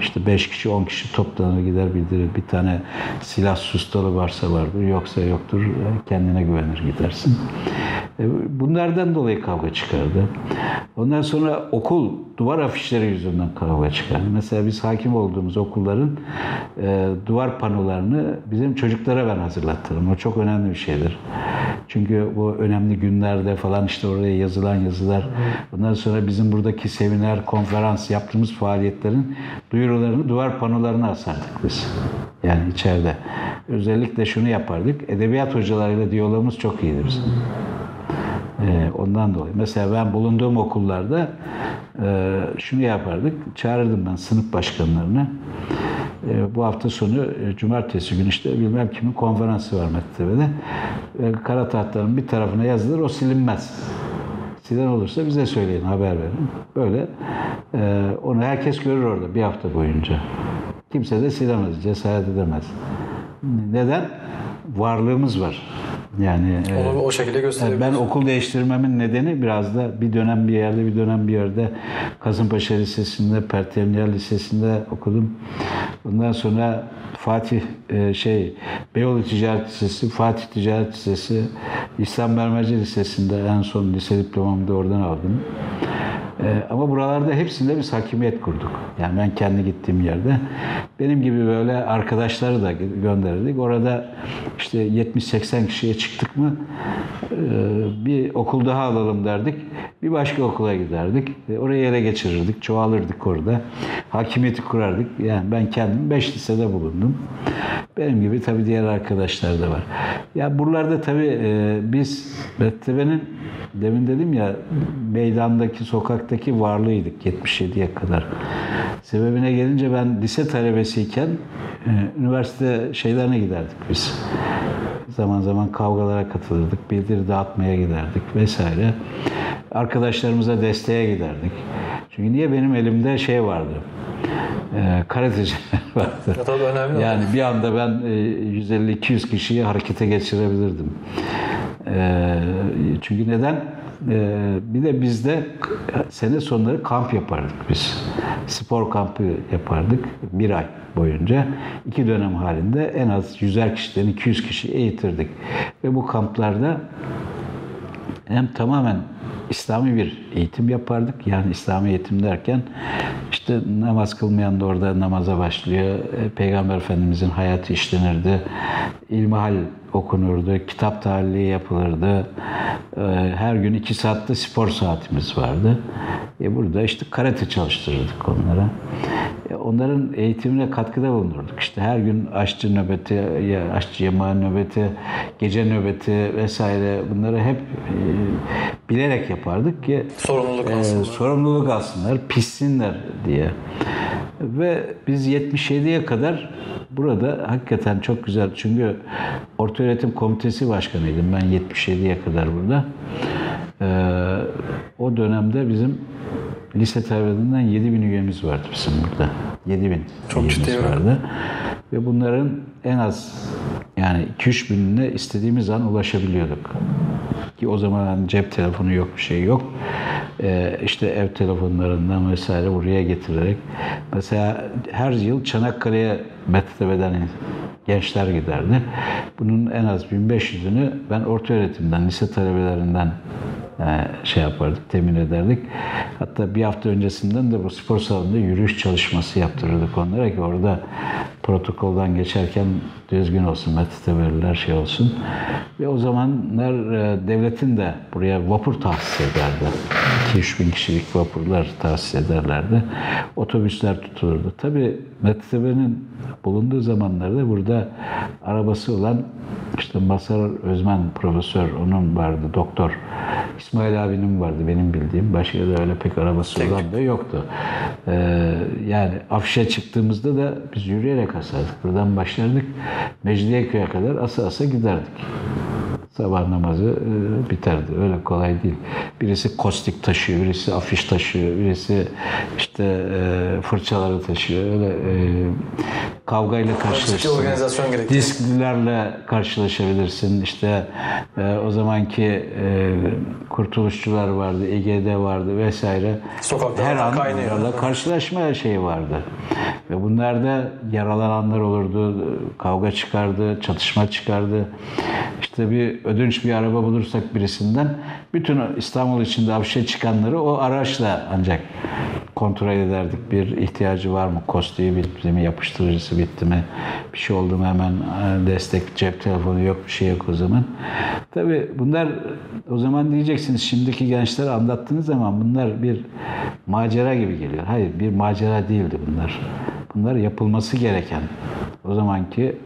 İşte 0.00 0.26
5 0.26 0.48
kişi 0.48 0.68
10 0.68 0.84
kişi 0.84 1.12
toplanır 1.12 1.64
gider 1.64 1.94
bildirir. 1.94 2.34
Bir 2.36 2.46
tane 2.46 2.82
silah 3.20 3.56
sustalı 3.56 4.16
varsa 4.16 4.52
vardır 4.52 4.82
yoksa 4.82 5.20
yoktur. 5.20 5.66
Kendine 6.08 6.42
güvenir 6.42 6.82
gidersin. 6.92 7.36
E, 8.20 8.24
bunlardan 8.60 9.14
dolayı 9.14 9.42
kavga 9.42 9.72
çıkardı. 9.72 10.28
Ondan 10.96 11.22
sonra 11.22 11.68
okul 11.72 12.12
duvar 12.36 12.58
afişleri 12.58 13.06
yüzünden 13.06 13.48
kavga 13.54 13.90
çıkardı. 13.90 14.24
Mesela 14.32 14.66
biz 14.66 14.84
hakim 14.84 15.16
olduğumuz 15.16 15.56
okulların 15.56 16.10
e, 16.82 17.08
duvar 17.26 17.58
panolarını 17.58 18.38
bizim 18.50 18.74
çocuklara 18.74 19.26
ben 19.26 19.36
hazırlattırdım. 19.36 20.10
O 20.10 20.16
çok 20.16 20.36
önemli 20.36 20.70
bir 20.70 20.74
şeydir. 20.74 21.18
Çünkü 21.88 22.28
bu 22.36 22.52
önemli 22.52 22.96
günlerde 22.96 23.56
falan 23.56 23.86
işte 23.86 24.06
oraya 24.06 24.36
yazılan 24.36 24.76
yazılar. 24.76 25.28
Ondan 25.76 25.94
sonra 25.94 26.26
bizim 26.26 26.52
buradaki 26.52 26.88
seminer, 26.88 27.44
konferans 27.44 28.10
yaptığımız 28.10 28.52
faaliyetlerin 28.52 29.36
duyurularını 29.72 30.28
duvar 30.28 30.58
panolarına 30.58 31.10
asardık 31.10 31.64
biz. 31.64 31.94
Yani 32.42 32.70
içeride. 32.72 33.16
Özellikle 33.68 34.26
şunu 34.26 34.48
yapardık. 34.48 35.10
Edebiyat 35.10 35.54
hocalarıyla 35.54 36.10
diyalogumuz 36.10 36.58
çok 36.58 36.82
iyiydi 36.82 37.02
bizim. 37.06 37.22
Ee, 38.64 38.90
ondan 38.98 39.34
dolayı. 39.34 39.52
Mesela 39.56 39.92
ben 39.92 40.12
bulunduğum 40.12 40.56
okullarda 40.56 41.28
e, 42.02 42.40
şunu 42.58 42.82
yapardık. 42.82 43.56
Çağırırdım 43.56 44.06
ben 44.10 44.16
sınıf 44.16 44.52
başkanlarını. 44.52 45.26
E, 46.30 46.54
bu 46.54 46.64
hafta 46.64 46.90
sonu 46.90 47.24
e, 47.24 47.56
cumartesi 47.56 48.16
günü 48.16 48.28
işte 48.28 48.52
bilmem 48.52 48.90
kimin 48.90 49.12
konferansı 49.12 49.78
var 49.78 49.86
Mettepe'de. 49.90 50.48
E, 51.26 51.32
kara 51.32 51.68
tahtanın 51.68 52.16
bir 52.16 52.26
tarafına 52.26 52.64
yazılır 52.64 52.98
o 52.98 53.08
silinmez. 53.08 53.80
Silen 54.62 54.86
olursa 54.86 55.26
bize 55.26 55.46
söyleyin, 55.46 55.84
haber 55.84 56.18
verin. 56.18 56.48
Böyle 56.76 57.06
e, 57.74 58.10
onu 58.22 58.42
herkes 58.42 58.80
görür 58.80 59.04
orada 59.04 59.34
bir 59.34 59.42
hafta 59.42 59.74
boyunca. 59.74 60.20
Kimse 60.92 61.22
de 61.22 61.30
silemez, 61.30 61.82
cesaret 61.82 62.28
edemez. 62.28 62.64
Neden? 63.72 64.08
Varlığımız 64.76 65.40
var. 65.40 65.62
Yani 66.22 66.62
e, 66.70 66.88
Onu 66.90 67.02
o 67.02 67.10
şekilde 67.10 67.40
gösterebiliriz. 67.40 67.80
ben 67.80 67.94
okul 67.94 68.26
değiştirmemin 68.26 68.98
nedeni 68.98 69.42
biraz 69.42 69.76
da 69.76 70.00
bir 70.00 70.12
dönem 70.12 70.48
bir 70.48 70.52
yerde 70.52 70.86
bir 70.86 70.96
dönem 70.96 71.28
bir 71.28 71.32
yerde 71.32 71.70
Kasımpaşa 72.20 72.74
Lisesi'nde, 72.74 73.46
Pertemniyel 73.46 74.12
Lisesi'nde 74.12 74.82
okudum. 74.90 75.34
Ondan 76.08 76.32
sonra 76.32 76.88
Fatih 77.18 77.60
e, 77.90 78.14
şey 78.14 78.54
Beyoğlu 78.94 79.22
Ticaret 79.22 79.66
Lisesi, 79.66 80.08
Fatih 80.08 80.44
Ticaret 80.44 80.92
Lisesi, 80.92 81.42
İslam 81.98 82.32
Mermerci 82.32 82.80
Lisesi'nde 82.80 83.46
en 83.48 83.62
son 83.62 83.92
lise 83.92 84.18
diplomamı 84.18 84.68
da 84.68 84.72
oradan 84.72 85.00
aldım. 85.00 85.40
Ee, 86.42 86.66
ama 86.70 86.90
buralarda 86.90 87.32
hepsinde 87.32 87.78
biz 87.78 87.92
hakimiyet 87.92 88.40
kurduk. 88.40 88.70
Yani 89.00 89.18
ben 89.18 89.34
kendi 89.34 89.64
gittiğim 89.64 90.04
yerde. 90.04 90.36
Benim 91.00 91.22
gibi 91.22 91.46
böyle 91.46 91.72
arkadaşları 91.84 92.62
da 92.62 92.72
gönderirdik. 92.72 93.58
Orada 93.58 94.06
işte 94.58 94.86
70-80 94.88 95.66
kişiye 95.66 95.94
çıktık 95.94 96.36
mı 96.36 96.56
e, 97.32 97.36
bir 98.04 98.34
okul 98.34 98.66
daha 98.66 98.82
alalım 98.82 99.24
derdik. 99.24 99.54
Bir 100.02 100.12
başka 100.12 100.42
okula 100.42 100.74
giderdik. 100.74 101.28
E, 101.48 101.58
Orayı 101.58 101.84
ele 101.86 102.00
geçirirdik. 102.00 102.62
Çoğalırdık 102.62 103.26
orada. 103.26 103.60
Hakimiyeti 104.10 104.62
kurardık. 104.62 105.20
Yani 105.20 105.52
ben 105.52 105.70
kendim 105.70 106.10
5 106.10 106.34
lisede 106.36 106.72
bulundum. 106.72 107.16
Benim 107.96 108.20
gibi 108.22 108.40
tabii 108.40 108.66
diğer 108.66 108.84
arkadaşlar 108.84 109.60
da 109.60 109.70
var. 109.70 109.82
Ya 110.34 110.58
buralarda 110.58 111.00
tabii 111.00 111.38
e, 111.42 111.78
biz 111.82 112.34
Bettebe'nin 112.60 113.24
demin 113.74 114.06
dedim 114.06 114.32
ya 114.32 114.56
meydandaki, 115.12 115.84
sokaktaki 116.24 116.60
varlığıydık 116.60 117.26
77'ye 117.26 117.94
kadar. 117.94 118.24
Sebebine 119.02 119.52
gelince 119.52 119.92
ben 119.92 120.22
lise 120.22 120.48
talebesiyken 120.48 121.28
e, 121.86 121.90
üniversite 122.20 122.94
şeylerine 122.94 123.38
giderdik 123.38 123.76
biz. 123.90 124.20
Zaman 125.08 125.40
zaman 125.40 125.72
kavgalara 125.72 126.28
katılırdık, 126.28 126.90
bildiri 126.90 127.28
dağıtmaya 127.28 127.76
giderdik 127.76 128.22
vesaire. 128.36 128.94
Arkadaşlarımıza 129.72 130.60
desteğe 130.62 131.14
giderdik. 131.14 131.52
Çünkü 132.10 132.32
niye 132.32 132.52
benim 132.52 132.74
elimde 132.74 133.18
şey 133.18 133.42
vardı, 133.42 133.74
e, 134.76 135.04
karateciler 135.08 135.60
vardı. 135.96 136.38
Ya 136.38 136.44
tabii 136.44 136.62
önemli. 136.62 137.02
Yani 137.02 137.24
bir 137.34 137.40
anda 137.40 137.76
ben 137.76 138.06
e, 138.06 138.10
150-200 138.10 139.30
kişiyi 139.30 139.62
harekete 139.62 140.06
geçirebilirdim. 140.06 140.92
E, 141.86 142.38
çünkü 143.02 143.30
neden? 143.30 143.83
E, 144.10 144.58
bir 144.62 144.82
de 144.82 145.02
bizde 145.02 145.46
sene 146.08 146.40
sonları 146.40 146.82
kamp 146.82 147.14
yapardık 147.14 147.70
biz. 147.70 148.04
Spor 148.46 148.90
kampı 148.90 149.22
yapardık 149.52 150.04
bir 150.32 150.50
ay 150.50 150.66
boyunca. 150.96 151.46
iki 151.86 152.06
dönem 152.06 152.34
halinde 152.34 152.84
en 152.84 153.08
az 153.08 153.42
100'er 153.42 153.74
kişiden 153.74 154.06
200 154.08 154.42
kişi 154.42 154.72
eğitirdik. 154.72 155.28
Ve 155.84 155.94
bu 155.94 156.06
kamplarda 156.06 156.80
hem 158.24 158.46
tamamen 158.46 158.96
İslami 159.50 159.96
bir 159.96 160.26
eğitim 160.34 160.68
yapardık. 160.68 161.26
Yani 161.26 161.50
İslami 161.50 161.88
eğitim 161.88 162.22
derken 162.22 162.62
işte 163.32 163.60
namaz 163.80 164.14
kılmayan 164.14 164.60
da 164.60 164.64
orada 164.64 165.00
namaza 165.00 165.38
başlıyor. 165.38 165.98
Peygamber 166.36 166.76
Efendimizin 166.76 167.30
hayatı 167.30 167.72
işlenirdi. 167.72 168.42
İlmihal 169.10 169.54
okunurdu. 169.94 170.66
Kitap 170.66 171.02
tahlili 171.02 171.42
yapılırdı. 171.42 172.26
E, 172.96 173.00
Her 173.36 173.54
gün 173.54 173.74
iki 173.74 173.94
saatte 173.94 174.34
spor 174.34 174.68
saatimiz 174.68 175.38
vardı. 175.38 175.78
E 176.40 176.56
burada 176.56 176.82
işte 176.82 177.06
karate 177.10 177.48
çalıştırırdık 177.48 178.28
onlara. 178.28 178.68
E, 179.50 179.54
Onların 179.54 180.12
eğitimine 180.16 180.70
katkıda 180.70 181.08
bulunurduk. 181.12 181.60
İşte 181.60 181.80
her 181.80 181.98
gün 181.98 182.26
aşçı 182.34 182.74
nöbeti, 182.74 183.22
aşçı 183.74 184.04
yemeği 184.04 184.34
nöbeti, 184.34 184.84
gece 185.38 185.64
nöbeti 185.64 186.36
vesaire 186.36 187.00
bunları 187.14 187.38
hep 187.38 187.56
e, 187.56 187.94
bilerek 188.90 189.30
yapardık 189.30 189.84
ki 189.84 190.06
Sorumluluk 190.16 190.70
e, 190.70 190.74
aslında. 190.74 191.04
sorumluluk 191.04 191.68
alsınlar, 191.70 192.18
pişsinler 192.28 192.94
diye. 193.26 193.50
Ve 194.40 194.94
biz 195.06 195.28
77'ye 195.28 196.04
kadar 196.04 196.50
burada 196.90 197.44
hakikaten 197.46 197.98
çok 198.00 198.24
güzel. 198.24 198.50
Çünkü 198.54 198.96
Ortaöğretim 199.84 200.10
Komitesi 200.10 200.68
Başkanıydım 200.68 201.32
ben 201.32 201.40
77'ye 201.40 202.18
kadar 202.24 202.48
burada. 202.54 202.84
E, 203.80 203.88
o 204.98 205.16
dönemde 205.16 205.68
bizim 205.68 205.98
lise 206.76 207.02
talebelerinden 207.02 207.60
7 207.60 207.92
bin 207.92 208.02
üyemiz 208.02 208.44
vardı 208.44 208.62
bizim 208.72 208.92
burada. 209.02 209.30
7 209.66 209.90
bin 209.90 210.04
Çok 210.28 210.50
ciddi 210.50 210.84
vardı. 210.84 211.18
Ve 211.92 212.06
bunların 212.06 212.50
en 212.84 212.98
az 212.98 213.48
yani 213.96 214.26
2-3 214.38 214.70
binine 214.70 215.08
istediğimiz 215.08 215.70
an 215.70 215.92
ulaşabiliyorduk. 215.92 216.72
Ki 217.56 217.68
o 217.68 217.78
zaman 217.78 218.06
hani 218.06 218.28
cep 218.28 218.52
telefonu 218.52 218.92
yok, 218.92 219.08
bir 219.16 219.22
şey 219.22 219.42
yok. 219.42 219.72
Ee, 220.42 220.80
işte 220.84 221.06
ev 221.06 221.28
telefonlarından 221.28 222.30
vesaire 222.30 222.72
buraya 222.72 223.02
getirerek. 223.02 223.56
Mesela 224.14 224.64
her 224.92 225.12
yıl 225.12 225.44
Çanakkale'ye 225.44 226.20
Mettepe'den 226.48 227.28
gençler 227.86 228.26
giderdi. 228.26 228.82
Bunun 229.38 229.70
en 229.70 229.84
az 229.84 230.04
1500'ünü 230.04 230.92
ben 231.10 231.20
orta 231.20 231.54
öğretimden, 231.54 232.06
lise 232.06 232.30
talebelerinden 232.30 233.12
e, 233.80 234.08
şey 234.24 234.42
yapardık, 234.42 234.90
temin 234.90 235.14
ederdik. 235.14 235.58
Hatta 236.18 236.54
bir 236.54 236.62
hafta 236.62 236.88
öncesinden 236.88 237.52
de 237.52 237.64
bu 237.64 237.70
spor 237.70 237.98
salonunda 237.98 238.38
yürüyüş 238.38 238.78
çalışması 238.78 239.38
yaptırırdık 239.38 239.98
onlara 239.98 240.34
ki 240.34 240.40
orada 240.40 240.80
protokoldan 241.42 242.14
geçerken 242.14 242.66
düzgün 243.10 243.44
olsun, 243.44 243.74
metotebeliler 243.74 244.54
şey 244.54 244.74
olsun. 244.74 245.14
Ve 245.80 245.88
o 245.88 245.98
zamanlar 245.98 246.92
e, 246.92 247.28
devletin 247.28 247.76
de 247.76 247.94
buraya 248.14 248.50
vapur 248.50 248.74
tahsis 248.74 249.20
ederdi. 249.20 249.76
2-3 250.34 250.60
bin 250.60 250.70
kişilik 250.70 251.16
vapurlar 251.16 251.70
tahsis 251.80 252.14
ederlerdi. 252.14 252.82
Otobüsler 253.36 254.00
tutulurdu. 254.00 254.52
Tabii 254.58 255.00
Mettepe'nin 255.22 256.08
bulunduğu 256.44 256.80
zamanlarda 256.80 257.48
burada 257.48 257.88
arabası 258.44 258.94
olan 258.94 259.22
işte 259.78 259.98
Masar 259.98 260.62
Özmen 260.62 261.00
profesör, 261.14 261.68
onun 261.72 262.16
vardı, 262.16 262.40
doktor. 262.54 262.98
İsmail 263.58 264.04
abinin 264.04 264.40
vardı 264.40 264.58
benim 264.68 264.94
bildiğim. 264.94 265.32
Başka 265.32 265.58
da 265.58 265.82
öyle 265.82 265.94
pek 265.94 266.18
arabası 266.18 266.64
olan 266.68 266.92
da 266.92 267.00
yoktu. 267.00 267.46
Ee, 268.08 268.54
yani 268.86 269.12
afişe 269.30 269.68
çıktığımızda 269.68 270.36
da 270.36 270.54
biz 270.74 270.86
yürüyerek 270.86 271.34
asardık. 271.34 271.84
Buradan 271.84 272.16
başlardık. 272.16 272.64
Mecidiyeköy'e 273.24 273.84
kadar 273.84 274.16
asa 274.16 274.46
asa 274.46 274.64
giderdik. 274.64 275.12
Sabah 276.16 276.48
namazı 276.48 276.84
e, 276.84 277.50
biterdi. 277.50 277.92
Öyle 278.02 278.24
kolay 278.24 278.62
değil. 278.62 278.74
Birisi 279.20 279.56
kostik 279.56 280.02
taşıyor, 280.02 280.42
birisi 280.42 280.74
afiş 280.74 281.04
taşıyor, 281.04 281.56
birisi 281.56 282.08
işte 282.58 282.84
e, 282.84 283.60
fırçaları 283.62 284.22
taşıyor. 284.22 284.64
Öyle 284.64 284.86
e, 284.86 285.14
kavgayla 286.26 286.78
karşılaşırsın. 286.78 287.38
organizasyon 287.38 287.90
gerektiriyor. 287.90 288.22
Disklilerle 288.22 289.10
karşılaşabilirsin. 289.26 290.42
İşte 290.42 290.86
e, 291.38 291.56
o 291.66 291.70
zamanki 291.70 292.22
e, 292.22 292.94
kurtuluşçular 293.50 294.28
vardı, 294.28 294.66
EGD 294.66 295.16
vardı 295.16 295.58
vesaire. 295.58 296.18
Sokaklar 296.40 296.86
Her 296.86 296.96
an 296.96 297.14
kaynıyor. 297.14 297.76
karşılaşma 297.76 298.54
şeyi 298.54 298.82
vardı. 298.82 299.22
Ve 299.90 300.02
bunlarda 300.02 300.72
yaralananlar 300.92 301.60
olurdu, 301.60 302.38
kavga 302.58 302.90
çıkardı, 302.90 303.60
çatışma 303.60 304.10
çıkardı. 304.10 304.68
İşte 305.40 305.70
bir 305.70 306.04
ödünç 306.04 306.44
bir 306.44 306.54
araba 306.54 306.82
bulursak 306.82 307.34
birisinden 307.34 307.88
bütün 308.34 308.60
İstanbul 308.76 309.20
içinde 309.20 309.52
hapşe 309.52 309.86
çıkanları 309.86 310.40
o 310.40 310.58
araçla 310.58 311.28
ancak 311.38 311.60
kontrol 312.34 312.72
ederdik. 312.72 313.30
Bir 313.32 313.56
ihtiyacı 313.56 314.12
var 314.12 314.26
mı? 314.26 314.42
Kostiği 314.46 314.96
bitti 314.96 315.32
mi? 315.32 315.42
Yapıştırıcısı 316.14 316.18
bitti 316.18 316.44
mi? 316.44 316.64
Bir 317.12 317.18
şey 317.18 317.36
oldu 317.36 317.58
mu 317.58 317.66
hemen 317.66 317.92
e, 317.92 318.46
destek 318.46 318.96
cep 318.96 319.22
telefonu 319.22 319.60
yok 319.60 319.76
bir 319.86 319.92
şey 319.92 320.08
yok 320.08 320.26
o 320.28 320.34
zaman. 320.34 320.64
Tabii 321.34 321.70
bunlar 321.78 322.08
o 322.70 322.78
zaman 322.78 323.12
diyeceksiniz 323.12 323.62
şimdiki 323.62 324.06
gençlere 324.06 324.50
anlattığınız 324.50 325.06
zaman 325.06 325.40
bunlar 325.40 325.82
bir 325.82 326.04
macera 326.66 327.14
gibi 327.14 327.38
geliyor. 327.38 327.64
Hayır 327.66 327.90
bir 328.00 328.10
macera 328.10 328.68
değildi 328.68 328.98
bunlar. 329.06 329.40
Bunlar 329.94 330.14
yapılması 330.14 330.76
gereken 330.76 331.22
o 331.88 331.94
zamanki 331.94 332.56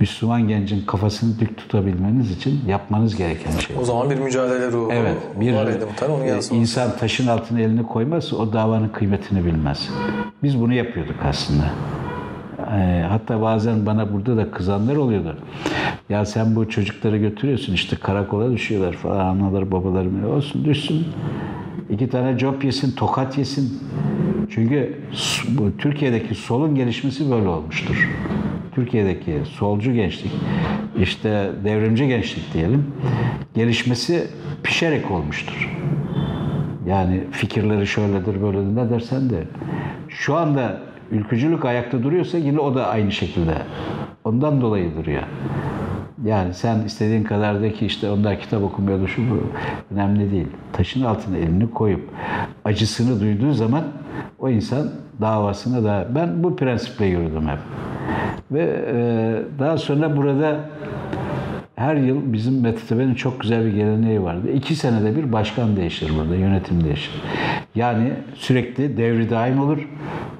Müslüman 0.00 0.48
gencin 0.48 0.86
kafasını 0.86 1.40
dik 1.40 1.56
tutabilmeniz 1.56 2.30
için 2.30 2.60
yapmanız 2.68 3.16
gereken 3.16 3.50
şey. 3.50 3.76
O 3.80 3.84
zaman 3.84 4.10
bir 4.10 4.18
mücadele 4.18 4.72
ruhu 4.72 4.92
Evet, 4.92 5.16
bir 5.40 5.52
var 5.54 5.66
muhtemelen 5.66 6.16
onu 6.16 6.24
e, 6.24 6.56
insan 6.60 6.96
taşın 6.96 7.26
altına 7.26 7.60
elini 7.60 7.82
koymazsa 7.82 8.36
o 8.36 8.52
davanın 8.52 8.88
kıymetini 8.88 9.44
bilmez. 9.44 9.90
Biz 10.42 10.60
bunu 10.60 10.74
yapıyorduk 10.74 11.16
aslında. 11.24 11.64
E, 12.72 13.04
hatta 13.08 13.42
bazen 13.42 13.86
bana 13.86 14.12
burada 14.12 14.36
da 14.36 14.50
kızanlar 14.50 14.96
oluyordu. 14.96 15.36
Ya 16.08 16.24
sen 16.24 16.56
bu 16.56 16.68
çocukları 16.68 17.16
götürüyorsun 17.16 17.72
işte 17.72 17.96
karakola 17.96 18.52
düşüyorlar 18.52 18.92
falan 18.92 19.18
anaları 19.18 19.72
babaları 19.72 20.28
olsun 20.28 20.64
düşsün. 20.64 21.06
İki 21.90 22.08
tane 22.08 22.38
job 22.38 22.62
yesin, 22.62 22.92
tokat 22.92 23.38
yesin. 23.38 23.78
Çünkü 24.50 24.98
bu 25.48 25.76
Türkiye'deki 25.78 26.34
solun 26.34 26.74
gelişmesi 26.74 27.30
böyle 27.30 27.48
olmuştur. 27.48 28.10
Türkiye'deki 28.74 29.38
solcu 29.44 29.92
gençlik, 29.92 30.32
işte 31.00 31.50
devrimci 31.64 32.08
gençlik 32.08 32.54
diyelim, 32.54 32.86
gelişmesi 33.54 34.26
pişerek 34.62 35.10
olmuştur. 35.10 35.70
Yani 36.86 37.20
fikirleri 37.30 37.86
şöyledir 37.86 38.42
böyledir 38.42 38.76
ne 38.76 38.90
dersen 38.90 39.30
de. 39.30 39.44
Şu 40.08 40.34
anda 40.34 40.80
ülkücülük 41.14 41.64
ayakta 41.64 42.02
duruyorsa 42.02 42.38
yine 42.38 42.60
o 42.60 42.74
da 42.74 42.86
aynı 42.86 43.12
şekilde. 43.12 43.54
Ondan 44.24 44.60
dolayı 44.60 44.96
duruyor. 44.96 45.22
Yani 46.24 46.54
sen 46.54 46.80
istediğin 46.80 47.24
kadar 47.24 47.62
de 47.62 47.72
ki 47.72 47.86
işte 47.86 48.10
onlar 48.10 48.40
kitap 48.40 48.62
okumuyor 48.62 49.02
da 49.02 49.06
şu 49.06 49.22
bu 49.30 49.40
önemli 49.94 50.30
değil. 50.30 50.46
Taşın 50.72 51.04
altına 51.04 51.36
elini 51.36 51.70
koyup 51.70 52.10
acısını 52.64 53.20
duyduğu 53.20 53.52
zaman 53.52 53.84
o 54.38 54.48
insan 54.48 54.90
davasına 55.20 55.84
da 55.84 56.06
ben 56.14 56.42
bu 56.42 56.56
prensiple 56.56 57.06
yürüdüm 57.06 57.48
hep. 57.48 57.58
Ve 58.50 58.84
e, 58.94 59.58
daha 59.58 59.78
sonra 59.78 60.16
burada 60.16 60.56
her 61.76 61.96
yıl 61.96 62.32
bizim 62.32 62.54
MTTB'nin 62.54 63.14
çok 63.14 63.40
güzel 63.40 63.66
bir 63.66 63.72
geleneği 63.72 64.22
vardı. 64.22 64.52
İki 64.52 64.74
senede 64.76 65.16
bir 65.16 65.32
başkan 65.32 65.76
değişir 65.76 66.12
burada, 66.18 66.36
yönetim 66.36 66.84
değişir. 66.84 67.22
Yani 67.74 68.12
sürekli 68.34 68.96
devri 68.96 69.30
daim 69.30 69.60
olur. 69.60 69.88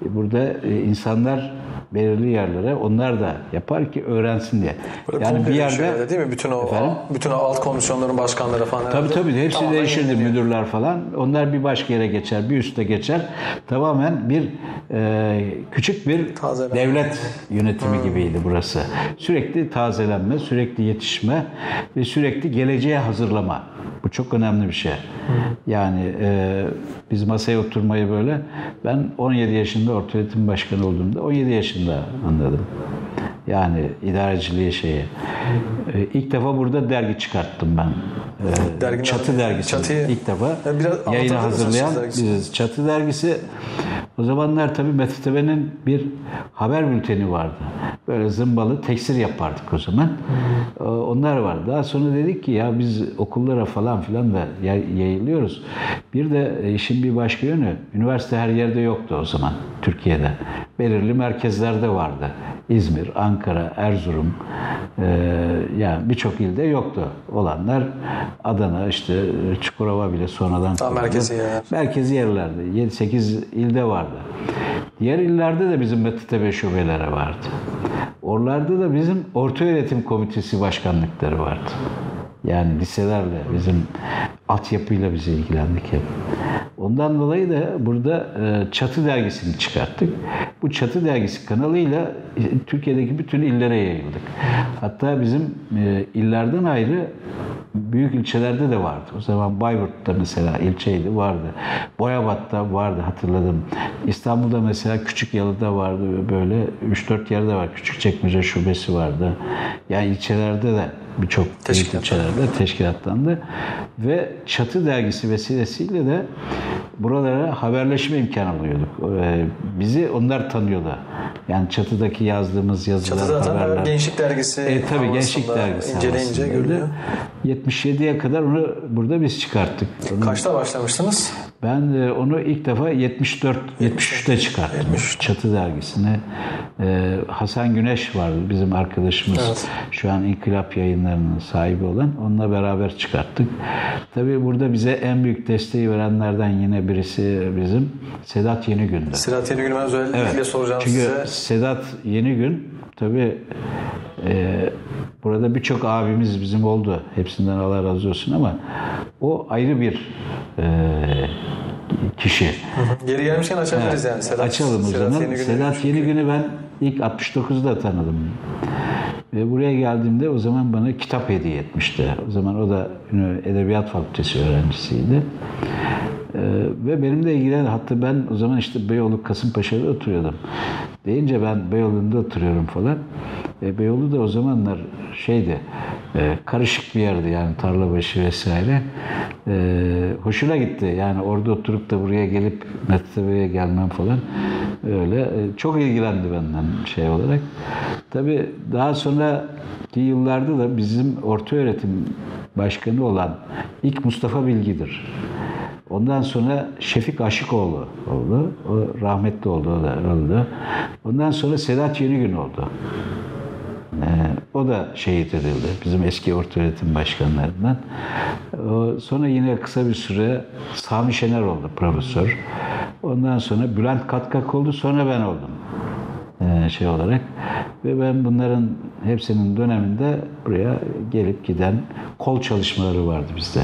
Burada 0.01 0.55
e, 0.63 0.83
insanlar 0.83 1.53
belirli 1.95 2.29
yerlere 2.31 2.75
onlar 2.75 3.21
da 3.21 3.37
yapar 3.53 3.93
ki 3.93 4.05
öğrensin 4.05 4.63
diye. 4.63 4.75
Böyle 5.13 5.25
yani 5.25 5.47
bir 5.47 5.55
yerde 5.55 6.09
değil 6.11 6.21
mi? 6.21 6.31
Bütün 6.33 6.51
o 6.51 6.63
Efendim? 6.67 6.91
bütün 7.15 7.31
o 7.31 7.35
alt 7.35 7.61
komisyonların 7.61 8.19
başkanları 8.19 8.65
falan 8.65 8.85
Tabii 8.85 8.95
herhalde 8.97 9.15
tabii 9.15 9.33
hepsi 9.33 9.59
tamamen 9.59 9.79
değişirdi 9.79 10.07
yenileniyor. 10.09 10.31
müdürler 10.31 10.65
falan. 10.65 11.01
Onlar 11.17 11.53
bir 11.53 11.65
başka 11.65 11.93
yere 11.95 12.07
geçer, 12.07 12.51
bir 12.51 12.57
üste 12.59 12.85
geçer. 12.85 13.21
Tamamen 13.67 14.31
bir 14.31 14.49
e, 14.91 15.45
küçük 15.73 16.09
bir 16.09 16.35
Tazelenme. 16.35 16.77
devlet 16.77 17.21
yönetimi 17.51 18.03
gibiydi 18.03 18.39
burası. 18.45 18.81
Sürekli 19.19 19.71
tazelenme, 19.71 20.39
sürekli 20.39 20.83
yetişme 20.85 21.47
ve 21.97 22.05
sürekli 22.05 22.51
geleceğe 22.51 22.99
hazırlama. 22.99 23.74
Bu 24.05 24.09
çok 24.11 24.35
önemli 24.35 24.69
bir 24.69 24.73
şey. 24.73 24.93
Yani 25.67 26.13
e, 26.21 26.65
biz 27.11 27.25
masaya 27.25 27.59
oturmayı 27.61 28.11
böyle 28.11 28.41
ben 28.85 29.11
17 29.19 29.53
yaşında 29.53 29.93
orta 29.93 30.19
öğretim 30.19 30.49
başkanı 30.49 30.87
olduğumda 30.87 31.23
17 31.23 31.51
yaşında 31.51 32.01
anladım. 32.29 32.67
Yani 33.47 33.89
idareciliği 34.03 34.73
şeyi. 34.73 35.05
E, 35.95 36.01
ilk 36.15 36.33
defa 36.33 36.57
burada 36.59 36.91
dergi 36.91 37.19
çıkarttım 37.19 37.77
ben. 37.77 37.89
E, 38.49 38.81
Derginin 38.81 39.03
Çatı 39.03 39.39
dergisi. 39.39 39.71
Çatıyı- 39.71 40.09
ilk 40.11 40.27
defa 40.27 40.49
Ya 40.49 40.57
biraz 40.81 41.15
yayını 41.15 41.35
hazırlayan 41.37 41.91
biziz. 42.07 42.53
Çatı 42.53 42.87
dergisi 42.87 43.37
o 44.19 44.23
zamanlar 44.23 44.75
tabii 44.75 44.93
MTTB'nin 44.93 45.71
bir 45.87 46.05
haber 46.53 46.91
bülteni 46.91 47.31
vardı. 47.33 47.55
Böyle 48.09 48.29
zımbalı 48.29 48.81
tekstil 48.81 49.17
yapardık 49.17 49.73
o 49.75 49.79
zaman. 49.79 50.09
E, 50.81 50.83
Onlar 50.85 51.37
vardı. 51.37 51.61
Daha 51.67 51.83
sonra 51.85 52.15
dedik 52.15 52.45
ki 52.45 52.51
ya 52.53 52.79
biz 52.79 53.19
okullara 53.19 53.65
falan 53.65 54.01
filan 54.01 54.35
da 54.35 54.47
yay- 54.63 54.99
yayılıyoruz. 54.99 55.63
Bir 56.15 56.31
de 56.31 56.53
e, 56.63 56.75
işin 56.75 57.03
bir 57.03 57.17
başka 57.17 57.47
yönü 57.47 57.77
üniversite 57.95 58.37
her 58.37 58.49
yerde 58.49 58.81
yoktu 58.81 59.17
o 59.21 59.25
zaman 59.25 59.53
Türkiye'de. 59.85 60.31
Belirli 60.79 61.15
merkezlerde 61.15 61.89
vardı. 61.89 62.31
İzmir, 62.69 63.11
Ankara, 63.15 63.73
Erzurum 63.77 64.35
e, 64.99 65.07
yani 65.79 66.09
birçok 66.09 66.41
ilde 66.41 66.63
yoktu. 66.63 67.09
Olanlar 67.33 67.85
Adana, 68.45 68.87
işte 68.87 69.25
Çukurova 69.61 70.13
bile 70.13 70.29
sonradan 70.29 70.77
Tam 70.77 70.95
merkezi 70.95 71.35
yerler. 71.35 71.63
Merkezi 71.71 72.15
yerlerde. 72.15 72.63
7-8 72.63 73.45
ilde 73.53 73.85
vardı. 73.85 74.17
Diğer 75.01 75.19
illerde 75.19 75.71
de 75.71 75.81
bizim 75.81 76.01
MTTB 76.01 76.53
şubeleri 76.53 77.13
vardı. 77.13 77.47
Oralarda 78.23 78.81
da 78.81 78.95
bizim 78.95 79.25
orta 79.35 79.65
öğretim 79.65 80.03
komitesi 80.03 80.61
başkanlıkları 80.61 81.39
vardı. 81.39 81.71
Yani 82.45 82.81
liselerle, 82.81 83.43
bizim 83.55 83.87
altyapıyla 84.49 85.13
biz 85.13 85.29
ilgilendik 85.29 85.93
hep. 85.93 86.03
Ondan 86.79 87.21
dolayı 87.21 87.51
da 87.51 87.87
burada 87.87 88.27
e, 88.41 88.73
Çatı 88.73 89.07
dergisini 89.07 89.59
çıkarttık. 89.59 90.09
Bu 90.63 90.71
Çatı 90.71 91.05
dergisi 91.05 91.47
kanalıyla 91.47 92.13
e, 92.37 92.43
Türkiye'deki 92.67 93.19
bütün 93.19 93.43
illere 93.43 93.77
yayıldık. 93.77 94.23
Hatta 94.81 95.21
bizim 95.21 95.55
e, 95.79 96.05
illerden 96.15 96.65
ayrı 96.65 97.07
büyük 97.75 98.15
ilçelerde 98.15 98.71
de 98.71 98.83
vardı. 98.83 99.11
O 99.19 99.21
zaman 99.21 99.61
Bayburt'ta 99.61 100.13
mesela 100.13 100.59
ilçeydi 100.59 101.17
vardı. 101.17 101.47
Boyabat'ta 101.99 102.73
vardı 102.73 103.01
hatırladım. 103.01 103.65
İstanbul'da 104.07 104.61
mesela 104.61 105.05
Küçük 105.05 105.35
Yalı'da 105.35 105.77
vardı 105.77 106.31
böyle 106.31 106.67
3-4 106.91 107.33
yerde 107.33 107.55
var. 107.55 107.75
Küçükçekmece 107.75 108.43
şubesi 108.43 108.95
vardı. 108.95 109.37
Yani 109.89 110.07
ilçelerde 110.07 110.73
de 110.73 110.85
birçok 111.19 111.47
ilçelerde 111.69 112.47
teşkilatlandı. 112.59 113.43
Ve 113.99 114.33
Çatı 114.47 114.87
dergisi 114.87 115.31
vesilesiyle 115.31 116.07
de 116.07 116.27
buralara 116.99 117.63
haberleşme 117.63 118.19
imkanı 118.19 118.59
buluyorduk. 118.59 118.89
Ee, 119.21 119.45
Bizi 119.81 120.11
onlar 120.11 120.51
tanıyordu. 120.51 120.99
Yani 121.49 121.71
Çatı'daki 121.71 122.25
yazdığımız 122.25 122.89
yazılar, 122.89 123.19
Çatı 123.19 123.27
zaten 123.33 123.57
haberler. 123.57 123.85
gençlik 123.85 124.19
dergisi 124.19 124.61
E, 124.61 124.85
tabii 124.85 125.13
gençlik 125.13 125.49
dergisi 125.49 125.97
inceleyince 125.97 126.49
görülüyor. 126.49 126.89
77'ye 127.45 128.19
kadar 128.19 128.41
onu 128.43 128.67
burada 128.91 129.21
biz 129.23 129.41
çıkarttık. 129.41 129.89
Kaçta 130.25 130.55
başlamıştınız? 130.55 131.33
Ben 131.65 131.95
e, 131.95 132.13
onu 132.13 132.41
ilk 132.41 132.65
defa 132.65 132.91
74 132.91 133.59
73'te 133.81 134.39
çıkarttım. 134.39 134.87
Çatı 135.21 135.53
dergisine. 135.53 136.21
E, 136.81 137.17
Hasan 137.29 137.75
Güneş 137.75 138.17
vardı 138.17 138.37
bizim 138.51 138.73
arkadaşımız. 138.73 139.45
Evet. 139.47 139.69
Şu 139.91 140.13
an 140.13 140.25
İnkılap 140.25 140.77
Yayınları'nın 140.77 141.39
sahibi 141.39 141.85
olan. 141.85 142.11
Onunla 142.21 142.51
beraber 142.51 142.99
çıkarttık. 142.99 143.49
Tabii 144.15 144.45
burada 144.45 144.73
bize 144.73 144.91
en 144.91 145.25
büyük 145.25 145.49
desteği 145.49 145.91
verenlerden 145.91 146.49
yine 146.49 146.89
birisi 146.89 147.49
bizim 147.57 147.93
Sedat 148.25 148.69
Yenigün'dü. 148.69 149.17
Sırat 149.17 149.51
Yenigül'ü 149.51 149.75
ben 149.75 149.83
özellikle 149.83 150.45
soracağım 150.45 150.83
Çünkü 150.85 150.99
size. 150.99 151.27
Sedat 151.27 151.85
Yenigün 152.05 152.69
tabii 152.97 153.39
e, 154.27 154.61
burada 155.25 155.55
birçok 155.55 155.85
abimiz 155.85 156.41
bizim 156.43 156.65
oldu. 156.65 157.03
Hepsinden 157.15 157.57
Allah 157.57 157.85
razı 157.85 158.09
olsun 158.09 158.33
ama 158.33 158.59
o 159.21 159.47
ayrı 159.51 159.81
bir 159.81 160.09
e, 160.59 160.67
kişi. 162.17 162.51
Geri 163.07 163.25
gelmişken 163.25 163.57
açabiliriz 163.57 164.05
yani. 164.05 164.23
Sedat, 164.23 164.41
Açalım 164.41 164.81
o 164.81 164.85
Sedat 164.85 165.13
zaman. 165.13 165.21
Yenigül'ü. 165.21 165.45
Sedat 165.45 165.85
Yenigün'ü 165.85 166.29
ben 166.29 166.45
ilk 166.81 167.01
69'da 167.01 167.79
tanıdım. 167.79 168.17
Ve 169.35 169.51
buraya 169.51 169.75
geldiğimde 169.75 170.29
o 170.29 170.39
zaman 170.39 170.73
bana 170.73 170.93
kitap 170.93 171.31
hediye 171.31 171.57
etmişti. 171.57 172.15
O 172.29 172.31
zaman 172.31 172.61
o 172.63 172.71
da 172.71 172.89
Edebiyat 173.45 173.89
Fakültesi 173.91 174.39
öğrencisiydi. 174.39 175.23
Ee, 176.35 176.41
ve 176.87 177.03
benimle 177.03 177.35
ilgilen 177.35 177.65
hatta 177.65 178.03
ben 178.03 178.25
o 178.33 178.37
zaman 178.37 178.59
işte 178.59 178.89
Beyoğlu 178.89 179.23
Kasımpaşa'da 179.23 179.91
oturuyordum. 179.91 180.35
Deyince 181.07 181.43
ben 181.43 181.73
Beyoğlu'nda 181.73 182.19
oturuyorum 182.19 182.67
falan. 182.67 182.99
E, 183.65 183.79
Beyoğlu 183.79 184.13
da 184.13 184.21
o 184.21 184.29
zamanlar 184.29 184.79
şeydi 185.17 185.61
e, 186.15 186.39
karışık 186.45 186.95
bir 186.95 187.01
yerdi 187.01 187.29
yani 187.29 187.57
tarlabaşı 187.57 188.25
vesaire. 188.25 188.83
E, 189.49 190.13
hoşuna 190.23 190.57
gitti 190.57 190.95
yani 190.99 191.23
orada 191.23 191.53
oturup 191.53 191.91
da 191.91 192.03
buraya 192.03 192.27
gelip 192.27 192.67
Metrebe'ye 192.89 193.49
gelmem 193.49 193.89
falan 193.89 194.19
öyle. 194.87 195.21
E, 195.21 195.57
çok 195.57 195.81
ilgilendi 195.81 196.33
benden 196.33 196.65
şey 196.95 197.09
olarak. 197.09 197.41
Tabii 198.11 198.47
daha 198.73 198.95
sonraki 198.95 200.01
yıllarda 200.01 200.59
da 200.59 200.77
bizim 200.77 201.17
orta 201.23 201.57
öğretim 201.57 201.91
başkanı 202.57 203.05
olan 203.05 203.37
ilk 203.83 204.05
Mustafa 204.05 204.47
Bilgi'dir. 204.47 205.07
Ondan 205.91 206.23
sonra 206.23 206.69
Şefik 206.81 207.21
Aşıkoğlu 207.21 207.87
oldu. 208.11 208.53
O 208.69 209.01
rahmetli 209.01 209.49
oldu, 209.51 209.79
o 209.81 209.83
da 209.83 209.97
öldü. 209.97 210.47
Ondan 211.05 211.31
sonra 211.31 211.59
Sedat 211.59 212.01
Yenigün 212.01 212.33
oldu. 212.33 212.71
Ee, 214.03 214.59
o 214.59 214.69
da 214.69 214.89
şehit 214.95 215.35
edildi. 215.35 215.67
Bizim 215.85 216.03
eski 216.03 216.35
orta 216.35 216.61
öğretim 216.61 216.95
başkanlarından. 216.95 217.77
O, 218.71 219.01
sonra 219.01 219.29
yine 219.29 219.57
kısa 219.57 219.89
bir 219.89 219.95
süre 219.95 220.45
Sami 220.75 221.15
Şener 221.15 221.41
oldu 221.43 221.71
profesör. 221.77 222.39
Ondan 223.03 223.39
sonra 223.39 223.77
Bülent 223.77 224.07
Katkak 224.07 224.55
oldu. 224.55 224.73
Sonra 224.73 225.07
ben 225.07 225.21
oldum. 225.21 225.51
Ee, 226.41 226.69
şey 226.69 226.87
olarak. 226.89 227.21
Ve 227.85 228.01
ben 228.01 228.25
bunların 228.25 228.71
hepsinin 229.05 229.57
döneminde 229.57 230.19
buraya 230.47 230.77
gelip 231.13 231.45
giden 231.45 231.75
kol 232.19 232.41
çalışmaları 232.41 233.07
vardı 233.07 233.27
bizde. 233.37 233.61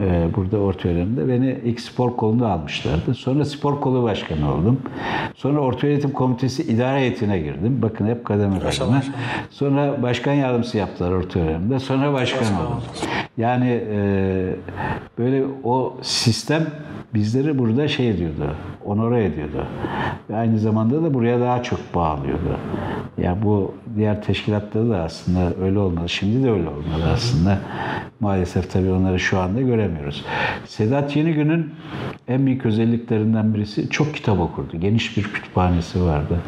Ee, 0.00 0.28
burada 0.36 0.58
orta 0.58 0.88
öğretimde 0.88 1.28
beni 1.28 1.58
ilk 1.64 1.80
spor 1.80 2.16
kolunda 2.16 2.48
almışlardı. 2.48 3.14
Sonra 3.14 3.44
spor 3.44 3.80
kolu 3.80 4.02
başkanı 4.02 4.54
oldum. 4.54 4.80
Sonra 5.34 5.60
orta 5.60 5.86
öğretim 5.86 6.10
komitesi 6.10 6.62
idare 6.62 7.00
heyetine 7.00 7.38
girdim. 7.38 7.78
Bakın 7.82 8.06
hep 8.06 8.24
kademe 8.24 8.58
kademe. 8.58 9.02
Sonra 9.50 10.02
başkan 10.02 10.32
yardımcısı 10.32 10.78
yaptılar 10.78 11.10
orta 11.10 11.40
öğretimde. 11.40 11.78
Sonra 11.78 12.12
başkan 12.12 12.54
oldum. 12.66 12.82
Yani 13.38 13.82
e, 13.90 13.98
böyle 15.18 15.44
o 15.64 15.96
sistem 16.02 16.66
bizleri 17.16 17.58
burada 17.58 17.88
şey 17.88 18.10
ediyordu, 18.10 18.54
onore 18.84 19.24
ediyordu. 19.24 19.66
Ve 20.30 20.36
aynı 20.36 20.58
zamanda 20.58 21.02
da 21.02 21.14
buraya 21.14 21.40
daha 21.40 21.62
çok 21.62 21.94
bağlıyordu. 21.94 22.58
Ya 23.18 23.36
bu 23.42 23.74
diğer 23.96 24.22
teşkilatları 24.22 24.90
da 24.90 25.02
aslında 25.02 25.52
öyle 25.62 25.78
olmalı. 25.78 26.08
Şimdi 26.08 26.46
de 26.46 26.50
öyle 26.50 26.68
olmalı 26.68 27.12
aslında. 27.12 27.58
Maalesef 28.20 28.72
tabii 28.72 28.90
onları 28.90 29.20
şu 29.20 29.38
anda 29.38 29.60
göremiyoruz. 29.60 30.24
Sedat 30.66 31.16
Yenigün'ün 31.16 31.74
en 32.28 32.46
büyük 32.46 32.66
özelliklerinden 32.66 33.54
birisi 33.54 33.90
çok 33.90 34.14
kitap 34.14 34.40
okurdu. 34.40 34.76
Geniş 34.80 35.16
bir 35.16 35.22
kütüphanesi 35.22 36.02
vardı. 36.02 36.40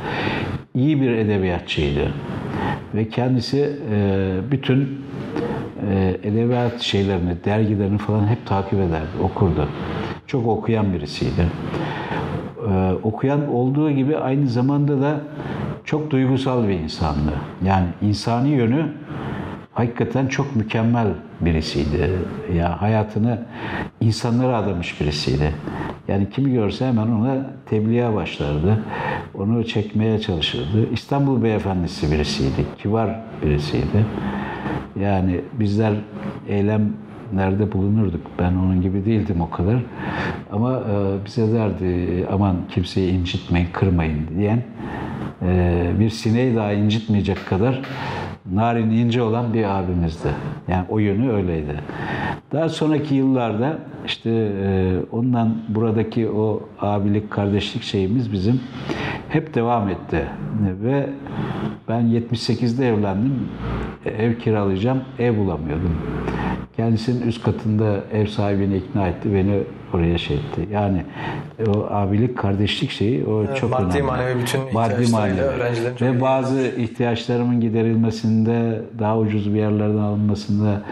İyi 0.75 1.01
bir 1.01 1.11
edebiyatçıydı. 1.11 2.13
Ve 2.95 3.09
kendisi 3.09 3.79
e, 3.93 4.37
bütün 4.51 4.99
e, 5.91 6.17
edebiyat 6.23 6.81
şeylerini, 6.81 7.45
dergilerini 7.45 7.99
falan 7.99 8.27
hep 8.27 8.47
takip 8.47 8.75
ederdi, 8.75 9.09
okurdu. 9.23 9.69
Çok 10.29 10.47
okuyan 10.47 10.93
birisiydi. 10.93 11.47
Ee, 12.69 12.93
okuyan 13.03 13.49
olduğu 13.49 13.91
gibi 13.91 14.17
aynı 14.17 14.49
zamanda 14.49 15.01
da 15.01 15.21
çok 15.85 16.11
duygusal 16.11 16.69
bir 16.69 16.75
insandı. 16.75 17.33
Yani 17.65 17.87
insani 18.03 18.49
yönü 18.49 18.87
hakikaten 19.73 20.27
çok 20.27 20.57
mükemmel 20.57 21.07
birisiydi. 21.41 22.11
Ya 22.57 22.83
hayatını 22.83 23.47
insanlara 24.01 24.57
adamış 24.57 25.01
birisiydi. 25.01 25.55
Yani 26.09 26.31
kimi 26.31 26.53
görse 26.53 26.87
hemen 26.87 27.07
ona 27.07 27.37
tebliğe 27.67 28.15
başlardı. 28.15 28.85
Onu 29.35 29.65
çekmeye 29.65 30.19
çalışırdı. 30.19 30.93
İstanbul 30.93 31.43
beyefendisi 31.43 32.13
birisiydi. 32.13 32.65
Kibar 32.83 33.21
birisiydi. 33.43 34.07
Yani 35.01 35.41
bizler 35.53 35.95
eylemlerde 37.33 37.73
bulunurduk. 37.73 38.21
Ben 38.39 38.53
onun 38.53 38.83
gibi 38.83 39.05
değildim 39.05 39.41
o 39.41 39.51
kadar. 39.51 39.77
Ama 40.53 40.73
e, 40.73 41.25
bize 41.27 41.53
derdi 41.53 42.27
aman 42.33 42.57
kimseyi 42.69 43.13
incitmeyin, 43.13 43.69
kırmayın 43.73 44.27
diyen 44.39 44.63
e, 45.43 45.91
bir 45.99 46.11
sineği 46.11 46.57
daha 46.57 46.73
incitmeyecek 46.73 47.47
kadar 47.49 47.81
narin 48.53 48.91
ince 48.91 49.23
olan 49.23 49.55
bir 49.55 49.65
abimizdi. 49.65 50.29
Yani 50.69 50.85
o 50.89 50.99
yönü 50.99 51.33
öyleydi. 51.33 51.81
Daha 52.53 52.69
sonraki 52.69 53.15
yıllarda 53.15 53.79
işte 54.07 54.31
e, 54.31 54.97
ondan 55.13 55.57
buradaki 55.69 56.31
o 56.31 56.63
abilik, 56.81 57.31
kardeşlik 57.31 57.83
şeyimiz 57.83 58.33
bizim 58.33 58.61
hep 59.29 59.55
devam 59.55 59.89
etti. 59.89 60.25
Ve 60.83 61.07
ben 61.89 62.03
78'de 62.03 62.89
evlendim. 62.89 63.35
Ev 64.19 64.35
kiralayacağım, 64.35 65.03
ev 65.19 65.37
bulamıyordum. 65.37 65.97
Kendisinin 66.79 67.29
üst 67.29 67.43
katında 67.43 68.01
ev 68.13 68.27
sahibini 68.27 68.77
ikna 68.77 69.09
etti, 69.09 69.35
beni 69.35 69.61
oraya 69.95 70.19
şey 70.19 70.37
etti. 70.37 70.69
Yani 70.73 71.03
o 71.67 71.87
abilik, 71.91 72.39
kardeşlik 72.39 72.91
şeyi 72.91 73.25
o 73.27 73.45
Evet, 73.45 73.57
çok 73.57 73.71
maddi, 73.71 73.85
önemli. 73.85 74.03
manevi 74.03 74.41
bütün 74.41 74.61
maddi 74.73 75.11
manevi. 75.13 75.41
Ve 76.01 76.21
bazı 76.21 76.61
ihtiyaçlarımın 76.77 77.61
giderilmesinde, 77.61 78.83
daha 78.99 79.19
ucuz 79.19 79.55
bir 79.55 79.59
yerlerden 79.59 79.99
alınmasında 79.99 80.83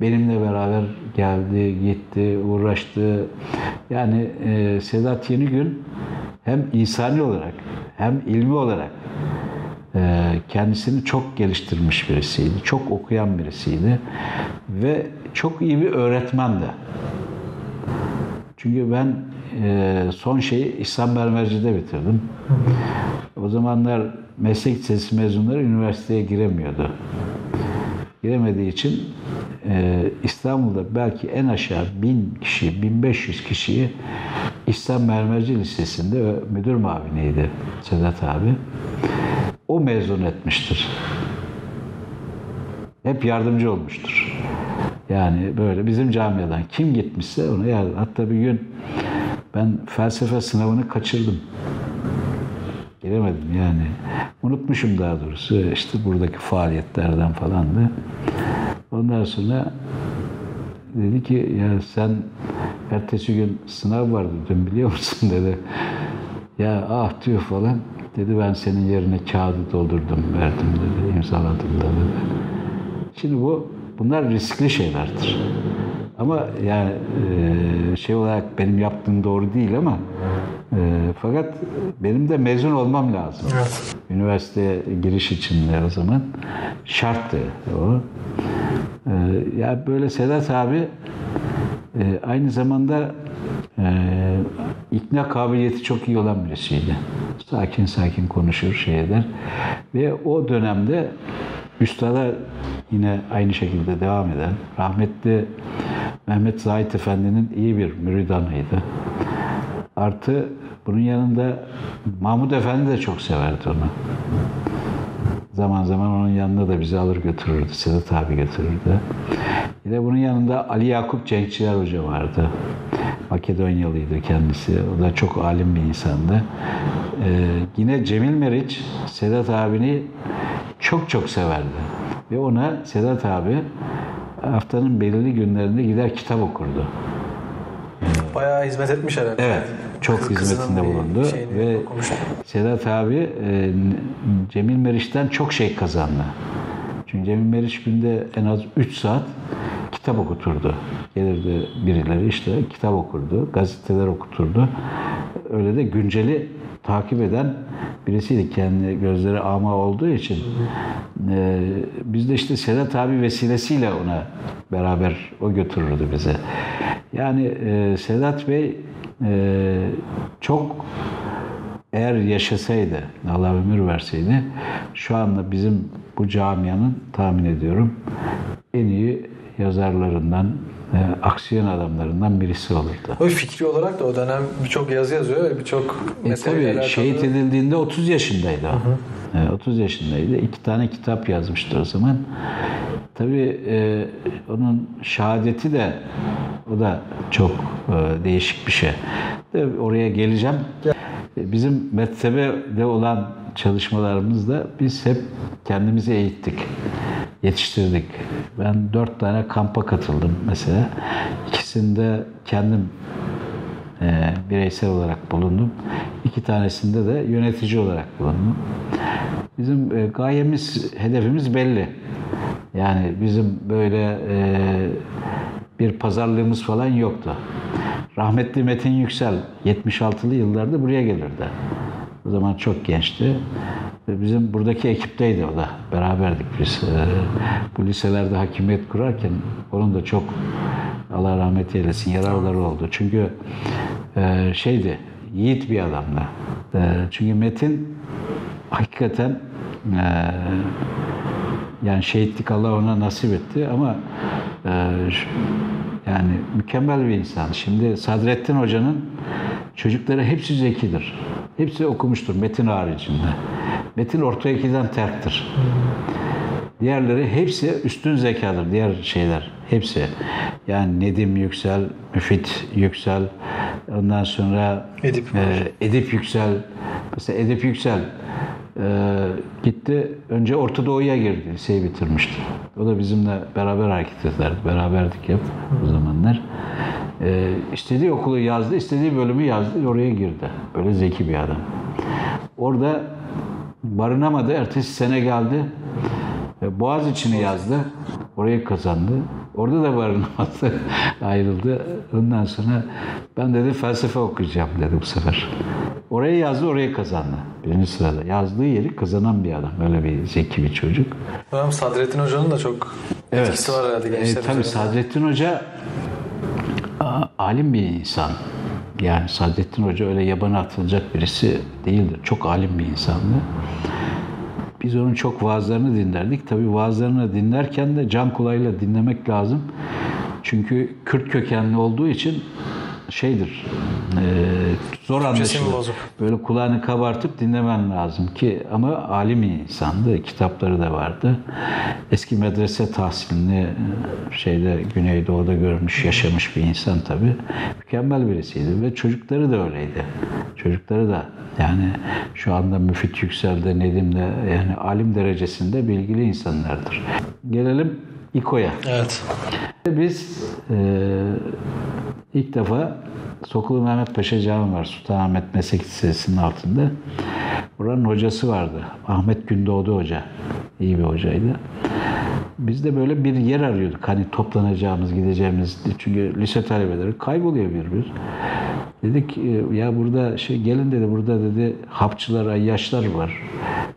benimle 0.00 0.40
beraber 0.40 0.82
geldi, 1.16 1.78
gitti, 1.80 2.38
uğraştı. 2.38 3.24
Yani 3.90 4.30
e, 4.46 4.80
Sedat 4.80 5.30
Yenigün 5.30 5.82
hem 6.44 6.66
insani 6.72 7.22
olarak 7.22 7.54
hem 7.96 8.22
ilmi 8.26 8.54
olarak 8.54 8.90
e, 9.94 10.32
kendisini 10.48 11.04
çok 11.04 11.36
geliştirmiş 11.36 12.10
birisiydi. 12.10 12.54
Çok 12.64 12.90
okuyan 12.90 13.38
birisiydi. 13.38 13.98
Ve 14.68 15.06
çok 15.34 15.62
iyi 15.62 15.80
bir 15.80 15.92
öğretmendi. 15.92 16.66
Çünkü 18.56 18.92
ben 18.92 19.16
e, 19.62 20.04
son 20.14 20.40
şeyi 20.40 20.76
İhsan 20.76 21.10
Mermerci'de 21.10 21.76
bitirdim. 21.76 22.22
O 23.42 23.48
zamanlar 23.48 24.02
meslek 24.38 24.78
lisesi 24.78 25.16
mezunları 25.16 25.62
üniversiteye 25.62 26.22
giremiyordu. 26.22 26.90
Giremediği 28.22 28.68
için 28.68 29.00
e, 29.68 30.04
İstanbul'da 30.22 30.94
belki 30.94 31.28
en 31.28 31.48
aşağı 31.48 31.84
1000 32.02 32.38
kişi, 32.40 32.82
1500 32.82 33.44
kişiyi 33.44 33.90
İhsan 34.66 35.02
Mermerci 35.02 35.58
Lisesi'nde 35.58 36.34
müdür 36.50 36.74
maviniydi 36.74 37.50
Sedat 37.82 38.22
abi. 38.22 38.54
O 39.68 39.80
mezun 39.80 40.22
etmiştir. 40.22 40.88
Hep 43.02 43.24
yardımcı 43.24 43.72
olmuştur. 43.72 44.40
Yani 45.10 45.56
böyle 45.56 45.86
bizim 45.86 46.10
camiadan 46.10 46.62
kim 46.72 46.94
gitmişse 46.94 47.50
ona 47.50 47.66
yardım. 47.66 47.94
Hatta 47.96 48.30
bir 48.30 48.40
gün 48.40 48.68
ben 49.54 49.78
felsefe 49.86 50.40
sınavını 50.40 50.88
kaçırdım. 50.88 51.36
Giremedim 53.02 53.56
yani. 53.58 53.82
Unutmuşum 54.42 54.98
daha 54.98 55.20
doğrusu. 55.20 55.56
İşte 55.60 55.98
buradaki 56.04 56.38
faaliyetlerden 56.38 57.32
falandı. 57.32 57.90
Ondan 58.90 59.24
sonra 59.24 59.72
dedi 60.94 61.22
ki 61.22 61.56
ya 61.60 61.80
sen 61.80 62.10
ertesi 62.90 63.34
gün 63.34 63.58
sınav 63.66 64.12
vardı 64.12 64.30
dün 64.48 64.66
biliyor 64.66 64.90
musun 64.90 65.30
dedi. 65.34 65.58
Ya 66.58 66.86
ah 66.90 67.12
diyor 67.26 67.40
falan. 67.40 67.78
Dedi 68.16 68.38
ben 68.38 68.52
senin 68.52 68.86
yerine 68.88 69.24
kağıdı 69.32 69.72
doldurdum 69.72 70.24
verdim 70.38 70.66
dedi. 70.74 71.16
imzaladım 71.16 71.80
da 71.80 71.84
dedi. 71.84 72.12
Şimdi 73.16 73.34
bu 73.42 73.79
bunlar 74.00 74.30
riskli 74.30 74.70
şeylerdir. 74.70 75.40
Ama 76.18 76.46
yani 76.64 76.90
e, 77.92 77.96
şey 77.96 78.14
olarak 78.14 78.58
benim 78.58 78.78
yaptığım 78.78 79.24
doğru 79.24 79.54
değil 79.54 79.78
ama 79.78 79.98
e, 80.72 80.78
fakat 81.22 81.54
benim 82.00 82.28
de 82.28 82.36
mezun 82.36 82.72
olmam 82.72 83.14
lazım. 83.14 83.48
Evet. 83.54 83.96
Üniversiteye 84.10 84.82
giriş 85.02 85.32
için 85.32 85.68
de 85.68 85.84
o 85.86 85.90
zaman 85.90 86.22
şarttı 86.84 87.38
o. 87.80 88.00
E, 89.06 89.14
ya 89.58 89.84
böyle 89.86 90.10
Sedat 90.10 90.50
abi 90.50 90.88
e, 91.98 92.20
aynı 92.26 92.50
zamanda 92.50 93.14
e, 93.78 93.84
ikna 94.92 95.28
kabiliyeti 95.28 95.82
çok 95.82 96.08
iyi 96.08 96.18
olan 96.18 96.44
birisiydi. 96.44 96.96
Sakin 97.46 97.86
sakin 97.86 98.26
konuşur, 98.26 98.74
şey 98.74 99.00
eder. 99.00 99.24
Ve 99.94 100.14
o 100.14 100.48
dönemde 100.48 101.08
üstada 101.80 102.26
yine 102.90 103.20
aynı 103.32 103.54
şekilde 103.54 104.00
devam 104.00 104.30
eden 104.30 104.52
rahmetli 104.78 105.44
Mehmet 106.26 106.60
Zahit 106.60 106.94
Efendi'nin 106.94 107.52
iyi 107.56 107.76
bir 107.76 107.92
müridanıydı. 107.96 108.82
Artı 109.96 110.48
bunun 110.86 111.00
yanında 111.00 111.58
Mahmud 112.20 112.50
Efendi 112.50 112.90
de 112.90 112.98
çok 112.98 113.20
severdi 113.20 113.68
onu. 113.68 113.86
Zaman 115.52 115.84
zaman 115.84 116.10
onun 116.10 116.28
yanına 116.28 116.68
da 116.68 116.80
bizi 116.80 116.98
alır 116.98 117.16
götürürdü. 117.16 117.68
Sedat 117.74 118.12
abi 118.12 118.36
götürürdü. 118.36 119.00
Yine 119.84 120.02
bunun 120.02 120.16
yanında 120.16 120.70
Ali 120.70 120.86
Yakup 120.86 121.26
Cenkçiler 121.26 121.74
Hoca 121.74 122.04
vardı. 122.04 122.50
Makedonyalıydı 123.30 124.20
kendisi. 124.20 124.78
O 124.96 125.02
da 125.02 125.14
çok 125.14 125.38
alim 125.38 125.76
bir 125.76 125.80
insandı. 125.80 126.44
Ee, 127.24 127.48
yine 127.76 128.04
Cemil 128.04 128.30
Meriç 128.30 128.84
Sedat 129.06 129.50
abini 129.50 130.02
çok 130.80 131.10
çok 131.10 131.30
severdi. 131.30 131.80
Ve 132.30 132.38
ona 132.38 132.76
Sedat 132.84 133.24
abi 133.24 133.56
haftanın 134.42 135.00
belirli 135.00 135.34
günlerinde 135.34 135.82
gider 135.82 136.14
kitap 136.14 136.42
okurdu. 136.42 136.86
Bayağı 138.34 138.64
hizmet 138.64 138.90
etmiş 138.90 139.18
herhalde. 139.18 139.42
Evet, 139.46 139.62
çok 140.00 140.22
Kız- 140.22 140.40
hizmetinde 140.40 140.84
bulundu 140.84 141.22
ve 141.58 141.78
okumuştu. 141.78 142.14
Sedat 142.44 142.86
abi 142.86 143.30
e, 143.44 143.70
Cemil 144.50 144.76
Meriç'ten 144.76 145.28
çok 145.28 145.52
şey 145.52 145.74
kazandı. 145.74 146.24
Çünkü 147.06 147.24
Cemil 147.26 147.42
Meriç 147.46 147.82
günde 147.82 148.26
en 148.36 148.44
az 148.44 148.60
3 148.76 148.96
saat 148.96 149.22
kitap 149.92 150.18
okuturdu. 150.18 150.74
Gelirdi 151.14 151.68
birileri 151.86 152.26
işte 152.26 152.52
kitap 152.70 152.94
okurdu, 152.94 153.48
gazeteler 153.52 154.06
okuturdu. 154.06 154.68
Öyle 155.50 155.76
de 155.76 155.82
günceli 155.82 156.48
takip 156.82 157.22
eden 157.22 157.54
birisiydi 158.06 158.50
kendi 158.50 159.00
gözleri 159.00 159.40
ama 159.40 159.74
olduğu 159.74 160.08
için. 160.08 160.38
E, 161.30 161.60
biz 162.04 162.28
de 162.28 162.34
işte 162.34 162.56
Sedat 162.56 162.96
abi 162.96 163.20
vesilesiyle 163.20 163.92
ona 163.92 164.26
beraber 164.72 165.32
o 165.40 165.52
götürürdü 165.52 166.08
bize. 166.12 166.36
Yani 167.12 167.44
e, 167.46 167.96
Sedat 167.96 168.48
Bey 168.48 168.76
e, 169.24 169.88
çok 170.40 170.86
eğer 171.92 172.14
yaşasaydı, 172.14 173.02
Allah 173.30 173.54
ömür 173.54 173.86
verseydi, 173.86 174.44
şu 174.94 175.16
anda 175.16 175.50
bizim 175.50 175.88
bu 176.20 176.28
camianın 176.28 176.98
tahmin 177.12 177.44
ediyorum 177.44 177.92
en 178.74 178.86
iyi 178.86 179.30
yazarlarından, 179.58 180.46
e, 180.92 180.98
aksiyon 181.22 181.66
adamlarından 181.66 182.40
birisi 182.40 182.74
olurdu. 182.74 183.16
O 183.20 183.24
fikri 183.24 183.66
olarak 183.66 184.00
da 184.00 184.04
o 184.04 184.16
dönem 184.16 184.42
birçok 184.64 184.90
yazı 184.90 185.14
yazıyor 185.14 185.44
ve 185.44 185.58
birçok 185.58 186.04
E 186.24 186.34
tabii 186.34 186.66
alakalı. 186.66 186.84
şehit 186.88 187.24
edildiğinde 187.24 187.76
30 187.76 188.08
yaşındaydı. 188.08 188.66
o. 188.66 189.38
E, 189.38 189.50
30 189.52 189.78
yaşındaydı. 189.78 190.36
İki 190.36 190.62
tane 190.62 190.88
kitap 190.90 191.28
yazmıştı 191.28 191.78
o 191.80 191.84
zaman. 191.84 192.16
Tabii 193.14 193.60
e, 193.68 194.06
onun 194.48 194.88
şehadeti 195.02 195.72
de 195.72 195.92
o 196.76 196.80
da 196.80 197.00
çok 197.30 197.50
e, 197.88 198.24
değişik 198.24 198.66
bir 198.66 198.72
şey. 198.72 198.90
De, 199.54 199.66
oraya 199.80 200.08
geleceğim. 200.08 200.56
E, 200.86 200.88
Bizim 201.36 201.90
mektebe 201.92 202.84
olan 202.84 203.30
çalışmalarımızda 203.54 204.66
biz 204.80 205.06
hep 205.06 205.16
kendimizi 205.64 206.12
eğittik, 206.12 206.58
yetiştirdik. 207.42 208.04
Ben 208.58 208.92
dört 208.92 209.20
tane 209.20 209.48
kampa 209.48 209.86
katıldım 209.86 210.36
mesela. 210.46 210.88
İkisinde 211.48 212.24
kendim 212.44 212.88
e, 214.00 214.34
bireysel 214.50 214.90
olarak 214.90 215.32
bulundum. 215.32 215.70
İki 216.24 216.42
tanesinde 216.42 217.14
de 217.14 217.18
yönetici 217.32 217.78
olarak 217.78 218.20
bulundum. 218.20 218.56
Bizim 219.58 219.96
e, 219.98 220.06
gayemiz, 220.06 220.94
hedefimiz 220.96 221.54
belli. 221.54 221.88
Yani 222.74 223.14
bizim 223.20 223.60
böyle 223.68 224.18
e, 224.28 224.90
bir 225.80 225.92
pazarlığımız 225.92 226.62
falan 226.62 226.86
yoktu. 226.86 227.36
Rahmetli 228.18 228.62
Metin 228.64 228.90
Yüksel 228.90 229.34
76'lı 229.64 230.34
yıllarda 230.34 230.82
buraya 230.82 231.02
gelirdi. 231.02 231.48
O 232.26 232.30
zaman 232.30 232.54
çok 232.54 232.84
gençti. 232.84 233.36
Bizim 234.08 234.52
buradaki 234.52 234.88
ekipteydi 234.88 235.44
o 235.44 235.56
da. 235.56 235.68
Beraberdik 235.92 236.46
biz. 236.60 236.82
E, 236.84 237.06
bu 237.78 237.86
liselerde 237.86 238.36
hakimiyet 238.36 238.88
kurarken 238.88 239.30
onun 239.72 239.94
da 239.94 240.04
çok 240.04 240.22
Allah 241.14 241.38
rahmet 241.38 241.74
eylesin 241.74 242.10
yararları 242.10 242.58
oldu. 242.58 242.88
Çünkü 242.90 243.30
e, 244.16 244.52
şeydi, 244.54 244.98
yiğit 245.34 245.70
bir 245.70 245.80
adamdı. 245.80 246.22
E, 246.74 246.78
çünkü 247.10 247.34
Metin 247.34 247.96
hakikaten 248.70 249.30
e, 249.96 250.04
yani 251.84 252.02
şehitlik 252.02 252.50
Allah 252.50 252.74
ona 252.74 253.00
nasip 253.00 253.32
etti 253.32 253.68
ama 253.72 253.96
e, 254.64 254.70
yani 256.06 256.30
mükemmel 256.56 257.08
bir 257.08 257.14
insan. 257.14 257.52
Şimdi 257.52 257.96
Sadrettin 257.96 258.54
Hoca'nın 258.54 259.04
çocukları 259.76 260.24
hepsi 260.24 260.54
zekidir. 260.54 261.14
Hepsi 261.56 261.86
okumuştur 261.86 262.36
Metin 262.36 262.66
haricinde. 262.66 263.26
Metin 263.96 264.20
orta 264.20 264.50
ikiden 264.50 264.90
terktir. 264.90 265.54
Diğerleri 266.80 267.28
hepsi 267.28 267.74
üstün 267.84 268.16
zekadır. 268.16 268.72
Diğer 268.72 269.02
şeyler 269.02 269.50
hepsi. 269.70 270.06
Yani 270.68 271.00
Nedim 271.00 271.36
Yüksel, 271.36 271.80
Müfit 272.14 272.64
Yüksel, 272.74 273.22
ondan 273.88 274.24
sonra 274.24 274.90
Edip 275.02 275.26
e, 275.34 275.72
Edip 275.86 276.12
Yüksel. 276.12 276.50
Mesela 277.14 277.38
Edip 277.38 277.64
Yüksel 277.64 278.00
e, 278.80 279.26
gitti. 279.62 280.12
Önce 280.28 280.56
Orta 280.56 280.86
Doğu'ya 280.86 281.16
girdi. 281.16 281.44
Liseyi 281.52 281.84
bitirmişti. 281.84 282.42
O 282.80 282.86
da 282.86 282.98
bizimle 282.98 283.38
beraber 283.56 283.88
hareket 283.88 284.24
ederdi. 284.24 284.56
Beraberdik 284.64 285.28
hep 285.28 285.40
o 285.84 285.86
zamanlar. 285.86 286.40
E, 287.20 287.52
istediği 287.72 288.12
okulu 288.12 288.38
yazdı, 288.38 288.76
istediği 288.76 289.16
bölümü 289.16 289.42
yazdı. 289.42 289.88
Oraya 289.88 290.10
girdi. 290.10 290.50
Böyle 290.74 290.92
zeki 290.92 291.28
bir 291.28 291.34
adam. 291.34 291.58
Orada 292.58 293.00
barınamadı. 293.82 294.52
Ertesi 294.52 294.92
sene 294.92 295.20
geldi. 295.20 295.64
E, 296.62 296.80
Boğaz 296.80 297.08
içini 297.08 297.40
yazdı. 297.40 297.74
Orayı 298.36 298.64
kazandı. 298.64 299.12
Orada 299.54 299.82
da 299.82 299.96
barınamadı. 299.96 300.80
Ayrıldı. 301.24 301.86
Ondan 302.14 302.44
sonra 302.44 302.84
ben 303.36 303.54
dedi 303.54 303.72
felsefe 303.72 304.18
okuyacağım 304.18 304.70
dedi 304.80 304.94
bu 305.00 305.06
sefer. 305.06 305.48
Orayı 306.10 306.38
yazdı, 306.38 306.66
orayı 306.66 306.92
kazandı. 306.92 307.36
Birinci 307.64 307.86
sırada. 307.86 308.24
Yazdığı 308.24 308.64
yeri 308.64 308.96
kazanan 308.96 309.44
bir 309.44 309.52
adam. 309.54 309.70
Öyle 309.82 310.04
bir 310.04 310.26
zeki 310.26 310.62
bir 310.62 310.72
çocuk. 310.74 311.16
Dönem 311.52 311.72
Sadrettin 311.72 312.18
Hoca'nın 312.18 312.50
da 312.50 312.58
çok 312.58 312.94
etkisi 313.32 313.72
var 313.72 313.86
herhalde 313.88 314.08
E, 314.08 314.10
gençler 314.10 314.42
tabii 314.42 314.60
üzerinde. 314.60 314.62
Sadrettin 314.64 315.28
Hoca 315.28 315.62
alim 317.38 317.72
bir 317.74 317.82
insan. 317.82 318.30
Yani 319.00 319.28
Sadrettin 319.28 319.82
Hoca 319.82 320.06
öyle 320.06 320.22
yabana 320.22 320.58
atılacak 320.58 321.14
birisi 321.14 321.60
değildir. 321.84 322.20
Çok 322.22 322.46
alim 322.46 322.78
bir 322.78 322.86
insandı. 322.86 323.34
Biz 324.82 324.96
onun 324.96 325.14
çok 325.14 325.42
vaazlarını 325.42 325.96
dinlerdik. 325.96 326.48
Tabii 326.48 326.74
vaazlarını 326.74 327.34
dinlerken 327.34 327.96
de 327.96 328.08
can 328.08 328.32
kulağıyla 328.32 328.80
dinlemek 328.80 329.28
lazım. 329.28 329.62
Çünkü 330.42 330.94
Kürt 331.04 331.28
kökenli 331.28 331.76
olduğu 331.76 332.08
için 332.08 332.42
şeydir, 333.10 333.66
e, 334.16 334.24
zor 335.04 335.24
anlaşılır. 335.24 335.90
Böyle 336.20 336.42
kulağını 336.42 336.82
kabartıp 336.82 337.40
dinlemen 337.40 337.90
lazım 337.90 338.34
ki 338.34 338.62
ama 338.72 338.96
alim 338.96 339.42
insandı. 339.42 340.22
Kitapları 340.22 340.80
da 340.80 340.92
vardı. 340.92 341.36
Eski 342.12 342.36
medrese 342.36 342.92
tahsilini 342.92 343.66
şeyde 344.32 344.82
Güneydoğu'da 344.94 345.54
görmüş, 345.54 346.04
yaşamış 346.04 346.56
bir 346.56 346.62
insan 346.62 347.00
tabii. 347.00 347.36
Mükemmel 347.78 348.28
birisiydi 348.28 348.82
ve 348.82 348.94
çocukları 348.94 349.50
da 349.50 349.64
öyleydi. 349.64 350.04
Çocukları 350.56 351.08
da 351.08 351.26
yani 351.58 351.90
şu 352.34 352.54
anda 352.54 352.78
Müfit 352.78 353.22
Yüksel'de, 353.22 353.78
Nedim'de 353.78 354.28
yani 354.50 354.74
alim 354.78 355.14
derecesinde 355.14 355.88
bilgili 355.88 356.22
insanlardır. 356.22 357.02
Gelelim 357.50 358.09
İKO'ya. 358.34 358.70
Evet. 358.88 359.22
Biz 359.86 360.44
e, 360.70 360.76
ilk 362.34 362.54
defa 362.54 362.96
Sokulu 363.46 363.82
Mehmet 363.82 364.14
Paşa 364.14 364.40
Camii 364.40 364.72
var. 364.74 364.84
Sultanahmet 364.84 365.54
Meslek 365.54 365.80
Lisesi'nin 365.80 366.36
altında. 366.36 366.90
Buranın 367.78 368.04
hocası 368.04 368.48
vardı. 368.48 368.84
Ahmet 369.08 369.48
Gündoğdu 369.48 369.96
Hoca. 369.96 370.24
İyi 370.80 370.98
bir 370.98 371.04
hocaydı. 371.04 371.60
Biz 372.58 372.84
de 372.84 372.96
böyle 372.96 373.24
bir 373.24 373.34
yer 373.34 373.60
arıyorduk. 373.60 374.08
Hani 374.08 374.24
toplanacağımız, 374.32 375.14
gideceğimiz. 375.14 375.82
Çünkü 375.98 376.40
lise 376.40 376.64
talebeleri 376.64 377.18
kayboluyor 377.18 377.70
bir 377.70 377.92
bir. 377.92 378.12
Dedik 379.02 379.38
e, 379.38 379.76
ya 379.76 379.96
burada 379.96 380.36
şey 380.36 380.62
gelin 380.62 380.92
dedi 380.92 381.10
burada 381.10 381.42
dedi 381.42 381.76
hapçılar, 381.88 382.46
ayyaşlar 382.46 383.10
var. 383.10 383.42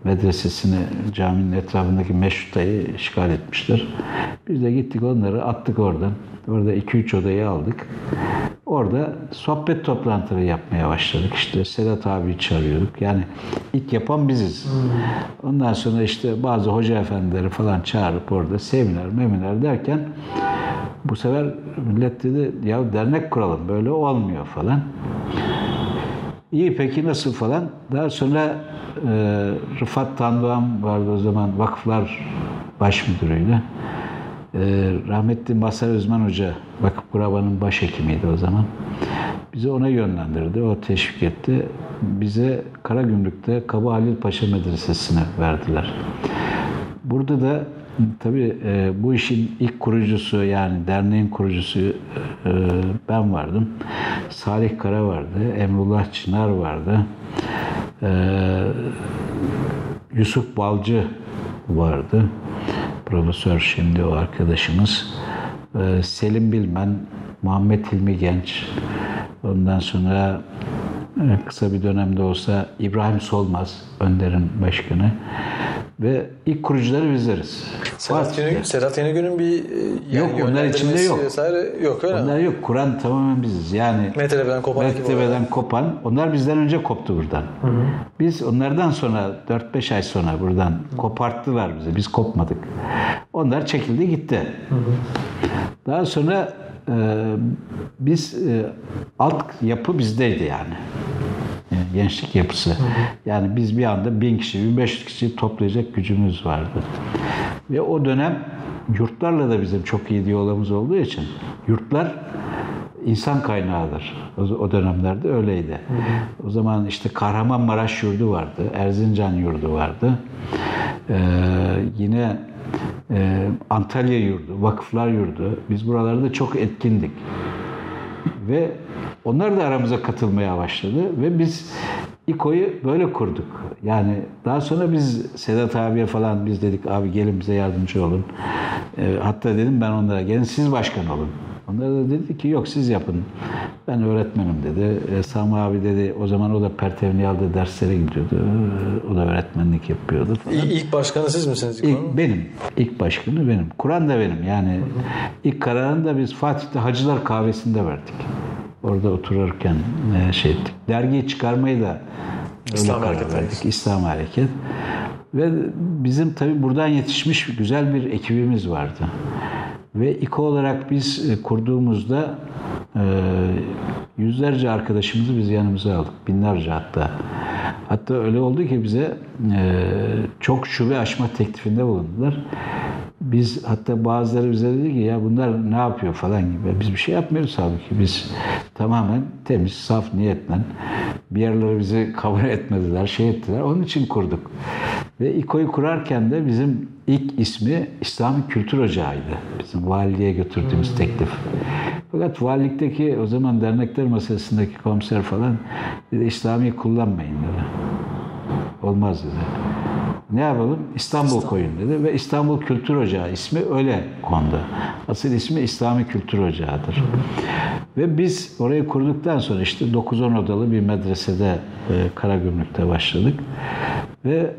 Medresesini 0.03 0.79
caminin 1.13 1.51
etrafındaki 1.51 2.13
meşrutayı 2.13 2.87
işgal 2.95 3.29
etmişler. 3.29 3.87
Biz 4.49 4.63
de 4.63 4.71
gittik 4.71 5.03
onları 5.03 5.45
attık 5.45 5.79
oradan. 5.79 6.11
Orada 6.47 6.75
2-3 6.75 7.17
odayı 7.17 7.49
aldık. 7.49 7.87
Orada 8.65 9.09
sohbet 9.31 9.85
toplantıları 9.85 10.43
yapmaya 10.43 10.89
başladık. 10.89 11.33
İşte 11.33 11.65
Sedat 11.65 12.07
abi 12.07 12.37
çağırıyorduk. 12.37 13.01
Yani 13.01 13.23
ilk 13.73 13.93
yapan 13.93 14.27
biziz. 14.27 14.67
Ondan 15.43 15.73
sonra 15.73 16.03
işte 16.03 16.43
bazı 16.43 16.69
hoca 16.69 16.99
efendileri 16.99 17.49
falan 17.49 17.81
çağırıp 17.81 18.31
orada 18.31 18.59
seminer, 18.59 19.05
meminer 19.05 19.61
derken 19.61 19.99
bu 21.05 21.15
sefer 21.15 21.45
millet 21.93 22.23
dedi 22.23 22.69
ya 22.69 22.93
dernek 22.93 23.31
kuralım 23.31 23.67
böyle 23.67 23.91
olmuyor 23.91 24.45
falan. 24.45 24.79
İyi 26.51 26.75
peki 26.75 27.05
nasıl 27.05 27.33
falan. 27.33 27.63
Daha 27.91 28.09
sonra 28.09 28.55
e, 29.07 29.11
Rıfat 29.81 30.17
Tandoğan 30.17 30.83
vardı 30.83 31.11
o 31.11 31.17
zaman 31.17 31.59
vakıflar 31.59 32.19
baş 32.79 33.07
müdürüydü. 33.07 33.61
E, 34.53 34.59
rahmetli 35.07 35.53
Masar 35.53 35.87
Özman 35.87 36.25
Hoca 36.25 36.53
vakıf 36.81 37.11
kurabanın 37.11 37.61
başhekimiydi 37.61 38.27
o 38.27 38.37
zaman. 38.37 38.65
Bizi 39.53 39.71
ona 39.71 39.87
yönlendirdi, 39.87 40.61
o 40.61 40.81
teşvik 40.81 41.23
etti. 41.23 41.65
Bize 42.01 42.63
Karagümrük'te 42.83 43.63
Kaba 43.67 43.93
Halil 43.93 44.15
Paşa 44.15 44.45
Medresesi'ne 44.47 45.23
verdiler. 45.39 45.93
Burada 47.03 47.41
da 47.41 47.63
tabii 48.19 48.57
e, 48.65 48.91
bu 48.97 49.13
işin 49.13 49.51
ilk 49.59 49.79
kurucusu 49.79 50.43
yani 50.43 50.87
derneğin 50.87 51.27
kurucusu 51.27 51.79
e, 51.79 51.93
ben 53.09 53.33
vardım. 53.33 53.69
Salih 54.29 54.77
Kara 54.77 55.07
vardı, 55.07 55.53
Emrullah 55.57 56.11
Çınar 56.11 56.49
vardı. 56.49 57.05
E, 58.01 58.09
Yusuf 60.13 60.57
Balcı 60.57 61.03
vardı. 61.69 62.25
Profesör 63.13 63.59
şimdi 63.59 64.03
o 64.03 64.11
arkadaşımız. 64.11 65.13
E, 65.79 66.03
Selim 66.03 66.51
Bilmen, 66.51 66.95
Muhammed 67.41 67.85
Hilmi 67.85 68.17
Genç. 68.17 68.65
Ondan 69.43 69.79
sonra 69.79 70.41
kısa 71.47 71.73
bir 71.73 71.83
dönemde 71.83 72.21
olsa 72.21 72.65
İbrahim 72.79 73.21
Solmaz, 73.21 73.81
Önder'in 73.99 74.51
başkanı. 74.61 75.11
Ve 75.99 76.25
ilk 76.45 76.63
kurucuları 76.63 77.13
bizleriz. 77.13 77.63
Sedat. 77.97 78.37
Yenigün, 78.39 78.63
Sedat 78.63 78.97
Yenigün'ün 78.97 79.39
bir 79.39 79.53
e, 79.53 79.77
yani 80.11 80.39
Yok, 80.39 80.49
onlar 80.49 80.65
içinde 80.65 81.01
yok. 81.01 81.19
Vesaire 81.25 81.83
yok 81.83 82.03
öyle 82.03 82.15
Onlar 82.15 82.37
mi? 82.37 82.43
yok. 82.43 82.55
Kur'an 82.61 82.99
tamamen 82.99 83.43
biziz. 83.43 83.73
Yani 83.73 84.11
Metrebe'den 84.15 84.61
kopan. 84.61 84.85
Mektebeden 84.85 85.45
kopan, 85.49 85.95
onlar 86.03 86.33
bizden 86.33 86.57
önce 86.57 86.83
koptu 86.83 87.17
buradan. 87.17 87.43
Biz 88.19 88.43
onlardan 88.43 88.91
sonra 88.91 89.31
4-5 89.49 89.95
ay 89.95 90.03
sonra 90.03 90.39
buradan 90.41 90.73
koparttılar 90.97 91.79
bizi. 91.79 91.95
Biz 91.95 92.07
kopmadık. 92.07 92.57
Onlar 93.33 93.65
çekildi 93.65 94.09
gitti. 94.09 94.39
Daha 95.87 96.05
sonra 96.05 96.53
biz 97.99 98.47
e, 98.47 98.73
alt 99.19 99.63
yapı 99.63 99.99
bizdeydi 99.99 100.43
yani. 100.43 100.73
Yani 101.71 101.85
gençlik 101.93 102.35
yapısı. 102.35 102.77
Yani 103.25 103.55
biz 103.55 103.77
bir 103.77 103.83
anda 103.83 104.21
1000 104.21 104.37
kişi, 104.37 104.63
1500 104.63 105.05
kişi 105.05 105.35
toplayacak 105.35 105.95
gücümüz 105.95 106.45
vardı. 106.45 106.83
Ve 107.69 107.81
o 107.81 108.05
dönem 108.05 108.39
yurtlarla 108.99 109.49
da 109.49 109.61
bizim 109.61 109.83
çok 109.83 110.11
iyi 110.11 110.25
diyalogumuz 110.25 110.71
olduğu 110.71 110.97
için 110.97 111.23
yurtlar 111.67 112.11
insan 113.05 113.41
kaynağıdır. 113.41 114.17
O, 114.37 114.71
dönemlerde 114.71 115.29
öyleydi. 115.29 115.79
O 116.47 116.49
zaman 116.49 116.85
işte 116.85 117.09
Kahramanmaraş 117.09 118.03
yurdu 118.03 118.31
vardı, 118.31 118.61
Erzincan 118.73 119.33
yurdu 119.33 119.73
vardı. 119.73 120.19
Ee, 121.09 121.15
yine 121.97 122.37
e, 123.11 123.47
Antalya 123.69 124.19
yurdu, 124.19 124.61
vakıflar 124.61 125.07
yurdu. 125.07 125.59
Biz 125.69 125.87
buralarda 125.87 126.33
çok 126.33 126.55
etkindik. 126.55 127.11
Ve 128.47 128.71
onlar 129.25 129.57
da 129.57 129.63
aramıza 129.63 130.01
katılmaya 130.01 130.57
başladı 130.57 131.21
ve 131.21 131.39
biz 131.39 131.73
İKO'yu 132.27 132.69
böyle 132.83 133.13
kurduk. 133.13 133.45
Yani 133.83 134.21
daha 134.45 134.61
sonra 134.61 134.91
biz 134.91 135.25
Sedat 135.35 135.75
abiye 135.75 136.05
falan 136.05 136.45
biz 136.45 136.61
dedik 136.61 136.85
abi 136.87 137.11
gelin 137.11 137.39
bize 137.39 137.53
yardımcı 137.53 138.05
olun. 138.05 138.25
Ee, 138.97 139.15
hatta 139.23 139.49
dedim 139.57 139.81
ben 139.81 139.91
onlara 139.91 140.21
gelin 140.21 140.43
siz 140.43 140.71
başkan 140.71 141.09
olun. 141.09 141.29
Onlar 141.67 141.89
da 141.89 142.09
dedi 142.09 142.37
ki 142.37 142.47
yok 142.47 142.67
siz 142.67 142.89
yapın. 142.89 143.15
Ben 143.87 144.03
öğretmenim 144.03 144.55
dedi. 144.63 144.99
E, 145.19 145.23
Sami 145.23 145.55
abi 145.55 145.83
dedi 145.83 146.13
o 146.21 146.27
zaman 146.27 146.55
o 146.55 146.61
da 146.61 146.69
Pertevni 146.69 147.27
aldığı 147.27 147.53
derslere 147.53 147.95
gidiyordu. 147.95 148.35
E, 148.35 149.11
O 149.11 149.15
da 149.15 149.25
öğretmenlik 149.25 149.89
yapıyordu 149.89 150.35
falan. 150.35 150.57
İlk, 150.57 150.71
ilk 150.71 150.93
başkanı 150.93 151.29
siz 151.29 151.47
misiniz? 151.47 151.79
İlk 151.83 152.17
benim. 152.17 152.45
İlk 152.77 152.99
başkanı 152.99 153.47
benim. 153.47 153.67
Kur'an 153.77 154.09
da 154.09 154.19
benim. 154.19 154.43
Yani 154.47 154.79
ilk 155.43 155.61
kararını 155.61 156.05
da 156.05 156.17
biz 156.17 156.33
Fatih'te 156.33 156.79
Hacılar 156.79 157.23
Kahvesi'nde 157.23 157.85
verdik. 157.85 158.13
Orada 158.83 159.09
otururken 159.09 159.75
e, 160.29 160.33
şey 160.33 160.51
ettik. 160.51 160.73
Dergiyi 160.87 161.27
çıkarmayı 161.27 161.81
da 161.81 162.01
İslam 162.73 163.01
Hareket 163.01 163.33
verdik. 163.33 163.65
İslam 163.65 164.03
Hareket. 164.03 164.49
Ve 165.33 165.51
bizim 165.77 166.33
tabii 166.33 166.63
buradan 166.63 166.87
yetişmiş 166.87 167.55
güzel 167.57 167.93
bir 167.93 168.11
ekibimiz 168.11 168.69
vardı. 168.69 169.03
Ve 169.95 170.19
İKO 170.19 170.43
olarak 170.43 170.91
biz 170.91 171.29
e, 171.29 171.41
kurduğumuzda 171.41 172.39
e, 172.95 173.01
yüzlerce 174.17 174.69
arkadaşımızı 174.69 175.37
biz 175.37 175.49
yanımıza 175.49 175.97
aldık. 175.97 176.27
Binlerce 176.27 176.71
hatta. 176.71 177.11
Hatta 177.89 178.13
öyle 178.13 178.39
oldu 178.39 178.67
ki 178.67 178.83
bize 178.83 179.17
e, 179.55 179.83
çok 180.39 180.67
şube 180.67 180.97
açma 180.97 181.27
teklifinde 181.37 181.85
bulundular. 181.85 182.37
Biz 183.21 183.63
hatta 183.65 184.05
bazıları 184.05 184.51
bize 184.51 184.73
dedi 184.73 184.93
ki 184.93 184.99
ya 184.99 185.23
bunlar 185.23 185.71
ne 185.71 185.75
yapıyor 185.75 186.13
falan 186.13 186.41
gibi. 186.41 186.79
Biz 186.79 186.91
bir 186.91 186.97
şey 186.97 187.15
yapmıyoruz 187.15 187.57
halbuki. 187.57 187.99
Biz 187.99 188.31
tamamen 188.73 189.21
temiz, 189.45 189.73
saf 189.73 190.13
niyetle 190.13 190.55
bir 191.31 191.41
yerlere 191.41 191.79
bizi 191.79 192.13
kabul 192.17 192.43
etmediler, 192.43 193.07
şey 193.07 193.29
ettiler. 193.29 193.61
Onun 193.61 193.83
için 193.83 194.05
kurduk. 194.05 194.51
Ve 195.21 195.35
İKO'yu 195.35 195.71
kurarken 195.71 196.31
de 196.31 196.47
bizim 196.47 196.89
ilk 197.07 197.39
ismi 197.39 197.87
İslami 198.01 198.47
Kültür 198.49 198.77
Ocağı'ydı. 198.77 199.37
Bizim 199.59 199.89
valiliğe 199.89 200.33
götürdüğümüz 200.33 200.95
teklif. 200.95 201.29
Fakat 202.11 202.41
valilikteki 202.41 203.17
o 203.23 203.27
zaman 203.27 203.61
dernekler 203.61 204.05
meselesindeki 204.05 204.77
komiser 204.77 205.21
falan 205.21 205.57
dedi 206.11 206.23
İslami 206.23 206.75
kullanmayın 206.75 207.35
dedi. 207.35 207.63
Olmaz 208.83 209.23
dedi. 209.23 209.33
Ne 210.31 210.41
yapalım? 210.41 210.79
İstanbul 210.95 211.41
koyun 211.41 211.79
dedi 211.79 212.03
ve 212.03 212.13
İstanbul 212.13 212.61
Kültür 212.61 212.95
Ocağı 212.95 213.31
ismi 213.31 213.59
öyle 213.71 214.03
kondu. 214.21 214.59
Asıl 215.07 215.31
ismi 215.31 215.61
İslami 215.61 216.07
Kültür 216.07 216.39
Ocağı'dır. 216.39 217.03
Ve 217.97 218.17
biz 218.17 218.55
orayı 218.59 218.87
kurduktan 218.87 219.39
sonra 219.39 219.61
işte 219.61 219.85
9-10 219.85 220.39
odalı 220.39 220.71
bir 220.71 220.79
medresede 220.79 221.59
e, 221.89 221.93
Karagümrük'te 222.15 222.87
başladık. 222.87 223.39
Ve 224.25 224.53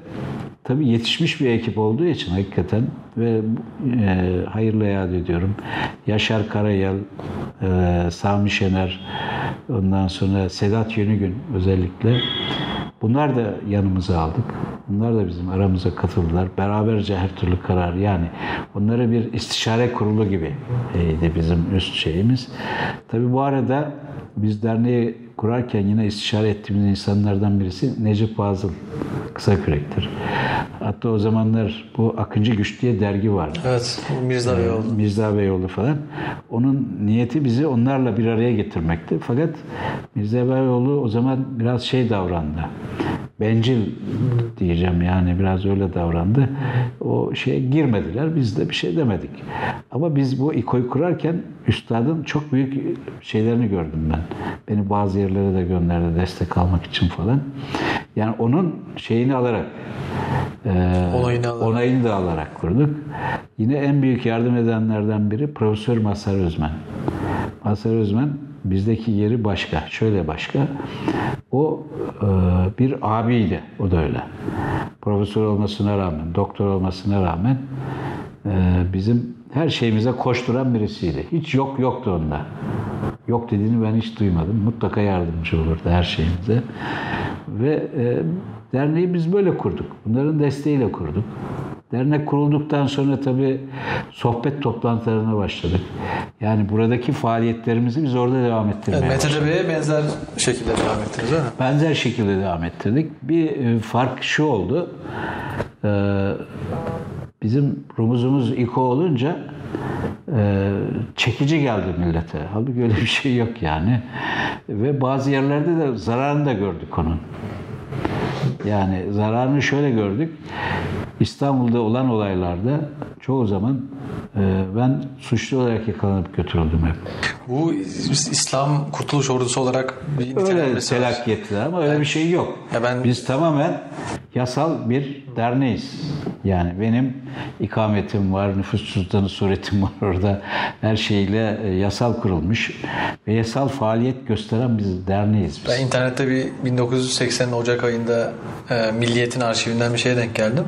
tabii 0.64 0.88
yetişmiş 0.88 1.40
bir 1.40 1.50
ekip 1.50 1.78
olduğu 1.78 2.04
için 2.04 2.32
hakikaten 2.32 2.82
ve 3.16 3.40
e, 4.00 4.40
hayırlı 4.50 4.84
yad 4.84 5.12
ediyorum. 5.12 5.54
Yaşar 6.06 6.48
Karayel, 6.48 6.96
e, 7.62 8.10
Sami 8.10 8.50
Şener, 8.50 9.00
ondan 9.68 10.08
sonra 10.08 10.48
Sedat 10.48 10.96
Yönügün 10.96 11.34
özellikle 11.54 12.20
Bunlar 13.04 13.36
da 13.36 13.54
yanımıza 13.68 14.20
aldık. 14.20 14.44
Bunlar 14.88 15.14
da 15.14 15.26
bizim 15.28 15.48
aramıza 15.48 15.94
katıldılar. 15.94 16.48
Beraberce 16.58 17.16
her 17.16 17.36
türlü 17.36 17.60
karar 17.62 17.94
yani 17.94 18.26
onları 18.74 19.10
bir 19.10 19.32
istişare 19.32 19.92
kurulu 19.92 20.28
gibi 20.28 20.54
e, 21.22 21.34
bizim 21.34 21.76
üst 21.76 21.94
şeyimiz. 21.94 22.48
Tabii 23.08 23.32
bu 23.32 23.40
arada 23.40 23.92
biz 24.36 24.62
derneği 24.62 25.16
kurarken 25.36 25.86
yine 25.86 26.06
istişare 26.06 26.48
ettiğimiz 26.48 26.86
insanlardan 26.86 27.60
birisi 27.60 28.04
Necip 28.04 28.36
Fazıl 28.36 28.70
Kısakürek'tir. 29.34 30.08
Hatta 30.80 31.08
o 31.08 31.18
zamanlar 31.18 31.92
bu 31.96 32.14
Akıncı 32.18 32.52
Güç 32.54 32.82
diye 32.82 33.00
dergi 33.00 33.34
vardı. 33.34 33.58
Evet. 33.66 34.02
Mirza 34.26 34.58
Bey 34.58 34.70
oldu. 34.70 34.86
Mirza 34.96 35.36
Beyoğlu 35.36 35.68
falan. 35.68 35.96
Onun 36.50 36.88
niyeti 37.04 37.44
bizi 37.44 37.66
onlarla 37.66 38.16
bir 38.16 38.26
araya 38.26 38.52
getirmekti. 38.52 39.18
Fakat 39.20 39.50
Mirza 40.14 40.48
Beyoğlu 40.48 41.00
o 41.00 41.08
zaman 41.08 41.38
biraz 41.58 41.82
şey 41.82 42.10
davrandı. 42.10 42.60
Bencil 43.40 43.80
diyeceğim 44.58 45.02
yani 45.02 45.38
biraz 45.38 45.66
öyle 45.66 45.94
davrandı. 45.94 46.48
O 47.00 47.34
şeye 47.34 47.60
girmediler. 47.60 48.36
Biz 48.36 48.58
de 48.58 48.68
bir 48.68 48.74
şey 48.74 48.96
demedik. 48.96 49.30
Ama 49.90 50.16
biz 50.16 50.40
bu 50.40 50.54
İKO'yu 50.54 50.90
kurarken 50.90 51.42
üstadın 51.68 52.22
çok 52.22 52.52
büyük 52.52 52.98
şeylerini 53.20 53.68
gördüm 53.68 54.12
ben. 54.12 54.20
Beni 54.68 54.90
bazı 54.90 55.18
yerlere 55.18 55.54
de 55.54 55.62
gönderdi 55.64 56.16
destek 56.20 56.58
almak 56.58 56.86
için 56.86 57.08
falan. 57.08 57.40
Yani 58.16 58.34
onun 58.38 58.74
şeyini 58.96 59.34
alarak 59.34 59.66
e, 60.66 60.70
Onayını 61.22 61.48
alarak. 61.48 61.68
onayını 61.68 62.04
da 62.04 62.14
alarak 62.14 62.54
kurduk. 62.60 62.90
Yine 63.58 63.74
en 63.74 64.02
büyük 64.02 64.26
yardım 64.26 64.56
edenlerden 64.56 65.30
biri 65.30 65.54
Profesör 65.54 65.96
Mazhar 65.98 66.34
Özmen. 66.34 66.70
Mazhar 67.64 67.90
Özmen 67.96 68.28
bizdeki 68.64 69.10
yeri 69.10 69.44
başka. 69.44 69.80
Şöyle 69.88 70.28
başka. 70.28 70.58
O 71.52 71.82
e, 72.22 72.26
bir 72.78 72.94
abiydi. 73.02 73.60
O 73.78 73.90
da 73.90 74.02
öyle. 74.02 74.20
Profesör 75.00 75.44
olmasına 75.44 75.98
rağmen, 75.98 76.34
doktor 76.34 76.66
olmasına 76.66 77.22
rağmen 77.22 77.58
e, 78.46 78.52
bizim 78.92 79.34
her 79.54 79.68
şeyimize 79.68 80.12
koşturan 80.12 80.74
birisiydi. 80.74 81.26
Hiç 81.32 81.54
yok 81.54 81.78
yoktu 81.78 82.10
onda. 82.10 82.40
Yok 83.28 83.50
dediğini 83.50 83.82
ben 83.84 83.94
hiç 83.94 84.20
duymadım. 84.20 84.56
Mutlaka 84.64 85.00
yardımcı 85.00 85.56
olurdu 85.60 85.82
her 85.84 86.02
şeyimize. 86.02 86.62
Ve 87.48 87.88
e, 87.98 88.22
derneği 88.72 89.14
biz 89.14 89.32
böyle 89.32 89.58
kurduk. 89.58 89.86
Bunların 90.06 90.38
desteğiyle 90.40 90.92
kurduk. 90.92 91.24
Dernek 91.92 92.26
kurulduktan 92.28 92.86
sonra 92.86 93.20
tabii 93.20 93.60
sohbet 94.10 94.62
toplantılarına 94.62 95.36
başladık. 95.36 95.80
Yani 96.40 96.68
buradaki 96.68 97.12
faaliyetlerimizi 97.12 98.02
biz 98.02 98.16
orada 98.16 98.42
devam 98.42 98.68
ettirmeye 98.68 99.02
Evet, 99.06 99.16
başladık. 99.24 99.42
MTCB'ye 99.42 99.68
benzer 99.68 100.02
şekilde 100.36 100.70
devam 100.70 101.02
ettiniz 101.02 101.30
değil 101.30 101.42
mi? 101.42 101.48
Benzer 101.60 101.94
şekilde 101.94 102.40
devam 102.40 102.64
ettirdik. 102.64 103.10
Bir 103.22 103.50
e, 103.50 103.78
fark 103.78 104.22
şu 104.22 104.44
oldu. 104.44 104.90
Bizim 107.44 107.84
rumuzumuz 107.98 108.50
İko 108.50 108.80
olunca 108.80 109.36
e, 110.36 110.72
çekici 111.16 111.60
geldi 111.60 111.86
millete. 111.98 112.38
Halbuki 112.52 112.82
öyle 112.82 112.94
bir 112.94 113.06
şey 113.06 113.36
yok 113.36 113.62
yani. 113.62 114.02
Ve 114.68 115.00
bazı 115.00 115.30
yerlerde 115.30 115.76
de 115.76 115.96
zararını 115.96 116.46
da 116.46 116.52
gördük 116.52 116.98
onun. 116.98 117.16
Yani 118.68 119.12
zararını 119.12 119.62
şöyle 119.62 119.90
gördük. 119.90 120.32
İstanbul'da 121.20 121.80
olan 121.80 122.10
olaylarda 122.10 122.80
çoğu 123.20 123.46
zaman 123.46 123.80
e, 124.36 124.64
ben 124.76 125.04
suçlu 125.18 125.58
olarak 125.58 125.88
yakalanıp 125.88 126.36
götürüldüm 126.36 126.80
hep. 126.86 126.96
Bu 127.48 127.72
İslam 128.30 128.90
Kurtuluş 128.92 129.30
Ordusu 129.30 129.60
olarak 129.60 129.94
bir 130.18 130.36
Öyle 130.36 130.80
telakki 130.80 131.32
ettiler 131.32 131.66
ama 131.66 131.82
öyle 131.82 132.00
bir 132.00 132.04
şey 132.04 132.30
yok. 132.30 132.58
Ya 132.74 132.82
ben- 132.82 133.04
Biz 133.04 133.24
tamamen 133.24 133.80
yasal 134.34 134.90
bir 134.90 135.24
derneğiz. 135.36 135.90
Yani 136.44 136.80
benim 136.80 137.16
ikametim 137.60 138.32
var, 138.32 138.58
nüfus 138.58 138.94
cüzdanı 138.94 139.28
suretim 139.28 139.82
var 139.82 139.90
orada. 140.02 140.42
Her 140.80 140.96
şeyle 140.96 141.60
e, 141.64 141.68
yasal 141.70 142.20
kurulmuş 142.20 142.70
ve 143.28 143.32
yasal 143.32 143.68
faaliyet 143.68 144.28
gösteren 144.28 144.78
biz 144.78 145.06
derneğiz 145.06 145.60
biz. 145.64 145.72
Ben 145.72 145.80
internette 145.80 146.28
bir 146.28 146.46
1980 146.64 147.52
Ocak 147.52 147.84
ayında 147.84 148.32
e, 148.70 148.92
Milliyet'in 148.92 149.40
arşivinden 149.40 149.92
bir 149.92 149.98
şeye 149.98 150.16
denk 150.16 150.34
geldim. 150.34 150.64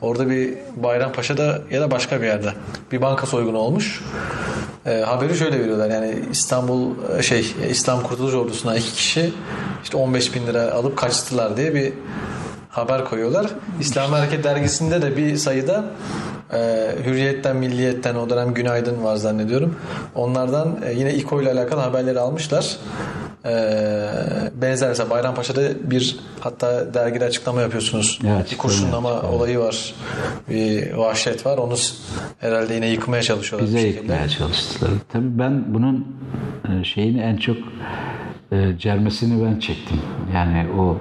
Orada 0.00 0.30
bir 0.30 0.54
Bayrampaşa'da 0.76 1.58
ya 1.70 1.80
da 1.80 1.90
başka 1.90 2.20
bir 2.22 2.26
yerde 2.26 2.52
bir 2.92 3.02
banka 3.02 3.26
soygunu 3.26 3.58
olmuş. 3.58 4.00
E, 4.86 5.00
haberi 5.00 5.34
şöyle 5.36 5.60
veriyorlar 5.60 5.90
yani 5.90 6.11
İstanbul 6.30 6.94
şey 7.22 7.54
İslam 7.70 8.02
Kurtuluş 8.02 8.34
Ordusu'na 8.34 8.76
iki 8.76 8.92
kişi 8.92 9.32
işte 9.82 9.96
15 9.96 10.34
bin 10.34 10.46
lira 10.46 10.72
alıp 10.72 10.98
kaçtılar 10.98 11.56
diye 11.56 11.74
bir 11.74 11.92
haber 12.70 13.04
koyuyorlar. 13.04 13.46
İslam 13.80 14.12
Hareket 14.12 14.44
dergisinde 14.44 15.02
de 15.02 15.16
bir 15.16 15.36
sayıda 15.36 15.84
e, 16.52 16.90
Hürriyet'ten, 17.04 17.56
Milliyet'ten 17.56 18.14
o 18.14 18.30
dönem 18.30 18.54
Günaydın 18.54 19.04
var 19.04 19.16
zannediyorum. 19.16 19.76
Onlardan 20.14 20.78
e, 20.84 20.92
yine 20.92 21.14
İKO 21.14 21.42
ile 21.42 21.50
alakalı 21.52 21.80
haberleri 21.80 22.20
almışlar. 22.20 22.76
E, 23.44 23.52
benzer 24.54 24.88
mesela 24.88 25.10
Bayrampaşa'da 25.10 25.90
bir 25.90 26.16
hatta 26.40 26.94
dergide 26.94 27.24
açıklama 27.24 27.60
yapıyorsunuz. 27.60 28.18
Evet, 28.26 28.52
bir 28.52 28.58
kurşunlama 28.58 29.10
yaptık, 29.10 29.30
olayı 29.30 29.58
var. 29.58 29.94
Bir 30.50 30.92
vahşet 30.92 31.46
var. 31.46 31.58
Onu 31.58 31.74
herhalde 32.38 32.74
yine 32.74 32.86
yıkmaya 32.86 33.22
çalışıyorlar. 33.22 33.68
Bize 33.68 33.88
yıkmaya 33.88 34.28
çalıştılar. 34.28 34.90
Tabii 35.12 35.38
ben 35.38 35.74
bunun 35.74 36.16
e, 36.68 36.84
şeyini 36.84 37.20
en 37.20 37.36
çok 37.36 37.56
e, 38.52 38.78
cermesini 38.78 39.44
ben 39.44 39.58
çektim. 39.58 39.96
Yani 40.34 40.66
o 40.78 40.96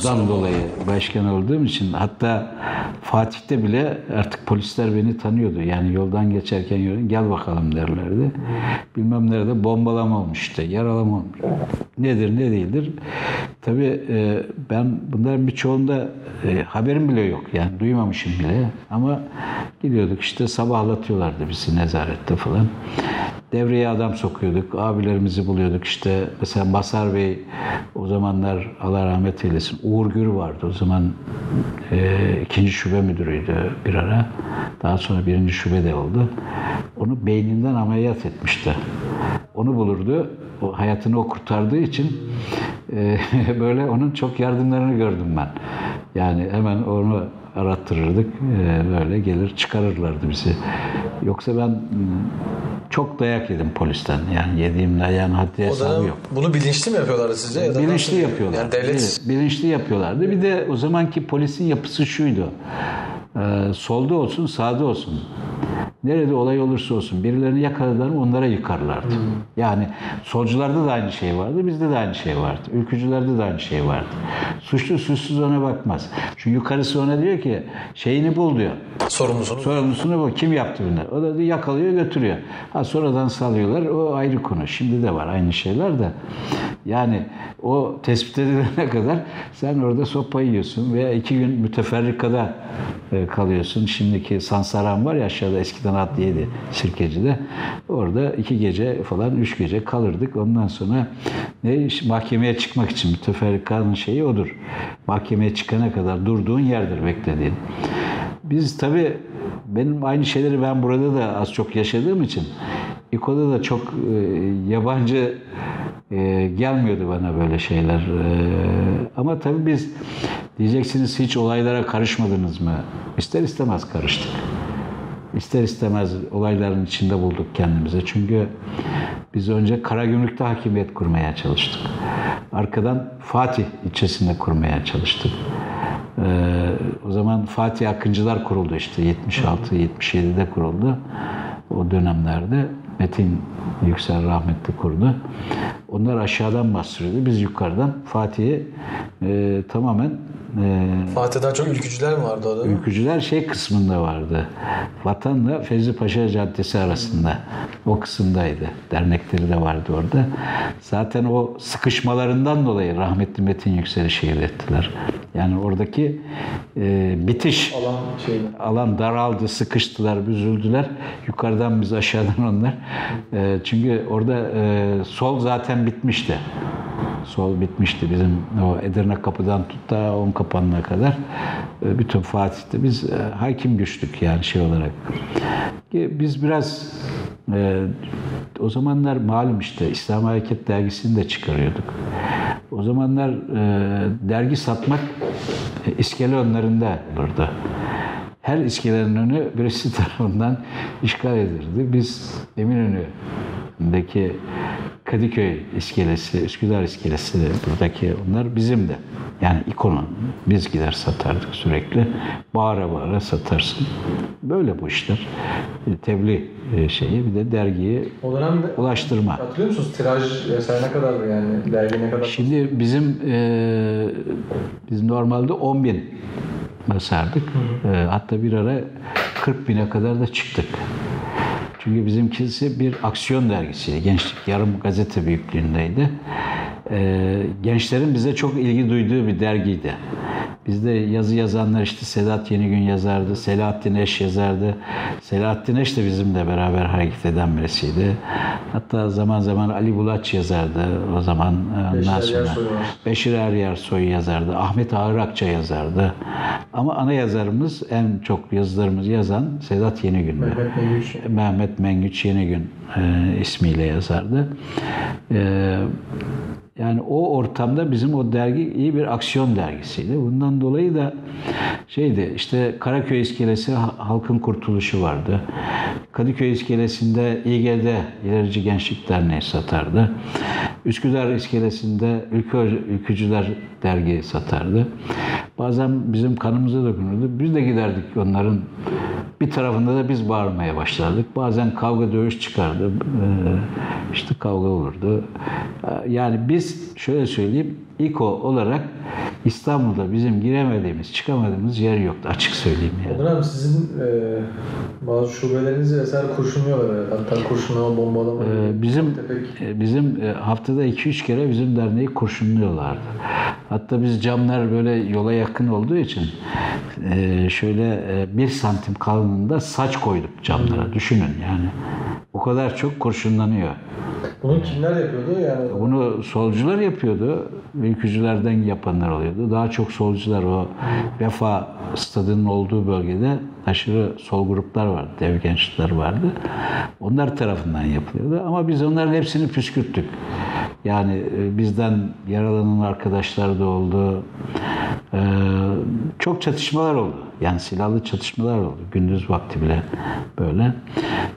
sorumlu. 0.00 0.28
dolayı 0.28 0.62
başkan 0.86 1.28
olduğum 1.28 1.64
için 1.64 1.92
hatta 1.92 2.54
Fatih'te 3.02 3.64
bile 3.64 3.98
artık 4.16 4.46
polisler 4.46 4.94
beni 4.94 5.16
tanıyordu. 5.18 5.62
Yani 5.62 5.92
yoldan 5.94 6.30
geçerken 6.30 7.08
gel 7.08 7.30
bakalım 7.30 7.74
derlerdi. 7.74 8.30
Bilmem 8.96 9.30
nerede 9.30 9.64
bombalama 9.64 10.20
olmuş 10.20 10.40
işte, 10.40 10.62
yaralama 10.62 11.16
olmuş. 11.16 11.38
Nedir 11.98 12.36
ne 12.36 12.50
değildir. 12.50 12.90
Tabii 13.62 14.02
e, 14.08 14.42
ben 14.70 15.00
bunların 15.12 15.46
birçoğunda 15.46 16.08
e, 16.48 16.62
haberim 16.62 17.08
bile 17.08 17.20
yok. 17.20 17.44
Yani 17.52 17.80
duymamışım 17.80 18.32
bile. 18.38 18.70
Ama 18.90 19.20
gidiyorduk 19.82 20.20
işte 20.20 20.48
sabahlatıyorlardı 20.48 21.48
bizi 21.48 21.76
nezarette 21.76 22.36
falan. 22.36 22.66
Devreye 23.52 23.88
adam 23.88 24.14
sokuyorduk. 24.14 24.74
Abilerimizi 24.74 25.46
buluyorduk 25.46 25.84
işte. 25.84 26.28
Mesela 26.40 26.64
Masar 26.64 27.14
Bey 27.14 27.38
o 27.94 28.06
zamanlar 28.06 28.70
Allah 28.80 29.06
rahmet 29.06 29.44
eylesin. 29.44 29.78
Uğur 29.82 30.10
Gür 30.10 30.26
vardı. 30.26 30.66
O 30.66 30.72
zaman 30.72 31.12
e, 31.90 32.16
ikinci 32.44 32.72
şube 32.72 33.00
müdürüydü 33.00 33.70
bir 33.84 33.94
ara. 33.94 34.26
Daha 34.82 34.98
sonra 34.98 35.26
birinci 35.26 35.52
şube 35.52 35.84
de 35.84 35.94
oldu. 35.94 36.28
Onu 36.96 37.26
beyninden 37.26 37.74
ameliyat 37.74 38.26
etmişti. 38.26 38.74
Onu 39.54 39.76
bulurdu. 39.76 40.30
O 40.62 40.78
hayatını 40.78 41.20
o 41.20 41.28
kurtardığı 41.28 41.78
için 41.78 42.16
e, 42.92 43.18
böyle 43.60 43.84
onun 43.90 44.10
çok 44.10 44.40
yardımlarını 44.40 44.96
gördüm 44.96 45.36
ben. 45.36 45.48
Yani 46.14 46.48
hemen 46.52 46.82
onu 46.82 47.24
arattırırdık. 47.58 48.26
E, 48.26 48.82
böyle 48.98 49.18
gelir 49.18 49.56
çıkarırlardı 49.56 50.30
bizi. 50.30 50.56
Yoksa 51.22 51.56
ben 51.56 51.68
m, 51.70 51.78
çok 52.90 53.20
dayak 53.20 53.50
yedim 53.50 53.70
polisten. 53.74 54.20
Yani 54.34 54.60
yediğim 54.60 55.00
dayağın 55.00 55.30
haddi 55.32 55.64
hesabı 55.66 56.06
yok. 56.06 56.18
bunu 56.30 56.54
bilinçli 56.54 56.90
mi 56.90 56.96
yapıyorlardı 56.96 57.36
sizce? 57.36 57.60
Ya 57.60 57.74
da 57.74 57.78
Bilinçli 57.82 58.16
yapıyorlar. 58.16 58.58
Yani 58.58 58.72
devlet 58.72 59.20
Bilinçli 59.28 59.68
yapıyorlardı. 59.68 60.30
Bir 60.30 60.42
de 60.42 60.66
o 60.70 60.76
zamanki 60.76 61.26
polisin 61.26 61.64
yapısı 61.64 62.06
şuydu. 62.06 62.48
Ee, 63.36 63.72
solda 63.74 64.14
olsun, 64.14 64.46
sağda 64.46 64.84
olsun. 64.84 65.20
Nerede 66.04 66.34
olay 66.34 66.60
olursa 66.60 66.94
olsun 66.94 67.24
birilerini 67.24 67.60
yakaladılar 67.60 68.08
onlara 68.08 68.46
yıkarlardı. 68.46 69.14
Yani 69.56 69.88
solcularda 70.22 70.86
da 70.86 70.92
aynı 70.92 71.12
şey 71.12 71.36
vardı, 71.38 71.66
bizde 71.66 71.90
de 71.90 71.96
aynı 71.98 72.14
şey 72.14 72.36
vardı. 72.36 72.60
Ülkücülerde 72.72 73.38
de 73.38 73.42
aynı 73.42 73.60
şey 73.60 73.84
vardı. 73.86 74.06
Suçlu 74.60 74.98
suçsuz 74.98 75.40
ona 75.40 75.62
bakmaz. 75.62 76.10
Çünkü 76.36 76.54
yukarısı 76.54 77.00
ona 77.00 77.22
diyor 77.22 77.40
ki 77.40 77.62
şeyini 77.94 78.36
bul 78.36 78.58
diyor. 78.58 78.70
sorumlusunu. 79.08 79.60
Sorumlusunu 79.60 80.18
bu. 80.18 80.34
Kim 80.34 80.52
yaptı 80.52 80.84
bunları? 80.90 81.08
O 81.10 81.22
da 81.22 81.38
diyor, 81.38 81.48
yakalıyor 81.48 81.92
götürüyor. 81.92 82.36
Ha 82.72 82.84
sonradan 82.84 83.28
salıyorlar. 83.28 83.86
O 83.86 84.14
ayrı 84.14 84.42
konu. 84.42 84.66
Şimdi 84.66 85.02
de 85.02 85.14
var 85.14 85.26
aynı 85.26 85.52
şeyler 85.52 85.98
de. 85.98 86.08
Yani 86.86 87.22
o 87.62 87.96
tespit 88.02 88.38
edilene 88.38 88.88
kadar 88.90 89.18
sen 89.52 89.78
orada 89.78 90.06
sopa 90.06 90.42
yiyorsun 90.42 90.94
veya 90.94 91.12
iki 91.12 91.38
gün 91.38 91.50
müteferrikada 91.50 92.54
e, 93.12 93.26
kalıyorsun. 93.26 93.86
Şimdiki 93.86 94.40
Sansaran 94.40 95.04
var 95.04 95.14
ya 95.14 95.26
aşağıda 95.26 95.58
eskiden 95.58 95.87
adliyeydi 95.94 96.48
Sirkeci'de. 96.72 97.38
Orada 97.88 98.32
iki 98.32 98.58
gece 98.58 99.02
falan 99.02 99.36
üç 99.36 99.58
gece 99.58 99.84
kalırdık. 99.84 100.36
Ondan 100.36 100.66
sonra 100.68 101.08
ne 101.64 101.88
mahkemeye 102.06 102.58
çıkmak 102.58 102.90
için 102.90 103.10
müteferrikanın 103.10 103.94
şeyi 103.94 104.24
odur. 104.24 104.56
Mahkemeye 105.06 105.54
çıkana 105.54 105.92
kadar 105.92 106.26
durduğun 106.26 106.60
yerdir 106.60 107.06
beklediğin. 107.06 107.54
Biz 108.44 108.76
tabii 108.76 109.16
benim 109.66 110.04
aynı 110.04 110.24
şeyleri 110.24 110.62
ben 110.62 110.82
burada 110.82 111.14
da 111.14 111.36
az 111.36 111.52
çok 111.52 111.76
yaşadığım 111.76 112.22
için 112.22 112.44
İKO'da 113.12 113.50
da 113.50 113.62
çok 113.62 113.94
e, 114.10 114.14
yabancı 114.68 115.38
e, 116.10 116.50
gelmiyordu 116.58 117.08
bana 117.08 117.40
böyle 117.40 117.58
şeyler. 117.58 117.98
E, 117.98 119.10
ama 119.16 119.38
tabii 119.38 119.66
biz 119.66 119.90
diyeceksiniz 120.58 121.18
hiç 121.18 121.36
olaylara 121.36 121.86
karışmadınız 121.86 122.60
mı? 122.60 122.74
İster 123.18 123.42
istemez 123.42 123.92
karıştık. 123.92 124.30
İster 125.34 125.62
istemez 125.62 126.12
olayların 126.32 126.86
içinde 126.86 127.14
bulduk 127.22 127.46
kendimizi. 127.54 128.02
Çünkü 128.06 128.48
biz 129.34 129.48
önce 129.48 129.82
Karagümrük'te 129.82 130.44
hakimiyet 130.44 130.94
kurmaya 130.94 131.36
çalıştık. 131.36 131.80
Arkadan 132.52 133.04
Fatih 133.20 133.64
ilçesinde 133.86 134.38
kurmaya 134.38 134.84
çalıştık. 134.84 135.32
Ee, 136.18 136.70
o 137.08 137.10
zaman 137.10 137.44
Fatih 137.44 137.90
Akıncılar 137.90 138.44
kuruldu 138.44 138.76
işte 138.76 139.02
76-77'de 139.32 140.50
kuruldu. 140.50 140.98
O 141.76 141.90
dönemlerde 141.90 142.66
Metin 142.98 143.42
Yüksel 143.86 144.26
rahmetli 144.26 144.76
kurdu. 144.76 145.14
Onlar 145.88 146.16
aşağıdan 146.16 146.74
bastırıyordu. 146.74 147.26
Biz 147.26 147.40
yukarıdan 147.42 147.92
Fatih'i 148.04 148.66
e, 149.22 149.62
tamamen 149.68 150.10
e, 150.62 150.88
Fatih'ten 151.14 151.52
çok 151.52 151.68
ülkücüler 151.68 152.18
mi 152.18 152.24
vardı 152.24 152.48
o 152.48 152.56
dönem? 152.56 152.76
Ülkücüler 152.76 153.20
şey 153.20 153.46
kısmında 153.46 154.02
vardı. 154.02 154.46
Vatanla 155.04 155.60
Fevzi 155.60 155.96
Paşa 155.96 156.28
Caddesi 156.28 156.78
arasında. 156.78 157.38
O 157.86 158.00
kısımdaydı. 158.00 158.64
Dernekleri 158.90 159.48
de 159.50 159.60
vardı 159.60 159.92
orada. 159.92 160.26
Zaten 160.80 161.24
o 161.24 161.54
sıkışmalarından 161.58 162.66
dolayı 162.66 162.96
rahmetli 162.96 163.42
Metin 163.42 163.72
Yüksel'i 163.74 164.10
şehir 164.10 164.42
ettiler. 164.42 164.90
Yani 165.34 165.58
oradaki 165.58 166.20
e, 166.76 167.14
bitiş 167.18 167.74
Alan 167.74 167.94
şeydi. 168.26 168.42
alan 168.60 168.98
daraldı, 168.98 169.48
sıkıştılar, 169.48 170.26
büzüldüler. 170.26 170.86
Yukarıdan 171.26 171.80
biz 171.80 171.92
aşağıdan 171.92 172.46
onlar. 172.48 172.74
E, 173.32 173.58
çünkü 173.64 174.06
orada 174.10 174.36
e, 174.54 174.94
sol 175.04 175.40
zaten 175.40 175.86
bitmişti. 175.86 176.38
Sol 177.24 177.60
bitmişti 177.60 178.10
bizim 178.10 178.38
o 178.64 178.78
Edirne 178.82 179.22
kapıdan 179.22 179.68
tut 179.68 179.90
da 179.90 180.16
on 180.16 180.30
kapanına 180.32 180.82
kadar. 180.82 181.16
E, 181.86 181.98
bütün 181.98 182.20
Fatih'te 182.20 182.82
biz 182.82 183.10
e, 183.12 183.16
hakim 183.16 183.76
güçlük 183.76 184.22
yani 184.22 184.44
şey 184.44 184.62
olarak. 184.62 184.90
Ki 185.90 186.10
Biz 186.20 186.44
biraz 186.44 186.92
e, 187.52 187.82
o 188.60 188.70
zamanlar 188.70 189.16
malum 189.16 189.60
işte 189.60 189.90
İslam 189.90 190.24
Hareket 190.24 190.68
dergisini 190.68 191.16
de 191.16 191.28
çıkarıyorduk. 191.28 191.94
O 192.72 192.82
zamanlar 192.82 193.28
e, 193.28 194.28
dergi 194.28 194.56
satmak 194.56 195.00
e, 195.86 195.92
iskele 195.98 196.34
önlerinde 196.34 196.98
olurdu. 197.16 197.48
Her 198.42 198.58
iskelenin 198.58 199.16
önü 199.16 199.48
birisi 199.58 199.92
tarafından 199.96 200.58
işgal 201.02 201.36
edilirdi. 201.36 201.92
Biz 201.92 202.34
Eminönü'ndeki 202.56 204.32
Kadıköy 205.04 205.60
iskelesi, 205.76 206.44
Üsküdar 206.44 206.82
iskelesi 206.82 207.38
buradaki 207.66 208.14
onlar 208.28 208.56
bizim 208.56 208.88
de. 208.88 208.96
Yani 209.40 209.60
ikonu. 209.66 210.04
Biz 210.46 210.72
gider 210.72 210.92
satardık 210.92 211.54
sürekli. 211.54 212.08
Bağıra 212.54 212.92
bağıra 212.92 213.20
satarsın. 213.20 213.86
Böyle 214.42 214.80
bu 214.80 214.88
işler. 214.88 215.26
Bir 215.86 215.96
Tebliğ 215.96 216.50
e, 216.76 216.88
şeyi 216.88 217.26
bir 217.26 217.34
de 217.34 217.52
dergiyi 217.52 218.08
O 218.22 218.32
dönemde 218.32 218.66
ulaştırma. 218.76 219.32
hatırlıyor 219.38 219.68
musunuz? 219.68 219.92
Tiraj 219.96 220.50
vesaire 220.50 220.86
ne 220.86 220.92
kadar 220.92 221.26
yani? 221.26 221.72
Dergi 221.72 222.02
ne 222.02 222.10
kadar? 222.10 222.24
Şimdi 222.24 222.68
bizim 222.72 223.16
e, 223.26 224.06
biz 224.90 225.02
normalde 225.02 225.52
10 225.52 225.84
bin 225.84 226.04
basardık. 226.88 227.48
E, 227.84 227.96
hatta 228.10 228.42
bir 228.42 228.52
ara 228.52 228.80
40 229.34 229.68
bine 229.68 229.90
kadar 229.90 230.20
da 230.20 230.26
çıktık. 230.26 230.66
Çünkü 231.78 232.06
bizimkisi 232.06 232.80
bir 232.80 232.96
aksiyon 233.02 233.50
dergisiydi. 233.50 234.02
Gençlik 234.02 234.48
yarım 234.48 234.80
gazete 234.80 235.26
büyüklüğündeydi. 235.26 236.10
E, 236.90 237.36
gençlerin 237.62 238.14
bize 238.14 238.34
çok 238.34 238.54
ilgi 238.54 238.90
duyduğu 238.90 239.26
bir 239.26 239.40
dergiydi. 239.40 239.94
Bizde 240.66 240.90
yazı 240.90 241.34
yazanlar 241.34 241.82
işte 241.82 242.04
Sedat 242.06 242.50
Yenigün 242.50 242.78
yazardı, 242.78 243.36
Selahattin 243.36 243.94
Eş 243.94 244.20
yazardı. 244.20 244.74
Selahattin 245.20 245.76
Eş 245.76 245.96
de 245.96 246.04
bizimle 246.04 246.46
beraber 246.46 246.84
hareket 246.84 247.26
eden 247.26 247.56
birisiydi. 247.56 248.16
Hatta 248.72 249.10
zaman 249.10 249.40
zaman 249.40 249.68
Ali 249.68 249.94
Bulaç 249.96 250.34
yazardı 250.34 250.80
o 251.16 251.20
zaman. 251.20 251.54
e, 251.54 251.96
Ondan 251.98 252.20
sonra. 252.20 252.48
Beşir 253.06 253.34
Eryarsoy 253.34 254.04
yazardı, 254.04 254.56
Ahmet 254.56 254.94
Ağır 254.94 255.18
Akça 255.18 255.46
yazardı. 255.46 256.14
Ama 256.72 256.94
ana 256.94 257.12
yazarımız, 257.12 257.82
en 257.90 258.18
çok 258.24 258.52
yazılarımızı 258.52 259.10
yazan 259.10 259.44
Sedat 259.60 260.04
Yenigün'dü. 260.04 260.40
Mehmet 260.46 260.76
Mengüç. 260.76 261.16
Mehmet 261.28 261.78
Mengüç 261.78 262.24
Yenigün 262.24 262.70
e, 262.96 263.00
ismiyle 263.40 263.82
yazardı. 263.82 264.48
E, 265.30 265.78
yani 266.78 267.00
o 267.00 267.36
ortamda 267.36 267.90
bizim 267.90 268.14
o 268.14 268.32
dergi 268.32 268.72
iyi 268.72 268.94
bir 268.94 269.14
aksiyon 269.14 269.56
dergisiydi. 269.56 270.16
Bundan 270.16 270.60
dolayı 270.60 270.94
da 270.94 271.12
şeydi 271.88 272.32
işte 272.36 272.74
Karaköy 272.80 273.20
iskelesi 273.20 273.72
Ha- 273.72 273.94
Halkın 273.98 274.38
Kurtuluşu 274.38 275.02
vardı. 275.02 275.40
Kadıköy 276.12 276.52
iskelesinde 276.52 277.42
İGD 277.44 277.86
İlerici 278.26 278.62
Gençlik 278.62 279.08
Derneği 279.08 279.42
satardı. 279.42 280.10
Üsküdar 280.84 281.34
iskelesinde 281.34 282.24
Ülkü, 282.32 282.58
Ülkücüler 282.88 283.46
dergi 283.82 284.22
satardı. 284.22 284.88
Bazen 285.58 286.12
bizim 286.12 286.36
kanımıza 286.36 286.84
dokunurdu. 286.84 287.30
Biz 287.38 287.54
de 287.54 287.60
giderdik 287.60 288.16
onların 288.16 288.58
bir 289.40 289.50
tarafında 289.50 289.96
da 289.96 290.08
biz 290.08 290.28
bağırmaya 290.28 290.76
başlardık. 290.76 291.36
Bazen 291.36 291.74
kavga 291.74 292.12
dövüş 292.12 292.40
çıkardı. 292.40 292.90
Ee, 292.90 294.12
işte 294.12 294.34
kavga 294.38 294.68
olurdu. 294.68 295.24
Ee, 295.84 296.10
Yani 296.10 296.40
biz 296.48 296.92
şöyle 296.96 297.26
söyleyeyim, 297.26 297.74
İKO 297.98 298.24
olarak 298.24 298.80
İstanbul'da 299.44 300.12
bizim 300.12 300.40
giremediğimiz, 300.40 301.12
çıkamadığımız 301.12 301.78
yer 301.78 301.96
yoktu. 301.96 302.28
Açık 302.32 302.54
söyleyeyim 302.54 302.94
yani. 303.08 303.18
dönem 303.18 303.44
sizin 303.44 304.00
e, 304.00 304.38
bazı 305.06 305.32
şubelerinizi 305.32 306.00
vesaire 306.00 306.26
kurşunluyorlar. 306.36 306.94
evet. 306.94 307.12
Hatta 307.12 307.48
kurşunlama, 307.48 307.96
bombalama. 307.96 308.42
Ee, 308.44 308.82
bizim 308.82 309.14
e, 309.60 309.80
bizim 309.80 310.22
e, 310.22 310.32
haftada 310.32 310.84
2-3 310.84 311.26
kere 311.26 311.50
bizim 311.50 311.76
derneği 311.76 312.06
kurşunluyorlardı. 312.06 313.00
Hatta 313.68 314.02
biz 314.02 314.22
camlar 314.22 314.72
böyle 314.72 314.90
yola 314.90 315.32
yakın 315.32 315.68
olduğu 315.68 315.96
için 315.96 316.22
e, 317.12 317.50
şöyle 317.50 318.04
e, 318.08 318.36
bir 318.38 318.48
santim 318.48 318.94
kalınlığında 318.94 319.60
saç 319.60 319.96
koyduk 319.96 320.30
camlara. 320.42 320.92
Düşünün 320.92 321.34
yani. 321.48 321.68
O 322.38 322.40
kadar 322.40 322.76
çok 322.76 323.00
kurşunlanıyor. 323.00 323.68
Bunu 324.42 324.62
kimler 324.62 324.90
yapıyordu? 324.90 325.40
Yani 325.40 325.80
Bunu 325.80 326.22
solcular 326.22 326.78
yapıyordu. 326.78 327.48
Ülkücülerden 327.74 328.62
yapanlar 328.62 329.10
oluyordu. 329.10 329.50
Daha 329.50 329.70
çok 329.70 329.92
solcular 329.92 330.42
o 330.42 330.66
Vefa 331.20 331.68
stadının 331.94 332.44
olduğu 332.44 332.86
bölgede 332.86 333.38
aşırı 333.66 334.12
sol 334.18 334.48
gruplar 334.48 334.86
vardı. 334.86 335.08
Dev 335.20 335.40
gençler 335.40 335.90
vardı. 335.90 336.26
Onlar 337.00 337.36
tarafından 337.36 337.82
yapılıyordu. 337.82 338.42
Ama 338.46 338.68
biz 338.68 338.82
onların 338.82 339.14
hepsini 339.14 339.48
püskürttük. 339.48 340.08
Yani 340.84 341.22
e, 341.38 341.58
bizden 341.58 341.98
yaralanan 342.28 342.80
arkadaşlar 342.80 343.58
da 343.58 343.64
oldu. 343.64 344.22
Ee, 345.14 345.18
çok 346.18 346.42
çatışmalar 346.42 346.94
oldu. 346.94 347.16
Yani 347.40 347.60
silahlı 347.60 348.04
çatışmalar 348.04 348.58
oldu. 348.58 348.78
Gündüz 348.92 349.30
vakti 349.30 349.62
bile 349.62 349.82
böyle. 350.38 350.74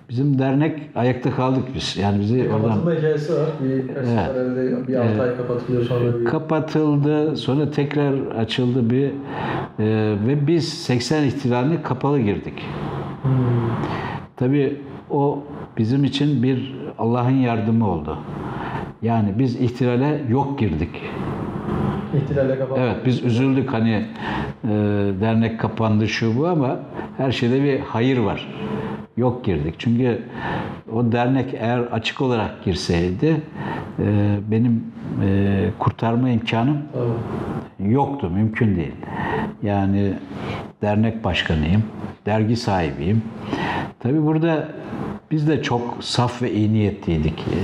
Bizim 0.09 0.39
dernek 0.39 0.79
ayakta 0.95 1.31
kaldık 1.31 1.63
biz. 1.75 1.97
Yani 1.97 2.19
bizi 2.19 2.49
oradan 2.53 2.61
kapatılma 2.61 2.93
hikayesi 2.93 3.33
var. 3.33 3.49
Bir, 3.63 3.95
herhalde 3.95 4.87
bir 4.87 4.95
6 4.95 5.21
ay 5.21 5.37
kapatılıyor 5.37 5.83
sonra 5.83 6.19
bir... 6.19 6.25
kapatıldı. 6.25 7.37
Sonra 7.37 7.71
tekrar 7.71 8.13
açıldı 8.37 8.89
bir 8.89 9.05
e, 9.79 10.15
ve 10.27 10.47
biz 10.47 10.73
80 10.73 11.23
ihtilaline 11.23 11.81
kapalı 11.81 12.19
girdik. 12.19 12.65
Tabii 14.35 14.81
o 15.09 15.43
bizim 15.77 16.03
için 16.03 16.43
bir 16.43 16.75
Allah'ın 16.99 17.29
yardımı 17.29 17.89
oldu. 17.89 18.17
Yani 19.01 19.33
biz 19.39 19.55
ihtilale 19.61 20.21
yok 20.29 20.59
girdik. 20.59 20.89
İhtilalle 22.17 22.59
kapatılıyor. 22.59 22.91
Evet 22.91 23.05
biz 23.05 23.23
üzüldük 23.23 23.73
hani 23.73 24.05
e, 24.63 24.69
dernek 25.21 25.59
kapandı 25.59 26.07
şu 26.07 26.37
bu 26.37 26.47
ama 26.47 26.79
her 27.17 27.31
şeyde 27.31 27.63
bir 27.63 27.79
hayır 27.79 28.17
var. 28.17 28.47
Yok 29.17 29.45
girdik. 29.45 29.75
Çünkü 29.77 30.21
o 30.93 31.11
dernek 31.11 31.53
eğer 31.53 31.79
açık 31.79 32.21
olarak 32.21 32.63
girseydi 32.65 33.41
e, 33.99 34.37
benim 34.51 34.83
e, 35.23 35.69
kurtarma 35.79 36.29
imkanım 36.29 36.77
Tamam. 36.93 37.91
yoktu. 37.91 38.29
Mümkün 38.29 38.75
değil. 38.75 38.95
Yani 39.63 40.13
dernek 40.81 41.23
başkanıyım. 41.23 41.83
Dergi 42.25 42.55
sahibiyim. 42.55 43.21
Tabi 43.99 44.25
burada 44.25 44.67
biz 45.31 45.47
de 45.47 45.63
çok 45.63 45.97
saf 45.99 46.41
ve 46.41 46.53
iyi 46.53 46.73
niyetliydik. 46.73 47.39
Ee, 47.39 47.55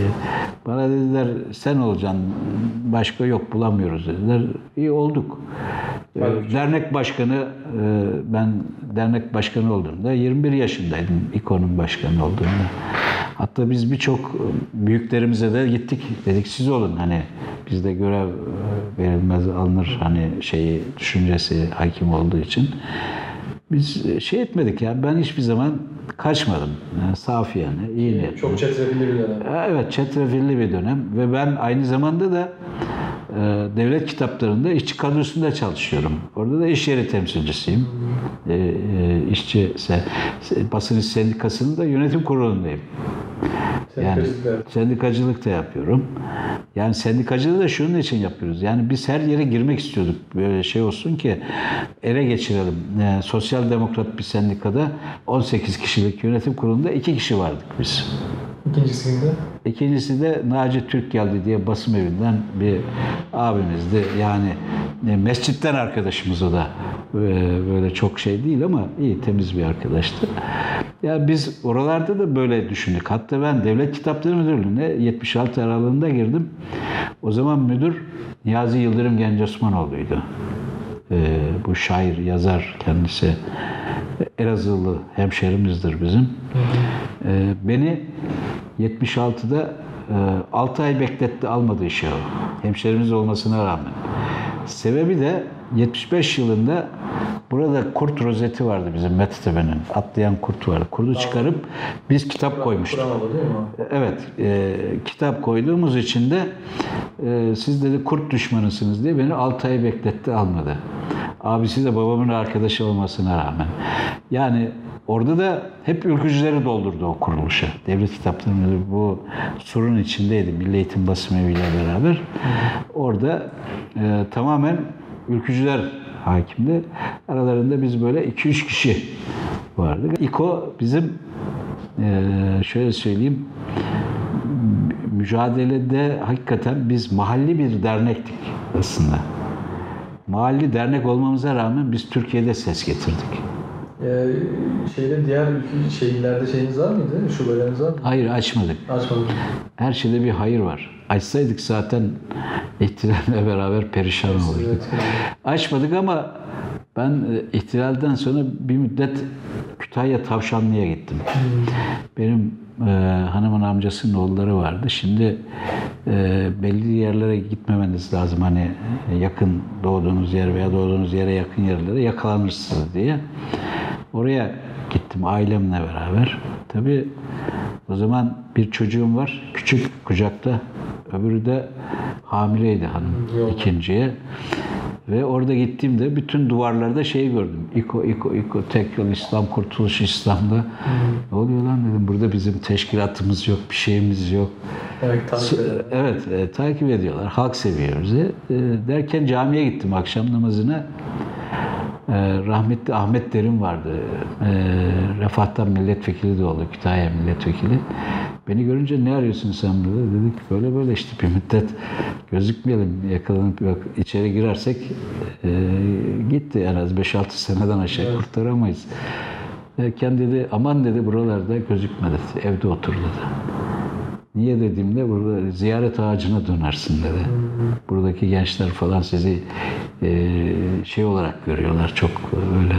Bana 0.65 0.89
dediler 0.89 1.27
sen 1.51 1.77
olacaksın 1.77 2.21
başka 2.85 3.25
yok 3.25 3.53
bulamıyoruz 3.53 4.07
dediler. 4.07 4.41
İyi 4.77 4.91
olduk. 4.91 5.41
Ee, 6.15 6.21
Dernek 6.53 6.93
başkanı 6.93 7.47
e, 7.81 8.05
ben 8.33 8.53
dernek 8.95 9.33
başkanı 9.33 9.73
olduğumda 9.73 10.11
21 10.11 10.51
yaşındaydım 10.51 11.21
İKO'nun 11.33 11.77
başkanı 11.77 12.25
olduğumda. 12.25 12.67
Hatta 13.35 13.69
biz 13.69 13.91
birçok 13.91 14.35
büyüklerimize 14.73 15.53
de 15.53 15.67
gittik. 15.67 16.01
Dedik 16.25 16.47
siz 16.47 16.69
olun 16.69 16.95
hani 16.97 17.21
bizde 17.71 17.93
görev 17.93 18.27
e, 18.27 18.33
verilmez 18.97 19.47
alınır 19.47 19.97
hani 19.99 20.29
şeyi 20.41 20.81
düşüncesi 20.97 21.69
hakim 21.69 22.13
olduğu 22.13 22.37
için. 22.37 22.69
Biz 23.71 24.05
e, 24.05 24.19
şey 24.19 24.41
etmedik 24.41 24.81
ya 24.81 25.03
ben 25.03 25.17
hiçbir 25.17 25.41
zaman 25.41 25.73
kaçmadım. 26.17 26.69
Yani 27.01 27.15
safiyane, 27.15 27.91
iyi 27.97 28.17
niyetli. 28.17 28.37
Çok 28.37 28.59
çetrefilli 28.59 29.07
bir 29.07 29.13
dönem. 29.13 29.41
Evet, 29.69 29.91
çetrefilli 29.91 30.57
bir 30.57 30.71
dönem 30.71 31.05
ve 31.17 31.33
ben 31.33 31.55
aynı 31.59 31.85
zamanda 31.85 32.31
da 32.31 32.49
e, 33.29 33.35
devlet 33.77 34.05
kitaplarında 34.05 34.71
işçi 34.71 34.97
kadrosunda 34.97 35.53
çalışıyorum. 35.53 36.13
Orada 36.35 36.59
da 36.59 36.67
iş 36.67 36.87
yeri 36.87 37.07
temsilcisiyim. 37.07 37.87
E, 38.49 38.53
e, 38.53 38.73
işçi 39.31 39.73
se, 39.75 40.03
basın 40.71 40.99
İş 40.99 41.05
sendikasının 41.05 41.77
da 41.77 41.85
yönetim 41.85 42.23
kurulundayım. 42.23 42.79
Yani 44.03 44.23
Sendikacılık 44.69 45.45
da- 45.45 45.49
yapıyorum. 45.49 46.05
Yani 46.75 46.93
sendikacılığı 46.93 47.59
da 47.59 47.67
şunun 47.67 47.99
için 47.99 48.17
yapıyoruz. 48.17 48.61
Yani 48.61 48.89
biz 48.89 49.09
her 49.09 49.19
yere 49.19 49.43
girmek 49.43 49.79
istiyorduk. 49.79 50.15
Böyle 50.35 50.63
şey 50.63 50.81
olsun 50.81 51.15
ki 51.15 51.37
ele 52.03 52.23
geçirelim. 52.23 52.75
Yani 53.01 53.23
sosyal 53.23 53.56
demokrat 53.69 54.17
bir 54.17 54.23
sendikada 54.23 54.91
18 55.27 55.77
kişilik 55.77 56.23
yönetim 56.23 56.53
kurulunda 56.53 56.91
2 56.91 57.15
kişi 57.15 57.39
vardık 57.39 57.65
biz. 57.79 58.05
İkincisinde 58.71 59.31
İkincisi 59.65 60.21
de 60.21 60.41
Naci 60.47 60.87
Türk 60.87 61.11
geldi 61.11 61.45
diye 61.45 61.67
basım 61.67 61.95
evinden 61.95 62.37
bir 62.59 62.77
abimizdi. 63.33 64.05
Yani 64.19 64.53
e, 65.09 65.15
mescitten 65.15 65.75
arkadaşımız 65.75 66.41
o 66.41 66.51
da. 66.51 66.67
E, 67.13 67.17
Böyle 67.73 67.93
çok 67.93 68.19
şey 68.19 68.43
değil 68.43 68.65
ama 68.65 68.83
iyi 68.99 69.21
temiz 69.21 69.57
bir 69.57 69.63
arkadaştı. 69.63 70.27
Ya 71.03 71.27
biz 71.27 71.59
oralarda 71.63 72.19
da 72.19 72.35
böyle 72.35 72.69
düşündük. 72.69 73.11
Hatta 73.11 73.41
ben 73.41 73.63
Devlet 73.63 73.95
Kitapları 73.95 74.35
Müdürlüğü'ne 74.35 74.83
76 74.83 75.63
aralığında 75.63 76.09
girdim. 76.09 76.49
O 77.21 77.31
zaman 77.31 77.59
müdür 77.59 78.01
Niyazi 78.45 78.79
Yıldırım 78.79 79.17
Genç 79.17 79.41
Osmanoğlu'ydu. 79.41 80.23
E, 81.11 81.39
bu 81.65 81.75
şair, 81.75 82.17
yazar 82.17 82.75
kendisi. 82.79 83.35
Elazığlı 84.37 84.97
hemşerimizdir 85.15 86.01
bizim. 86.01 86.29
E, 87.25 87.53
beni 87.63 88.01
76'da 88.79 89.73
6 90.53 90.83
ay 90.83 90.99
bekletti 90.99 91.47
almadı 91.47 91.85
işe 91.85 92.07
o. 92.07 92.17
Hemşerimiz 92.61 93.11
olmasına 93.11 93.65
rağmen. 93.65 93.93
Sebebi 94.65 95.19
de 95.19 95.43
75 95.75 96.37
yılında 96.37 96.87
Burada 97.51 97.93
kurt 97.93 98.23
rozeti 98.23 98.65
vardı 98.65 98.91
bizim 98.95 99.15
Mettebe'nin. 99.15 99.81
Atlayan 99.95 100.35
kurt 100.41 100.67
vardı. 100.67 100.87
Kurdu 100.91 101.15
çıkarıp 101.15 101.65
biz 102.09 102.27
kitap 102.27 102.63
koymuştuk. 102.63 103.05
Evet, 103.91 104.21
e, 104.39 104.75
kitap 105.05 105.43
koyduğumuz 105.43 105.95
için 105.95 106.31
de 106.31 106.49
e, 107.25 107.55
siz 107.55 107.83
dedi 107.83 108.03
kurt 108.03 108.31
düşmanısınız 108.31 109.03
diye 109.03 109.17
beni 109.17 109.33
6 109.33 109.67
ay 109.67 109.83
bekletti 109.83 110.31
almadı. 110.31 110.77
Abisi 111.41 111.85
de 111.85 111.95
babamın 111.95 112.29
arkadaşı 112.29 112.85
olmasına 112.85 113.37
rağmen. 113.37 113.67
Yani 114.31 114.69
orada 115.07 115.37
da 115.37 115.61
hep 115.83 116.05
ülkücüleri 116.05 116.65
doldurdu 116.65 117.05
o 117.05 117.19
kuruluşa. 117.19 117.67
Devlet 117.87 118.11
kitapları 118.11 118.91
bu 118.91 119.19
surun 119.59 119.97
içindeydi. 119.97 120.51
Milli 120.51 120.75
Eğitim 120.75 121.07
Basım 121.07 121.37
Evi 121.37 121.51
ile 121.51 121.59
beraber. 121.59 122.21
Orada 122.93 123.43
e, 123.99 124.25
tamamen 124.31 124.77
ülkücüler 125.29 125.81
hakimdi. 126.25 126.83
Aralarında 127.27 127.81
biz 127.81 128.01
böyle 128.03 128.25
2-3 128.29 128.67
kişi 128.67 129.05
vardık. 129.77 130.21
İko 130.21 130.73
bizim 130.79 131.13
e, 131.99 132.23
şöyle 132.63 132.91
söyleyeyim 132.91 133.45
mücadelede 135.11 136.19
hakikaten 136.25 136.89
biz 136.89 137.11
mahalli 137.11 137.59
bir 137.59 137.83
dernektik 137.83 138.35
aslında. 138.79 139.19
Mahalli 140.27 140.73
dernek 140.73 141.05
olmamıza 141.05 141.55
rağmen 141.55 141.91
biz 141.91 142.09
Türkiye'de 142.09 142.53
ses 142.53 142.85
getirdik. 142.85 143.56
Ee, 144.03 144.25
şeyde 144.95 145.25
diğer 145.25 145.47
şehirlerde 145.99 146.47
şeyiniz 146.51 146.79
var 146.79 146.91
mıydı? 146.91 147.33
Şubeleriniz 147.37 147.81
var 147.81 147.89
mı? 147.89 147.95
Hayır 148.03 148.29
açmadık. 148.29 148.77
Açmadım. 148.89 149.27
Her 149.75 149.93
şeyde 149.93 150.23
bir 150.23 150.29
hayır 150.29 150.59
var. 150.59 151.03
Açsaydık 151.09 151.61
zaten 151.61 152.03
ihtilalle 152.79 153.47
beraber 153.47 153.87
perişan 153.87 154.31
olurduk. 154.35 154.61
Evet. 154.67 154.87
Açmadık 155.45 155.93
ama 155.93 156.31
ben 156.97 157.09
e, 157.09 157.57
ihtilalden 157.57 158.15
sonra 158.15 158.39
bir 158.59 158.77
müddet 158.77 159.23
Kütahya 159.79 160.23
Tavşanlı'ya 160.23 160.87
gittim. 160.87 161.17
Benim 162.17 162.55
e, 162.87 162.91
hanımın 163.31 163.61
amcasının 163.61 164.13
oğulları 164.13 164.57
vardı. 164.57 164.89
Şimdi 164.89 165.37
e, 166.07 166.47
belli 166.63 166.91
yerlere 166.91 167.37
gitmemeniz 167.37 168.13
lazım. 168.13 168.41
Hani 168.41 168.71
yakın 169.19 169.61
doğduğunuz 169.83 170.33
yer 170.33 170.55
veya 170.55 170.71
doğduğunuz 170.71 171.13
yere 171.13 171.31
yakın 171.31 171.63
yerlere 171.63 172.01
yakalanırsınız 172.01 172.93
diye. 172.93 173.19
Oraya 174.13 174.51
gittim 174.89 175.25
ailemle 175.25 175.79
beraber. 175.81 176.37
Tabii 176.67 177.07
o 177.89 177.95
zaman 177.95 178.37
bir 178.55 178.71
çocuğum 178.71 179.15
var. 179.15 179.51
Küçük 179.53 180.05
kucakta. 180.05 180.61
Öbürü 181.13 181.45
de 181.45 181.67
hamileydi 182.25 182.85
hanım 182.85 183.29
Yok. 183.39 183.51
ikinciye. 183.51 184.11
Ve 185.09 185.25
orada 185.25 185.53
gittiğimde 185.53 186.15
bütün 186.15 186.49
duvarlarda 186.49 187.03
şey 187.03 187.31
gördüm. 187.31 187.67
İko, 187.75 188.03
İko, 188.03 188.35
İko, 188.35 188.63
tek 188.69 188.97
yol 188.97 189.05
İslam, 189.05 189.45
kurtuluş 189.45 190.01
İslam'da. 190.01 190.65
Ne 191.31 191.37
oluyor 191.37 191.63
lan 191.63 191.79
dedim. 191.89 192.07
Burada 192.07 192.31
bizim 192.31 192.59
teşkilatımız 192.59 193.47
yok, 193.47 193.59
bir 193.69 193.75
şeyimiz 193.75 194.31
yok. 194.31 194.49
Demek 195.01 195.29
takip 195.29 195.59
ederim. 195.59 195.85
Evet, 195.91 196.27
e, 196.27 196.51
takip 196.51 196.89
ediyorlar. 196.89 197.27
Halk 197.27 197.55
seviyor 197.55 198.01
bizi. 198.03 198.31
E, 198.49 198.55
derken 198.87 199.25
camiye 199.25 199.69
gittim 199.69 199.93
akşam 199.93 200.33
namazına. 200.33 200.85
E, 202.09 202.13
rahmetli 202.47 202.93
Ahmet 202.93 203.33
Derin 203.33 203.61
vardı. 203.61 203.89
E, 204.41 204.51
Refah'tan 205.19 205.69
milletvekili 205.69 206.39
de 206.39 206.45
oldu. 206.45 206.67
Kütahya 206.71 207.09
milletvekili. 207.09 207.79
Beni 208.47 208.65
görünce 208.65 209.05
ne 209.05 209.15
arıyorsun 209.15 209.51
sen 209.51 209.71
burada? 209.83 210.13
Dedik 210.13 210.51
böyle 210.51 210.75
böyle 210.75 210.93
işte 210.93 211.27
bir 211.27 211.33
müddet 211.33 211.69
gözükmeyelim. 212.31 213.09
Yakalanıp 213.11 213.61
yok, 213.61 213.77
içeri 213.97 214.33
girersek 214.33 214.77
e, 215.43 215.49
gitti 216.29 216.59
en 216.59 216.75
az 216.75 216.93
5-6 216.93 217.29
seneden 217.29 217.79
aşağı 217.79 218.15
kurtaramayız. 218.17 218.85
Derken 219.77 220.17
dedi 220.17 220.47
aman 220.51 220.85
dedi 220.85 221.05
buralarda 221.05 221.57
gözükme 221.57 222.07
dedi. 222.07 222.47
Evde 222.47 222.67
otur 222.67 222.93
dedi. 222.93 223.21
Niye 224.37 224.59
dediğimde 224.59 225.09
burada 225.09 225.51
ziyaret 225.51 225.99
ağacına 225.99 226.47
dönersin 226.47 227.03
dedi. 227.03 227.29
Buradaki 227.89 228.29
gençler 228.29 228.69
falan 228.69 229.01
sizi 229.01 229.39
e, 230.01 230.29
şey 230.85 231.05
olarak 231.05 231.45
görüyorlar. 231.45 231.91
Çok 231.95 232.11
öyle 232.61 232.75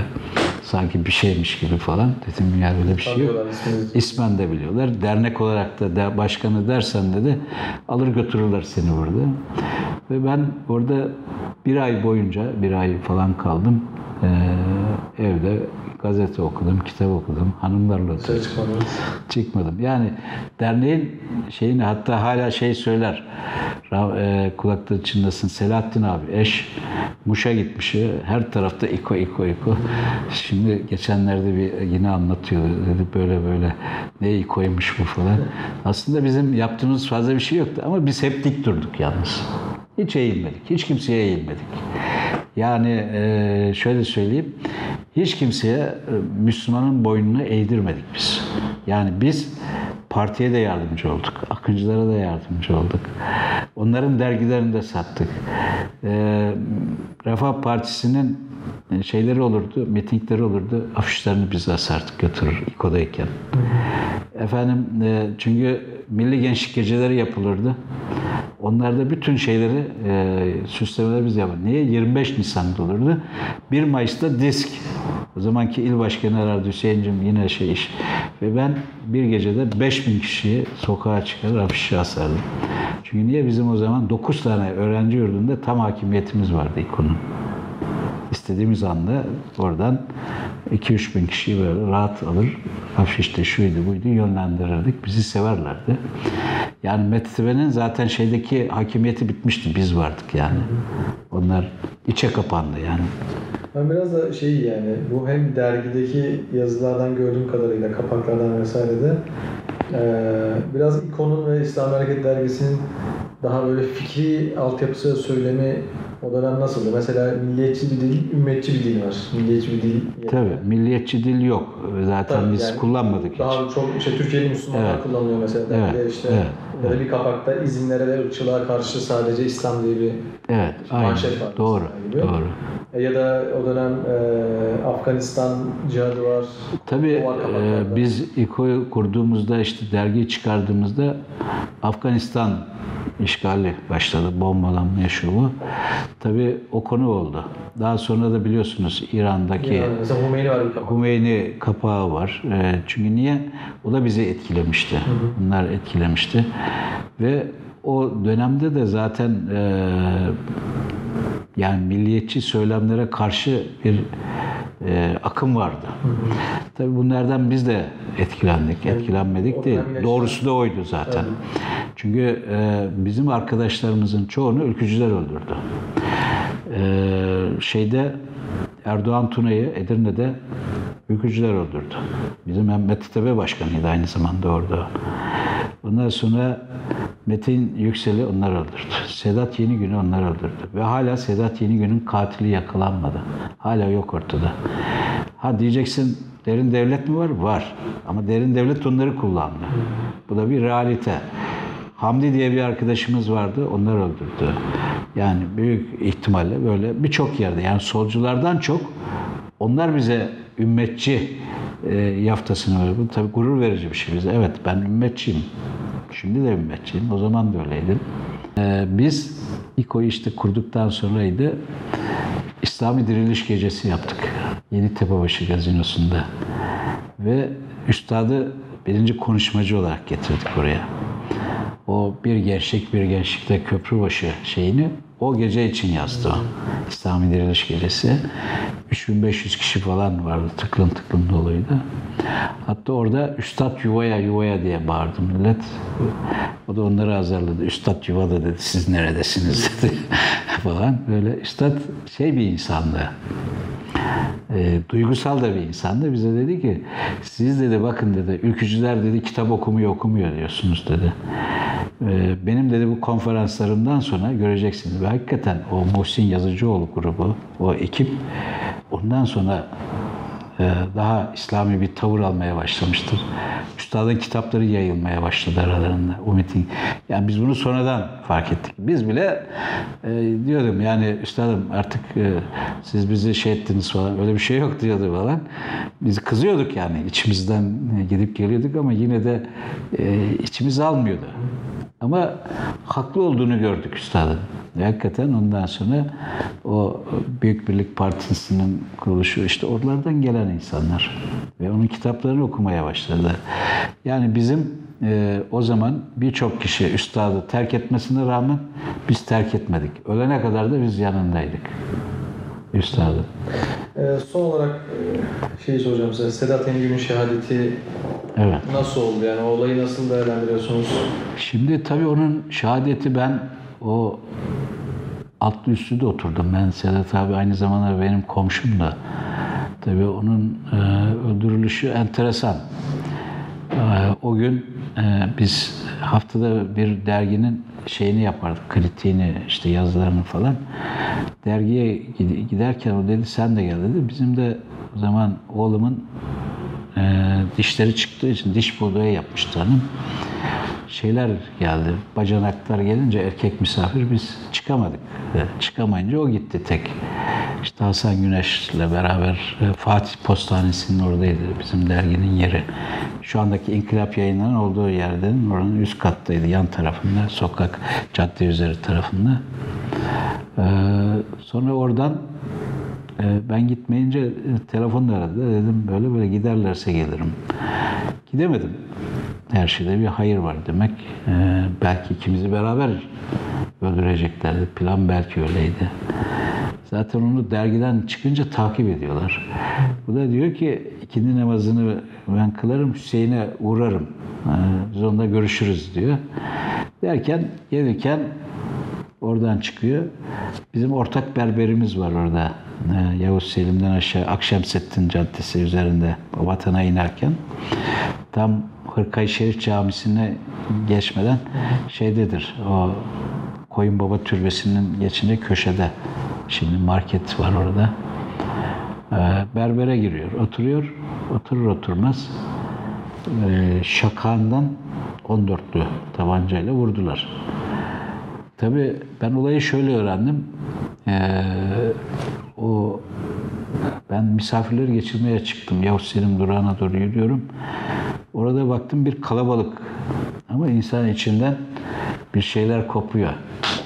sanki 0.71 1.07
bir 1.07 1.11
şeymiş 1.11 1.61
gibi 1.61 1.77
falan. 1.77 2.11
Dedim 2.27 2.61
ya 2.61 2.75
öyle 2.83 2.97
bir 2.97 3.03
şey 3.03 3.19
yok. 3.19 3.47
İsmen 3.95 4.39
de 4.39 4.53
biliyorlar. 4.53 5.03
Dernek 5.03 5.41
olarak 5.41 5.81
da 5.81 5.97
de, 5.97 6.17
başkanı 6.17 6.69
dersen 6.69 7.13
dedi 7.13 7.39
alır 7.89 8.09
götürürler 8.09 8.63
seni 8.63 8.97
burada. 8.97 9.29
Ve 10.11 10.25
ben 10.25 10.47
orada 10.69 11.09
bir 11.67 11.77
ay 11.77 12.05
boyunca 12.05 12.63
bir 12.63 12.73
ay 12.73 12.99
falan 13.01 13.37
kaldım. 13.37 13.85
Ee, 14.23 15.25
evde 15.25 15.59
gazete 16.03 16.43
okudum, 16.43 16.81
kitap 16.85 17.09
okudum, 17.09 17.53
hanımlarla 17.61 18.13
oturdum 18.13 18.43
çıkmadım. 19.29 19.81
Yani 19.81 20.13
derneğin 20.61 21.21
şeyini 21.51 21.83
hatta 21.83 22.23
hala 22.23 22.51
şey 22.51 22.75
söyler. 22.75 23.25
E, 23.93 24.53
kulakta 24.57 25.03
çınlasın. 25.03 25.49
Selahattin 25.49 26.03
abi 26.03 26.33
eş 26.33 26.69
Muş'a 27.27 27.53
gitmiş. 27.53 27.95
Her 28.25 28.51
tarafta 28.51 28.87
iko 28.87 29.15
iko 29.15 29.47
iko. 29.47 29.77
Şimdi 30.33 30.58
geçenlerde 30.91 31.57
bir 31.57 31.81
yine 31.81 32.11
anlatıyordu. 32.11 32.69
Dedi 32.69 33.07
böyle 33.15 33.45
böyle 33.45 33.75
ne 34.21 34.39
ikoymuş 34.39 34.99
bu 34.99 35.05
falan. 35.05 35.39
Aslında 35.85 36.25
bizim 36.25 36.55
yaptığımız 36.55 37.09
fazla 37.09 37.35
bir 37.35 37.41
şey 37.41 37.59
yoktu 37.59 37.83
ama 37.85 38.07
biz 38.07 38.23
hep 38.23 38.45
dik 38.45 38.65
durduk 38.65 39.01
yalnız. 39.01 39.43
Hiç 39.99 40.17
eğilmedik. 40.17 40.71
Hiç 40.71 40.85
kimseye 40.85 41.27
eğilmedik. 41.27 41.67
Yani 42.57 43.07
e, 43.13 43.73
şöyle 43.75 44.05
söyleyeyim. 44.05 44.55
Hiç 45.17 45.37
kimseye 45.37 45.79
e, 45.79 46.13
Müslümanın 46.41 47.05
boynunu 47.05 47.43
eğdirmedik 47.43 48.05
biz. 48.15 48.45
Yani 48.87 49.11
biz 49.21 49.55
partiye 50.11 50.53
de 50.53 50.59
yardımcı 50.59 51.13
olduk. 51.13 51.33
Akıncılara 51.51 52.07
da 52.07 52.13
yardımcı 52.13 52.77
olduk. 52.77 53.01
Onların 53.77 54.19
dergilerini 54.19 54.73
de 54.73 54.83
sattık. 54.83 55.29
E, 56.05 56.11
Refah 57.27 57.63
Partisi'nin 57.63 58.39
e, 58.91 59.03
şeyleri 59.03 59.41
olurdu, 59.41 59.87
mitingleri 59.87 60.43
olurdu. 60.43 60.87
Afişlerini 60.97 61.51
biz 61.51 61.69
asardık 61.69 62.19
götürür 62.19 62.63
İKO'dayken. 62.67 63.27
Efendim 64.39 65.03
e, 65.03 65.31
çünkü 65.39 65.87
Milli 66.09 66.41
Gençlik 66.41 66.75
Geceleri 66.75 67.17
yapılırdı. 67.17 67.77
Onlarda 68.61 69.11
bütün 69.11 69.37
şeyleri, 69.37 69.83
e, 70.07 70.53
süslemeleri 70.67 71.27
biz 71.27 71.37
yapardık. 71.37 71.65
Niye? 71.65 71.85
25 71.85 72.39
Nisan'da 72.39 72.83
olurdu. 72.83 73.21
1 73.71 73.85
Mayıs'ta 73.85 74.41
disk. 74.41 74.69
O 75.37 75.41
zamanki 75.41 75.83
il 75.83 75.99
başkanı 75.99 76.37
herhalde 76.37 76.69
Hüseyin'cim 76.69 77.23
yine 77.23 77.49
şey 77.49 77.73
iş. 77.73 77.91
Ve 78.43 78.57
ben 78.57 78.75
bir 79.07 79.25
gecede 79.25 79.81
5000 79.99 80.21
kişiyi 80.21 80.65
sokağa 80.77 81.25
çıkarır 81.25 81.57
afişi 81.57 81.99
asardım. 81.99 82.39
Çünkü 83.05 83.27
niye? 83.27 83.47
Bizim 83.47 83.71
o 83.71 83.77
zaman 83.77 84.11
9 84.11 84.43
tane 84.43 84.73
öğrenci 84.73 85.17
yurdunda 85.17 85.61
tam 85.61 85.79
hakimiyetimiz 85.79 86.55
vardı 86.55 86.81
İKO'nun. 86.81 87.17
İstediğimiz 88.31 88.83
anda 88.83 89.25
oradan 89.59 90.01
2-3 90.71 91.15
bin 91.15 91.27
kişiyi 91.27 91.61
böyle 91.61 91.91
rahat 91.91 92.23
alır. 92.23 92.57
Afişte 92.99 93.45
şuydu 93.45 93.87
buydu 93.87 94.09
yönlendirirdik. 94.09 95.07
Bizi 95.07 95.23
severlerdi. 95.23 95.97
Yani 96.83 97.09
Mettebe'nin 97.09 97.71
zaten 97.71 98.07
şeydeki 98.07 98.69
hakimiyeti 98.69 99.29
bitmişti. 99.29 99.77
Biz 99.77 99.97
vardık 99.97 100.35
yani. 100.35 100.59
Onlar 101.33 101.73
içe 102.07 102.33
kapandı 102.33 102.81
yani. 102.87 103.03
Ben 103.75 103.91
biraz 103.91 104.13
da 104.13 104.33
şey 104.33 104.61
yani 104.61 104.95
bu 105.11 105.29
hem 105.29 105.57
dergideki 105.57 106.41
yazılardan 106.55 107.17
gördüğüm 107.17 107.51
kadarıyla 107.53 107.93
kapaklardan 107.93 108.61
vesairede 108.61 109.07
eee 109.07 109.78
biraz 110.75 111.05
ikonun 111.05 111.47
ve 111.53 111.61
İslam 111.63 111.91
Hareket 111.91 112.25
Dergisi'nin 112.25 112.79
daha 113.43 113.67
böyle 113.67 113.83
fikri 113.83 114.59
altyapısı 114.59 115.17
söylemi 115.17 115.83
o 116.23 116.33
dönem 116.33 116.61
nasıldı? 116.61 116.89
Mesela 116.95 117.35
milliyetçi 117.45 117.91
bir 117.91 118.01
dil, 118.01 118.33
ümmetçi 118.33 118.75
bir 118.75 118.85
dil 118.85 119.05
var. 119.07 119.17
Milliyetçi 119.37 119.73
bir 119.73 119.83
dil. 119.83 120.01
Tabii 120.31 120.59
milliyetçi 120.67 121.25
dil 121.25 121.41
yok. 121.43 121.79
Zaten 122.07 122.41
Tabii 122.41 122.53
biz 122.53 122.63
yani 122.63 122.79
kullanmadık 122.79 123.33
hiç. 123.33 123.39
Daha 123.41 123.69
çok 123.69 123.85
işte 123.99 124.11
Türkiye'li 124.17 124.49
Müslümanlar 124.49 124.95
Evet. 124.95 125.03
kullanıyor 125.03 125.39
mesela. 125.39 125.65
Evet, 125.95 126.13
işte 126.13 126.29
evet, 126.33 126.85
ya 126.85 126.91
da 126.91 127.01
bir 127.01 127.09
kapakta 127.09 127.55
izinlere 127.55 128.07
ve 128.07 128.21
ırkçılığa 128.25 128.67
karşı 128.67 129.01
sadece 129.01 129.45
İslam 129.45 129.85
diye 129.85 130.01
bir 130.01 130.13
Evet, 130.49 130.75
aynen. 130.91 131.09
manşet 131.09 131.41
var. 131.41 131.57
Doğru, 131.57 131.85
gibi. 132.13 132.23
doğru. 132.23 132.45
Ya 132.99 133.15
da 133.15 133.45
o 133.63 133.67
dönem 133.67 133.93
e, 133.93 134.89
Afganistan 134.89 135.59
cihadı 135.93 136.23
var. 136.25 136.45
Tabii 136.87 137.13
e, 137.13 137.97
biz 137.97 138.39
İKO'yu 138.39 138.91
kurduğumuzda 138.91 139.61
işte 139.61 139.87
dergiyi 139.93 140.29
çıkardığımızda 140.29 141.17
Afganistan 141.83 142.51
işgali 143.21 143.75
başladı. 143.91 144.41
Bombalanma 144.41 145.09
şu 145.09 145.35
bu. 145.35 145.51
Tabii 146.21 146.57
o 146.73 146.85
konu 146.85 147.11
oldu. 147.11 147.45
Daha 147.81 147.99
sonra 147.99 148.33
da 148.33 148.45
biliyorsunuz 148.45 149.05
İran'daki 149.13 149.75
Yani 149.75 150.27
Hümeyni 150.27 150.51
var 150.51 150.75
kapak. 150.75 150.91
Hümeyni 150.91 151.53
kapağı 151.59 152.13
var. 152.13 152.43
E, 152.53 152.75
çünkü 152.87 153.17
niye? 153.17 153.39
O 153.85 153.93
da 153.93 154.05
bizi 154.05 154.23
etkilemişti. 154.23 154.97
Bunlar 155.41 155.65
etkilemişti. 155.65 156.47
Ve 157.21 157.47
o 157.85 158.11
dönemde 158.25 158.75
de 158.75 158.87
zaten 158.87 159.31
e, 159.55 159.89
yani 161.59 161.87
milliyetçi 161.87 162.41
söylemlere 162.41 163.11
karşı 163.11 163.67
bir 163.85 164.01
e, 164.87 165.15
akım 165.23 165.57
vardı. 165.57 165.87
Tabii 166.75 166.97
bunlardan 166.97 167.51
biz 167.51 167.67
de 167.67 167.85
etkilendik, 168.19 168.87
etkilenmedik 168.87 169.65
değil. 169.65 169.81
Doğrusu 170.03 170.47
da 170.47 170.53
oydu 170.53 170.85
zaten. 170.85 171.25
Çünkü 171.97 172.43
e, 172.51 172.87
bizim 172.97 173.29
arkadaşlarımızın 173.29 174.27
çoğunu 174.27 174.65
ülkücüler 174.65 175.07
öldürdü. 175.07 175.55
E, 176.75 177.61
şeyde 177.61 178.15
Erdoğan 178.85 179.31
Tuna'yı 179.31 179.73
Edirne'de 179.77 180.31
ülkücüler 181.09 181.55
öldürdü. 181.55 181.95
Bizim 182.47 182.65
Mehmet 182.65 183.15
Tepe 183.15 183.37
Başkanıydı 183.37 183.87
aynı 183.87 184.07
zamanda 184.07 184.49
orada. 184.49 184.89
Ondan 185.85 186.09
sonra 186.09 186.61
Metin 187.27 187.75
Yüksel'i 187.77 188.27
onlar 188.27 188.51
öldürdü. 188.53 188.95
Sedat 189.07 189.61
Yenigün'ü 189.61 189.97
onlar 189.97 190.31
öldürdü. 190.31 190.69
Ve 190.75 190.83
hala 190.83 191.17
Sedat 191.17 191.63
Yenigün'ün 191.63 192.01
katili 192.01 192.49
yakalanmadı. 192.49 193.23
Hala 193.59 193.85
yok 193.85 194.15
ortada. 194.15 194.53
Ha 195.37 195.59
diyeceksin 195.59 196.19
derin 196.47 196.73
devlet 196.73 197.09
mi 197.09 197.17
var? 197.17 197.31
Var. 197.31 197.75
Ama 198.09 198.29
derin 198.29 198.55
devlet 198.55 198.87
onları 198.87 199.17
kullandı. 199.17 199.65
Bu 200.29 200.37
da 200.37 200.51
bir 200.51 200.63
realite. 200.63 201.21
Hamdi 201.97 202.33
diye 202.33 202.53
bir 202.53 202.61
arkadaşımız 202.63 203.33
vardı. 203.33 203.69
Onlar 203.75 203.97
öldürdü. 203.97 204.55
Yani 205.17 205.43
büyük 205.57 206.03
ihtimalle 206.03 206.65
böyle 206.65 207.03
birçok 207.03 207.41
yerde 207.41 207.61
yani 207.63 207.81
solculardan 207.81 208.59
çok 208.59 208.81
onlar 209.61 209.97
bize 209.97 210.29
ümmetçi 210.59 211.37
e, 211.87 211.95
yaftasını 211.99 212.81
veriyor. 212.81 212.97
Bu 212.99 213.09
tabii 213.09 213.29
gurur 213.33 213.61
verici 213.61 213.91
bir 213.91 213.97
şey 213.97 214.15
bize. 214.15 214.31
Evet 214.35 214.57
ben 214.65 214.77
ümmetçiyim. 214.77 215.43
Şimdi 216.13 216.45
de 216.45 216.53
ümmetçiyim. 216.53 217.13
O 217.13 217.19
zaman 217.19 217.55
da 217.55 217.59
öyleydim. 217.65 218.01
E, 218.59 218.85
biz 218.89 219.39
İKO'yu 219.77 220.07
işte 220.07 220.31
kurduktan 220.31 220.89
sonraydı. 220.89 221.57
İslami 222.63 223.07
Diriliş 223.07 223.47
Gecesi 223.47 223.89
yaptık. 223.89 224.33
Yeni 224.73 224.95
Tepebaşı 224.95 225.47
Gazinosu'nda. 225.47 226.25
Ve 227.21 227.49
üstadı 227.89 228.53
birinci 228.87 229.17
konuşmacı 229.17 229.79
olarak 229.79 230.07
getirdik 230.07 230.59
oraya. 230.59 230.89
O 231.87 232.15
bir 232.25 232.37
gençlik 232.37 232.95
bir 232.95 233.05
gençlikte 233.05 233.65
köprübaşı 233.65 234.31
şeyini 234.45 234.89
o 235.21 235.37
gece 235.37 235.71
için 235.71 235.93
yazdı 235.93 236.29
o. 236.29 236.39
İslami 236.89 237.35
Diriliş 237.35 237.69
Gecesi. 237.69 238.17
3500 238.91 239.57
kişi 239.57 239.81
falan 239.81 240.25
vardı. 240.25 240.51
Tıklım 240.57 240.89
tıklım 240.89 241.29
doluydu. 241.31 241.77
Hatta 242.67 242.93
orada 242.93 243.35
Üstad 243.39 243.85
yuvaya 243.85 244.19
yuvaya 244.19 244.63
diye 244.63 244.89
bağırdı 244.89 245.23
millet. 245.23 245.61
O 246.69 246.77
da 246.77 246.83
onları 246.83 247.17
azarladı. 247.17 247.65
Üstad 247.65 248.09
yuvada 248.09 248.43
dedi. 248.43 248.57
Siz 248.59 248.89
neredesiniz 248.89 249.71
dedi. 249.83 249.95
falan. 250.65 250.99
Böyle 251.09 251.31
Üstad 251.35 251.73
şey 252.17 252.37
bir 252.37 252.47
insandı. 252.47 253.11
E, 254.55 254.79
duygusal 254.89 255.43
da 255.43 255.55
bir 255.55 255.61
insandı. 255.61 256.13
Bize 256.13 256.35
dedi 256.35 256.61
ki 256.61 256.83
siz 257.23 257.61
dedi 257.61 257.83
bakın 257.83 258.15
dedi 258.15 258.41
ülkücüler 258.43 259.05
dedi 259.05 259.23
kitap 259.23 259.51
okumuyor 259.51 259.91
okumuyor 259.91 260.37
diyorsunuz 260.37 260.87
dedi. 260.89 261.13
E, 262.03 262.37
benim 262.47 262.71
dedi 262.71 262.89
bu 262.89 263.01
konferanslarımdan 263.01 264.01
sonra 264.01 264.33
göreceksiniz. 264.33 265.03
Ve 265.03 265.07
hakikaten 265.07 265.59
o 265.73 265.85
Muhsin 265.97 266.23
Yazıcıoğlu 266.23 266.89
grubu, 266.95 267.37
o 267.61 267.75
ekip 267.75 268.09
ondan 268.91 269.25
sonra 269.25 269.67
daha 270.97 271.33
İslami 271.35 271.81
bir 271.81 271.95
tavır 271.95 272.21
almaya 272.21 272.57
başlamıştır. 272.57 273.21
Üstadın 273.79 274.17
kitapları 274.17 274.65
yayılmaya 274.65 275.23
başladı 275.23 275.61
aralarında. 275.61 276.13
O. 276.27 276.37
Yani 277.09 277.29
biz 277.29 277.43
bunu 277.43 277.55
sonradan 277.55 278.09
fark 278.29 278.53
ettik. 278.53 278.75
Biz 278.79 279.09
bile 279.09 279.47
e, 280.05 280.33
diyordum 280.47 280.81
yani 280.81 281.17
üstadım 281.23 281.67
artık 281.73 282.01
e, 282.17 282.33
siz 282.83 283.11
bizi 283.11 283.35
şey 283.35 283.53
ettiniz 283.53 283.93
falan 283.93 284.21
öyle 284.21 284.35
bir 284.35 284.39
şey 284.39 284.59
yok 284.59 284.81
diyordu 284.81 285.17
falan. 285.17 285.41
Biz 286.01 286.19
kızıyorduk 286.19 286.77
yani 286.77 287.03
içimizden 287.09 287.73
gidip 288.11 288.37
geliyorduk 288.37 288.77
ama 288.77 288.93
yine 288.93 289.25
de 289.25 289.47
e, 289.99 290.33
içimiz 290.43 290.81
almıyordu. 290.81 291.27
Ama 292.01 292.35
haklı 292.85 293.23
olduğunu 293.23 293.59
gördük 293.59 293.97
üstadın. 293.97 294.39
Ve 294.77 294.85
hakikaten 294.85 295.33
ondan 295.33 295.67
sonra 295.67 296.05
o 296.65 297.03
Büyük 297.43 297.69
Birlik 297.69 297.97
Partisi'nin 297.97 298.85
kuruluşu 298.97 299.45
işte 299.45 299.67
oralardan 299.67 300.23
gelen 300.23 300.49
insanlar 300.49 301.29
ve 301.61 301.71
onun 301.71 301.87
kitaplarını 301.87 302.45
okumaya 302.45 302.85
başladı. 302.85 303.37
Yani 304.05 304.35
bizim 304.35 304.75
e, 305.03 305.41
o 305.51 305.63
zaman 305.63 305.99
birçok 306.17 306.61
kişi 306.63 306.93
üstadı 306.93 307.47
terk 307.47 307.75
etmesine 307.75 308.27
rağmen 308.27 308.59
biz 309.09 309.27
terk 309.27 309.55
etmedik. 309.55 309.91
Ölene 310.07 310.41
kadar 310.43 310.73
da 310.73 310.83
biz 310.83 310.99
yanındaydık. 310.99 311.63
Üstadı. 312.75 313.25
Ee, 313.97 314.03
son 314.33 314.41
olarak 314.41 314.71
e, 314.71 315.65
şeyi 315.67 315.81
soracağım 315.81 316.15
size. 316.15 316.31
Sedat 316.31 316.69
Yengül'ün 316.69 316.97
şehadeti 316.97 317.77
Evet. 318.37 318.61
nasıl 318.73 319.01
oldu? 319.01 319.25
Yani 319.25 319.41
o 319.41 319.45
olayı 319.45 319.83
nasıl 319.83 320.11
değerlendiriyorsunuz? 320.11 320.87
Şimdi 321.37 321.83
tabii 321.83 322.07
onun 322.07 322.43
şehadeti 322.51 323.15
ben 323.15 323.41
o 323.81 324.21
altlı 325.41 325.73
üstü 325.73 326.01
de 326.01 326.07
oturdum. 326.07 326.47
Ben 326.55 326.71
Sedat 326.71 327.15
abi 327.15 327.35
aynı 327.35 327.55
zamanda 327.55 328.01
benim 328.03 328.23
komşum 328.23 328.81
da. 328.81 328.97
Tabii 329.81 330.07
onun 330.07 330.59
e, 330.73 330.77
öldürülüşü 331.29 331.89
enteresan. 331.89 332.57
E, 333.73 333.81
o 334.23 334.35
gün 334.35 334.67
e, 334.97 335.29
biz 335.39 335.83
haftada 336.01 336.77
bir 336.77 337.07
derginin 337.07 337.65
şeyini 337.87 338.21
yapardık, 338.23 338.69
kritiğini, 338.69 339.45
işte 339.49 339.69
yazılarını 339.71 340.23
falan. 340.23 340.57
Dergiye 341.45 341.97
gid- 341.97 342.49
giderken 342.49 342.95
o 342.95 343.09
dedi 343.09 343.27
sen 343.27 343.57
de 343.57 343.63
gel 343.63 343.83
dedi. 343.83 344.09
Bizim 344.09 344.37
de 344.37 344.59
o 344.97 344.99
zaman 344.99 345.39
oğlumun 345.49 346.11
e, 346.99 347.57
dişleri 347.59 347.97
çıktığı 347.97 348.29
için 348.29 348.55
diş 348.55 348.81
bulduğı 348.81 349.05
yapmıştı 349.05 349.59
hanım 349.59 349.83
şeyler 350.89 351.31
geldi. 351.61 351.95
Bacanaklar 352.17 352.79
gelince 352.79 353.19
erkek 353.19 353.61
misafir 353.61 354.11
biz 354.11 354.39
çıkamadık. 354.53 355.01
E, 355.35 355.61
Çıkamayınca 355.61 356.19
o 356.19 356.31
gitti 356.31 356.65
tek. 356.65 356.91
İşte 357.63 357.85
Hasan 357.85 358.23
Güneş'le 358.23 358.75
beraber 358.93 359.57
e, 359.61 359.73
Fatih 359.73 360.17
Postanesi'nin 360.25 360.99
oradaydı 361.01 361.39
bizim 361.61 361.89
derginin 361.89 362.37
yeri. 362.37 362.65
Şu 363.23 363.41
andaki 363.41 363.73
İnkılap 363.73 364.19
yayınlarının 364.19 364.55
olduğu 364.55 364.91
yerden 364.91 365.51
oranın 365.51 365.83
üst 365.83 365.99
kattaydı. 365.99 366.47
Yan 366.47 366.67
tarafında, 366.67 367.29
sokak, 367.29 367.81
cadde 368.13 368.45
üzeri 368.45 368.83
tarafında. 368.83 369.41
Ee, 370.59 370.63
sonra 371.41 371.73
oradan 371.73 372.13
e, 372.13 372.17
ben 373.49 373.69
gitmeyince 373.69 374.19
e, 374.21 374.31
telefonla 374.71 375.17
aradı. 375.17 375.53
Dedim 375.53 375.85
böyle 375.93 376.15
böyle 376.15 376.29
giderlerse 376.29 376.93
gelirim. 376.93 377.33
Gidemedim. 378.33 378.71
Her 379.51 379.69
şeyde 379.69 380.01
bir 380.01 380.07
hayır 380.07 380.39
var 380.39 380.57
demek. 380.67 380.91
Ee, 381.29 381.63
belki 381.83 382.15
ikimizi 382.15 382.53
beraber 382.53 382.91
öldüreceklerdi. 383.83 384.67
Plan 384.77 385.09
belki 385.09 385.41
öyleydi. 385.41 385.91
Zaten 386.85 387.21
onu 387.21 387.51
dergiden 387.51 388.03
çıkınca 388.07 388.51
takip 388.51 388.89
ediyorlar. 388.89 389.49
Bu 390.07 390.15
da 390.15 390.31
diyor 390.31 390.55
ki 390.55 390.93
ikindi 391.03 391.41
namazını 391.41 392.01
ben 392.29 392.51
kılarım 392.51 392.95
Hüseyin'e 392.95 393.47
uğrarım. 393.61 394.07
Ee, 394.47 394.51
biz 394.95 395.03
onunla 395.03 395.27
görüşürüz 395.27 395.95
diyor. 395.95 396.19
Derken 397.03 397.49
gelirken 397.71 398.21
Oradan 399.21 399.59
çıkıyor. 399.59 400.05
Bizim 400.75 400.93
ortak 400.93 401.37
berberimiz 401.37 401.99
var 401.99 402.13
orada. 402.13 402.53
Ee, 402.87 403.25
Yavuz 403.25 403.53
Selim'den 403.53 403.91
aşağı 403.91 404.25
Akşemseddin 404.27 405.09
Caddesi 405.09 405.63
üzerinde 405.63 406.17
vatana 406.37 406.83
inerken 406.83 407.33
tam 408.33 408.63
Hırkayı 408.95 409.29
Şerif 409.29 409.61
Camisi'ne 409.61 410.35
geçmeden 410.89 411.39
şeydedir. 411.89 412.55
O 412.71 412.91
Koyun 413.71 413.99
Baba 413.99 414.19
Türbesi'nin 414.19 415.01
geçinde 415.01 415.37
köşede. 415.37 415.91
Şimdi 416.49 416.77
market 416.77 417.41
var 417.41 417.53
orada. 417.53 417.91
Ee, 419.13 419.45
berbere 419.55 419.99
giriyor. 419.99 420.33
Oturuyor. 420.33 420.95
Oturur 421.35 421.67
oturmaz 421.67 422.31
e, 423.49 423.85
şakağından 423.85 424.65
14'lü 425.29 425.85
tabancayla 426.17 426.73
vurdular. 426.73 427.29
Tabii 428.57 428.97
ben 429.21 429.33
olayı 429.33 429.61
şöyle 429.61 429.97
öğrendim. 429.97 430.45
Ee, 431.09 431.43
o 432.63 433.01
ben 434.11 434.25
misafirleri 434.25 434.93
geçirmeye 434.93 435.45
çıktım. 435.45 435.83
Yavuz 435.83 436.09
Selim 436.09 436.39
durağına 436.39 436.77
doğru 436.81 436.97
yürüyorum. 436.97 437.43
Orada 438.35 438.69
baktım 438.69 439.07
bir 439.07 439.21
kalabalık. 439.21 439.83
Ama 440.49 440.69
insan 440.69 441.09
içinden 441.09 441.57
bir 442.35 442.41
şeyler 442.41 442.89
kopuyor. 442.89 443.33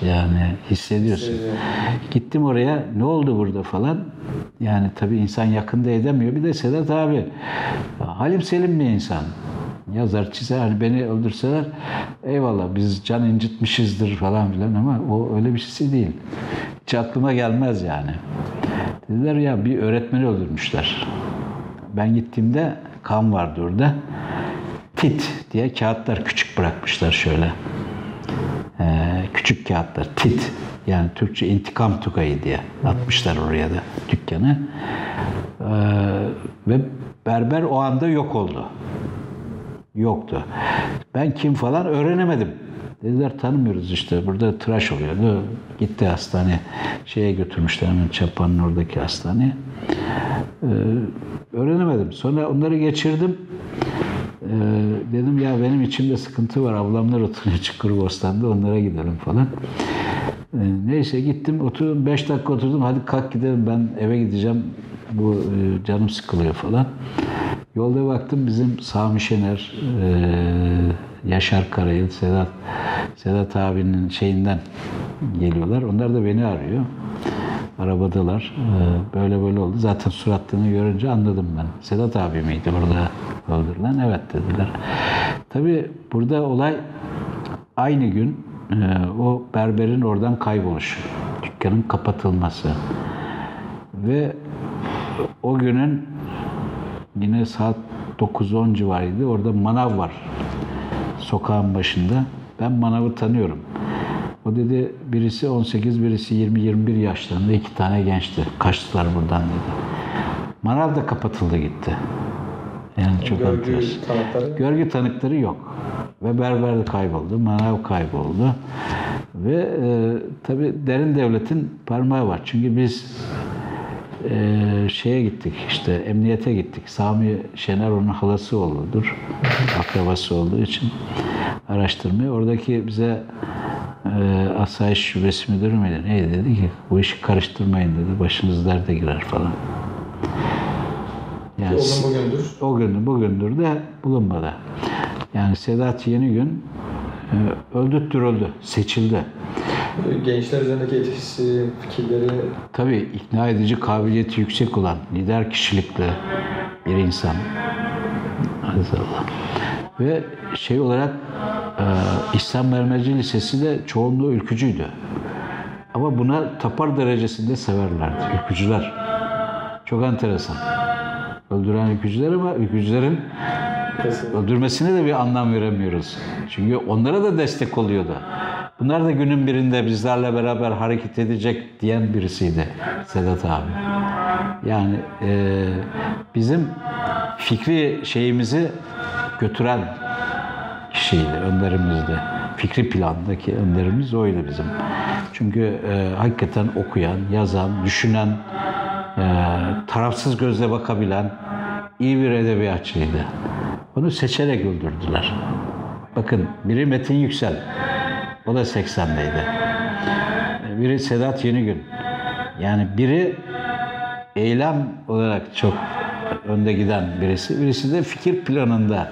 Yani 0.07 0.55
hissediyorsun. 0.71 1.35
Gittim 2.11 2.45
oraya. 2.45 2.85
Ne 2.97 3.05
oldu 3.05 3.39
burada 3.39 3.63
falan. 3.63 3.99
Yani 4.61 4.91
tabii 4.97 5.17
insan 5.17 5.45
yakında 5.45 5.91
edemiyor. 5.91 6.35
Bir 6.35 6.45
de 6.45 6.55
Sedat 6.55 6.91
abi 6.91 7.27
Halim 7.99 8.43
Selim 8.43 8.81
bir 8.81 8.85
insan 8.85 9.25
yazar 9.95 10.33
çizer 10.33 10.59
hani 10.59 10.81
beni 10.81 11.07
öldürseler 11.07 11.65
eyvallah 12.25 12.75
biz 12.75 13.05
can 13.05 13.25
incitmişizdir 13.25 14.17
falan 14.17 14.53
filan 14.53 14.75
ama 14.75 15.01
o 15.11 15.37
öyle 15.37 15.55
bir 15.55 15.59
şey 15.59 15.93
değil. 15.93 16.13
Hiç 16.87 16.95
aklıma 16.95 17.33
gelmez 17.33 17.83
yani. 17.83 18.11
Dediler 19.09 19.35
ya 19.35 19.65
bir 19.65 19.79
öğretmeni 19.79 20.27
öldürmüşler. 20.27 21.07
Ben 21.93 22.15
gittiğimde 22.15 22.77
kan 23.03 23.33
vardı 23.33 23.63
orada. 23.63 23.95
Tit 24.97 25.45
diye 25.53 25.73
kağıtlar 25.75 26.25
küçük 26.25 26.59
bırakmışlar 26.59 27.13
şöyle. 27.13 27.53
Ee, 28.81 29.25
küçük 29.35 29.69
kağıtlar 29.69 30.09
tit 30.17 30.53
yani 30.87 31.09
Türkçe 31.15 31.47
intikam 31.47 32.01
tugayı 32.01 32.43
diye 32.43 32.61
atmışlar 32.85 33.37
oraya 33.37 33.71
da 33.71 33.83
dükkanı. 34.09 34.59
Ee, 35.61 35.65
ve 36.67 36.81
berber 37.27 37.63
o 37.63 37.79
anda 37.81 38.09
yok 38.09 38.35
oldu. 38.35 38.69
Yoktu. 39.95 40.45
Ben 41.15 41.35
kim 41.35 41.55
falan 41.55 41.87
öğrenemedim. 41.87 42.62
Dediler 43.03 43.39
tanımıyoruz 43.39 43.93
işte. 43.93 44.27
Burada 44.27 44.59
tıraş 44.59 44.93
oluyordu. 44.93 45.43
Gitti 45.79 46.07
hastane. 46.07 46.61
Şeye 47.07 47.33
götürmüşler 47.33 47.89
hemen 47.89 48.09
Çapa'nın 48.09 48.59
oradaki 48.59 49.01
hastaneye. 49.01 49.57
Ee, 50.63 50.67
öğrenemedim. 51.53 52.13
Sonra 52.13 52.49
onları 52.49 52.79
geçirdim. 52.79 53.37
Ee, 54.43 54.49
dedim 55.13 55.39
ya 55.39 55.63
benim 55.63 55.83
içimde 55.83 56.17
sıkıntı 56.17 56.65
var. 56.65 56.73
Ablamlar 56.73 57.21
oturuyor 57.21 57.59
Çukurbostan'da. 57.59 58.49
Onlara 58.49 58.79
gidelim 58.79 59.17
falan. 59.25 59.47
Ee, 60.55 60.59
neyse 60.87 61.21
gittim. 61.21 61.61
Oturdum. 61.61 62.07
Beş 62.07 62.29
dakika 62.29 62.53
oturdum. 62.53 62.83
Hadi 62.83 63.05
kalk 63.05 63.33
gidelim. 63.33 63.67
Ben 63.67 64.05
eve 64.05 64.19
gideceğim. 64.19 64.65
Bu 65.13 65.35
e, 65.35 65.85
canım 65.85 66.09
sıkılıyor 66.09 66.55
falan. 66.55 66.87
Yolda 67.75 68.07
baktım 68.07 68.47
bizim 68.47 68.79
Sami 68.81 69.21
Şener, 69.21 69.73
e, 70.03 70.09
Yaşar 71.29 71.71
Karayıl, 71.71 72.09
Sedat, 72.09 72.49
Sedat 73.17 73.57
abinin 73.57 74.09
şeyinden 74.09 74.59
geliyorlar. 75.41 75.83
Onlar 75.83 76.15
da 76.15 76.25
beni 76.25 76.45
arıyor. 76.45 76.85
Arabadalar. 77.79 78.55
E, 78.59 79.15
böyle 79.15 79.43
böyle 79.43 79.61
oldu. 79.61 79.77
Zaten 79.79 80.11
suratlarını 80.11 80.69
görünce 80.69 81.11
anladım 81.11 81.47
ben. 81.59 81.67
Sedat 81.81 82.17
abi 82.17 82.43
miydi 82.43 82.73
burada 82.81 83.09
öldürülen? 83.57 83.99
Evet 84.07 84.21
dediler. 84.33 84.69
Tabii 85.51 85.91
burada 86.13 86.43
olay 86.43 86.77
aynı 87.77 88.07
gün 88.07 88.47
e, 88.71 89.09
o 89.21 89.43
berberin 89.55 90.01
oradan 90.01 90.39
kayboluşu. 90.39 91.01
Dükkanın 91.43 91.83
kapatılması. 91.83 92.69
Ve 93.95 94.37
o 95.43 95.59
günün 95.59 96.07
Yine 97.21 97.47
saat 97.47 97.77
9-10 98.19 98.75
civarıydı. 98.75 99.27
Orada 99.27 99.53
manav 99.53 99.99
var. 99.99 100.13
Sokağın 101.19 101.75
başında. 101.75 102.25
Ben 102.61 102.73
manavı 102.73 103.15
tanıyorum. 103.15 103.59
O 104.45 104.57
dedi 104.57 104.93
birisi 105.13 105.49
18, 105.49 106.03
birisi 106.03 106.35
20-21 106.35 106.99
yaşlarında 106.99 107.53
iki 107.53 107.75
tane 107.75 108.03
gençti. 108.03 108.43
Kaçtılar 108.59 109.07
buradan 109.15 109.43
dedi. 109.43 109.73
Manav 110.63 110.97
da 110.97 111.07
kapatıldı 111.07 111.57
gitti. 111.57 111.97
Yani 112.97 113.25
çok 113.25 113.39
Görgü 113.39 113.73
enteresan. 113.73 114.01
tanıkları. 114.07 114.57
Görgü 114.59 114.89
tanıkları 114.89 115.37
yok. 115.37 115.77
Ve 116.23 116.39
berber 116.41 116.79
de 116.79 116.85
kayboldu, 116.85 117.39
manav 117.39 117.83
kayboldu. 117.83 118.55
Ve 119.35 119.55
e, 119.83 120.17
tabi 120.43 120.75
derin 120.87 121.15
devletin 121.15 121.71
parmağı 121.87 122.29
var. 122.29 122.41
Çünkü 122.45 122.77
biz 122.77 123.17
e, 124.31 124.89
şeye 124.89 125.23
gittik 125.23 125.53
işte 125.69 125.93
emniyete 125.93 126.53
gittik. 126.55 126.83
Sami 126.87 127.37
Şener 127.55 127.91
onun 127.91 128.07
halası 128.09 128.59
oğludur. 128.59 129.17
Akrabası 129.81 130.35
olduğu 130.35 130.59
için 130.63 130.91
araştırmaya. 131.69 132.31
Oradaki 132.31 132.87
bize 132.87 133.23
e, 134.05 134.49
asayiş 134.59 134.99
şubesi 134.99 135.53
müdürü 135.53 135.75
müydü? 135.75 136.03
Neydi 136.05 136.33
dedi 136.33 136.55
ki 136.55 136.71
bu 136.91 137.01
işi 137.01 137.21
karıştırmayın 137.21 137.93
dedi. 137.93 138.21
Başınız 138.21 138.67
derde 138.67 138.95
girer 138.95 139.21
falan. 139.21 139.53
Yani 141.59 141.77
O 141.77 141.79
gün 141.79 142.11
bugündür. 142.11 142.51
o 142.61 142.77
gün 142.77 143.07
bugündür 143.07 143.59
de 143.59 143.83
bulunmadı. 144.05 144.53
Yani 145.35 145.57
Sedat 145.57 146.07
Yenigün 146.07 146.65
e, 147.33 147.79
öldürtürüldü, 147.79 148.49
seçildi. 148.61 149.25
Gençler 150.25 150.61
üzerindeki 150.63 150.97
etkisi, 150.97 151.67
fikirleri 151.81 152.31
Tabii 152.73 153.09
ikna 153.15 153.49
edici 153.49 153.81
kabiliyeti 153.81 154.41
yüksek 154.41 154.79
olan 154.79 154.97
lider 155.15 155.51
kişilikli 155.51 156.11
bir 156.87 156.95
insan. 156.95 157.37
Azallah. 158.81 159.25
Ve 160.01 160.25
şey 160.55 160.81
olarak 160.81 161.15
e, 161.79 161.85
İhsan 162.35 162.67
Mermerci 162.67 163.19
Lisesi 163.19 163.65
de 163.65 163.79
çoğunluğu 163.87 164.33
ülkücüydü. 164.33 164.87
Ama 165.95 166.19
buna 166.19 166.59
tapar 166.59 166.97
derecesinde 166.97 167.57
severlerdi. 167.57 168.25
Ülkücüler. 168.43 168.93
Çok 169.85 170.05
enteresan. 170.05 170.57
Öldüren 171.51 171.91
ülkücüler 171.91 172.33
ama 172.33 172.55
ülkücülerin 172.55 173.21
kesin. 174.03 174.33
öldürmesine 174.33 175.01
de 175.01 175.05
bir 175.05 175.21
anlam 175.21 175.55
veremiyoruz. 175.55 176.19
Çünkü 176.51 176.77
onlara 176.77 177.23
da 177.23 177.39
destek 177.39 177.79
oluyordu. 177.79 178.17
Bunlar 178.81 179.05
da 179.05 179.11
günün 179.11 179.47
birinde 179.47 179.87
bizlerle 179.87 180.35
beraber 180.35 180.71
hareket 180.71 181.19
edecek 181.19 181.81
diyen 181.81 182.15
birisiydi 182.15 182.69
Sedat 183.07 183.45
abi. 183.45 183.71
Yani 184.67 184.97
e, 185.23 185.65
bizim 186.35 186.69
fikri 187.39 188.01
şeyimizi 188.05 188.71
götüren 189.41 189.81
kişiydi, 190.93 191.33
önderimizdi. 191.33 192.21
Fikri 192.57 192.89
plandaki 192.89 193.55
önderimiz 193.57 194.15
oydu 194.15 194.47
bizim. 194.49 194.67
Çünkü 195.33 195.81
e, 195.89 196.17
hakikaten 196.19 196.69
okuyan, 196.77 197.19
yazan, 197.33 197.85
düşünen, 197.85 198.29
e, 199.19 199.25
tarafsız 199.87 200.37
gözle 200.37 200.71
bakabilen 200.71 201.31
iyi 202.01 202.17
bir 202.17 202.31
edebiyatçıydı. 202.31 203.25
Onu 203.97 204.11
seçerek 204.11 204.67
öldürdüler. 204.67 205.35
Bakın 206.17 206.49
biri 206.65 206.87
Metin 206.87 207.15
Yüksel. 207.15 207.63
O 208.47 208.55
da 208.55 208.61
80'deydi. 208.63 209.43
Biri 210.81 210.99
Sedat 210.99 211.45
Yenigün. 211.45 211.83
Yani 212.61 212.87
biri 212.97 213.37
eylem 214.37 214.89
olarak 215.09 215.43
çok 215.57 215.75
önde 216.49 216.73
giden 216.73 217.05
birisi. 217.21 217.63
Birisi 217.63 217.93
de 217.93 218.03
fikir 218.03 218.45
planında 218.45 219.09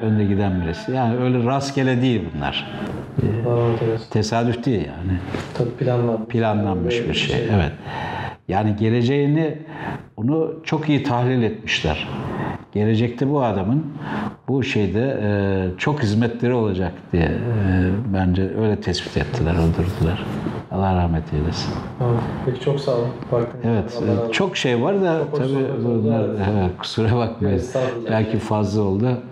önde 0.00 0.24
giden 0.24 0.62
birisi. 0.62 0.92
Yani 0.92 1.16
öyle 1.16 1.44
rastgele 1.44 2.02
değil 2.02 2.24
bunlar. 2.34 2.70
Tesadüf 4.10 4.64
değil 4.64 4.80
yani 4.80 5.18
Tabii 5.54 5.70
planlanmış. 5.70 6.28
planlanmış 6.28 7.08
bir 7.08 7.14
şey. 7.14 7.48
Evet. 7.54 7.72
Yani 8.48 8.76
geleceğini 8.76 9.58
onu 10.16 10.54
çok 10.64 10.88
iyi 10.88 11.02
tahlil 11.02 11.42
etmişler. 11.42 12.08
Gelecekte 12.72 13.30
bu 13.30 13.42
adamın 13.44 13.86
bu 14.48 14.62
şeyde 14.62 15.20
e, 15.22 15.78
çok 15.78 16.02
hizmetleri 16.02 16.54
olacak 16.54 16.92
diye 17.12 17.24
e, 17.24 17.90
bence 18.14 18.42
öyle 18.58 18.80
tespit 18.80 19.16
ettiler, 19.16 19.54
öldürdüler. 19.54 20.24
Allah 20.70 20.96
rahmet 20.96 21.32
eylesin. 21.32 21.74
Peki 22.46 22.60
çok 22.60 22.80
sağ 22.80 22.92
olun. 22.92 23.08
Evet, 23.64 23.98
Allah 24.02 24.20
olsun. 24.22 24.32
çok 24.32 24.56
şey 24.56 24.82
var 24.82 25.00
da 25.00 25.18
Çok 25.18 25.36
tabii 25.36 25.84
bunlar 25.84 26.24
evet. 26.24 26.70
kusura 26.78 27.16
bakmayın. 27.16 27.62
Belki 28.10 28.38
fazla 28.38 28.82
oldu. 28.82 29.22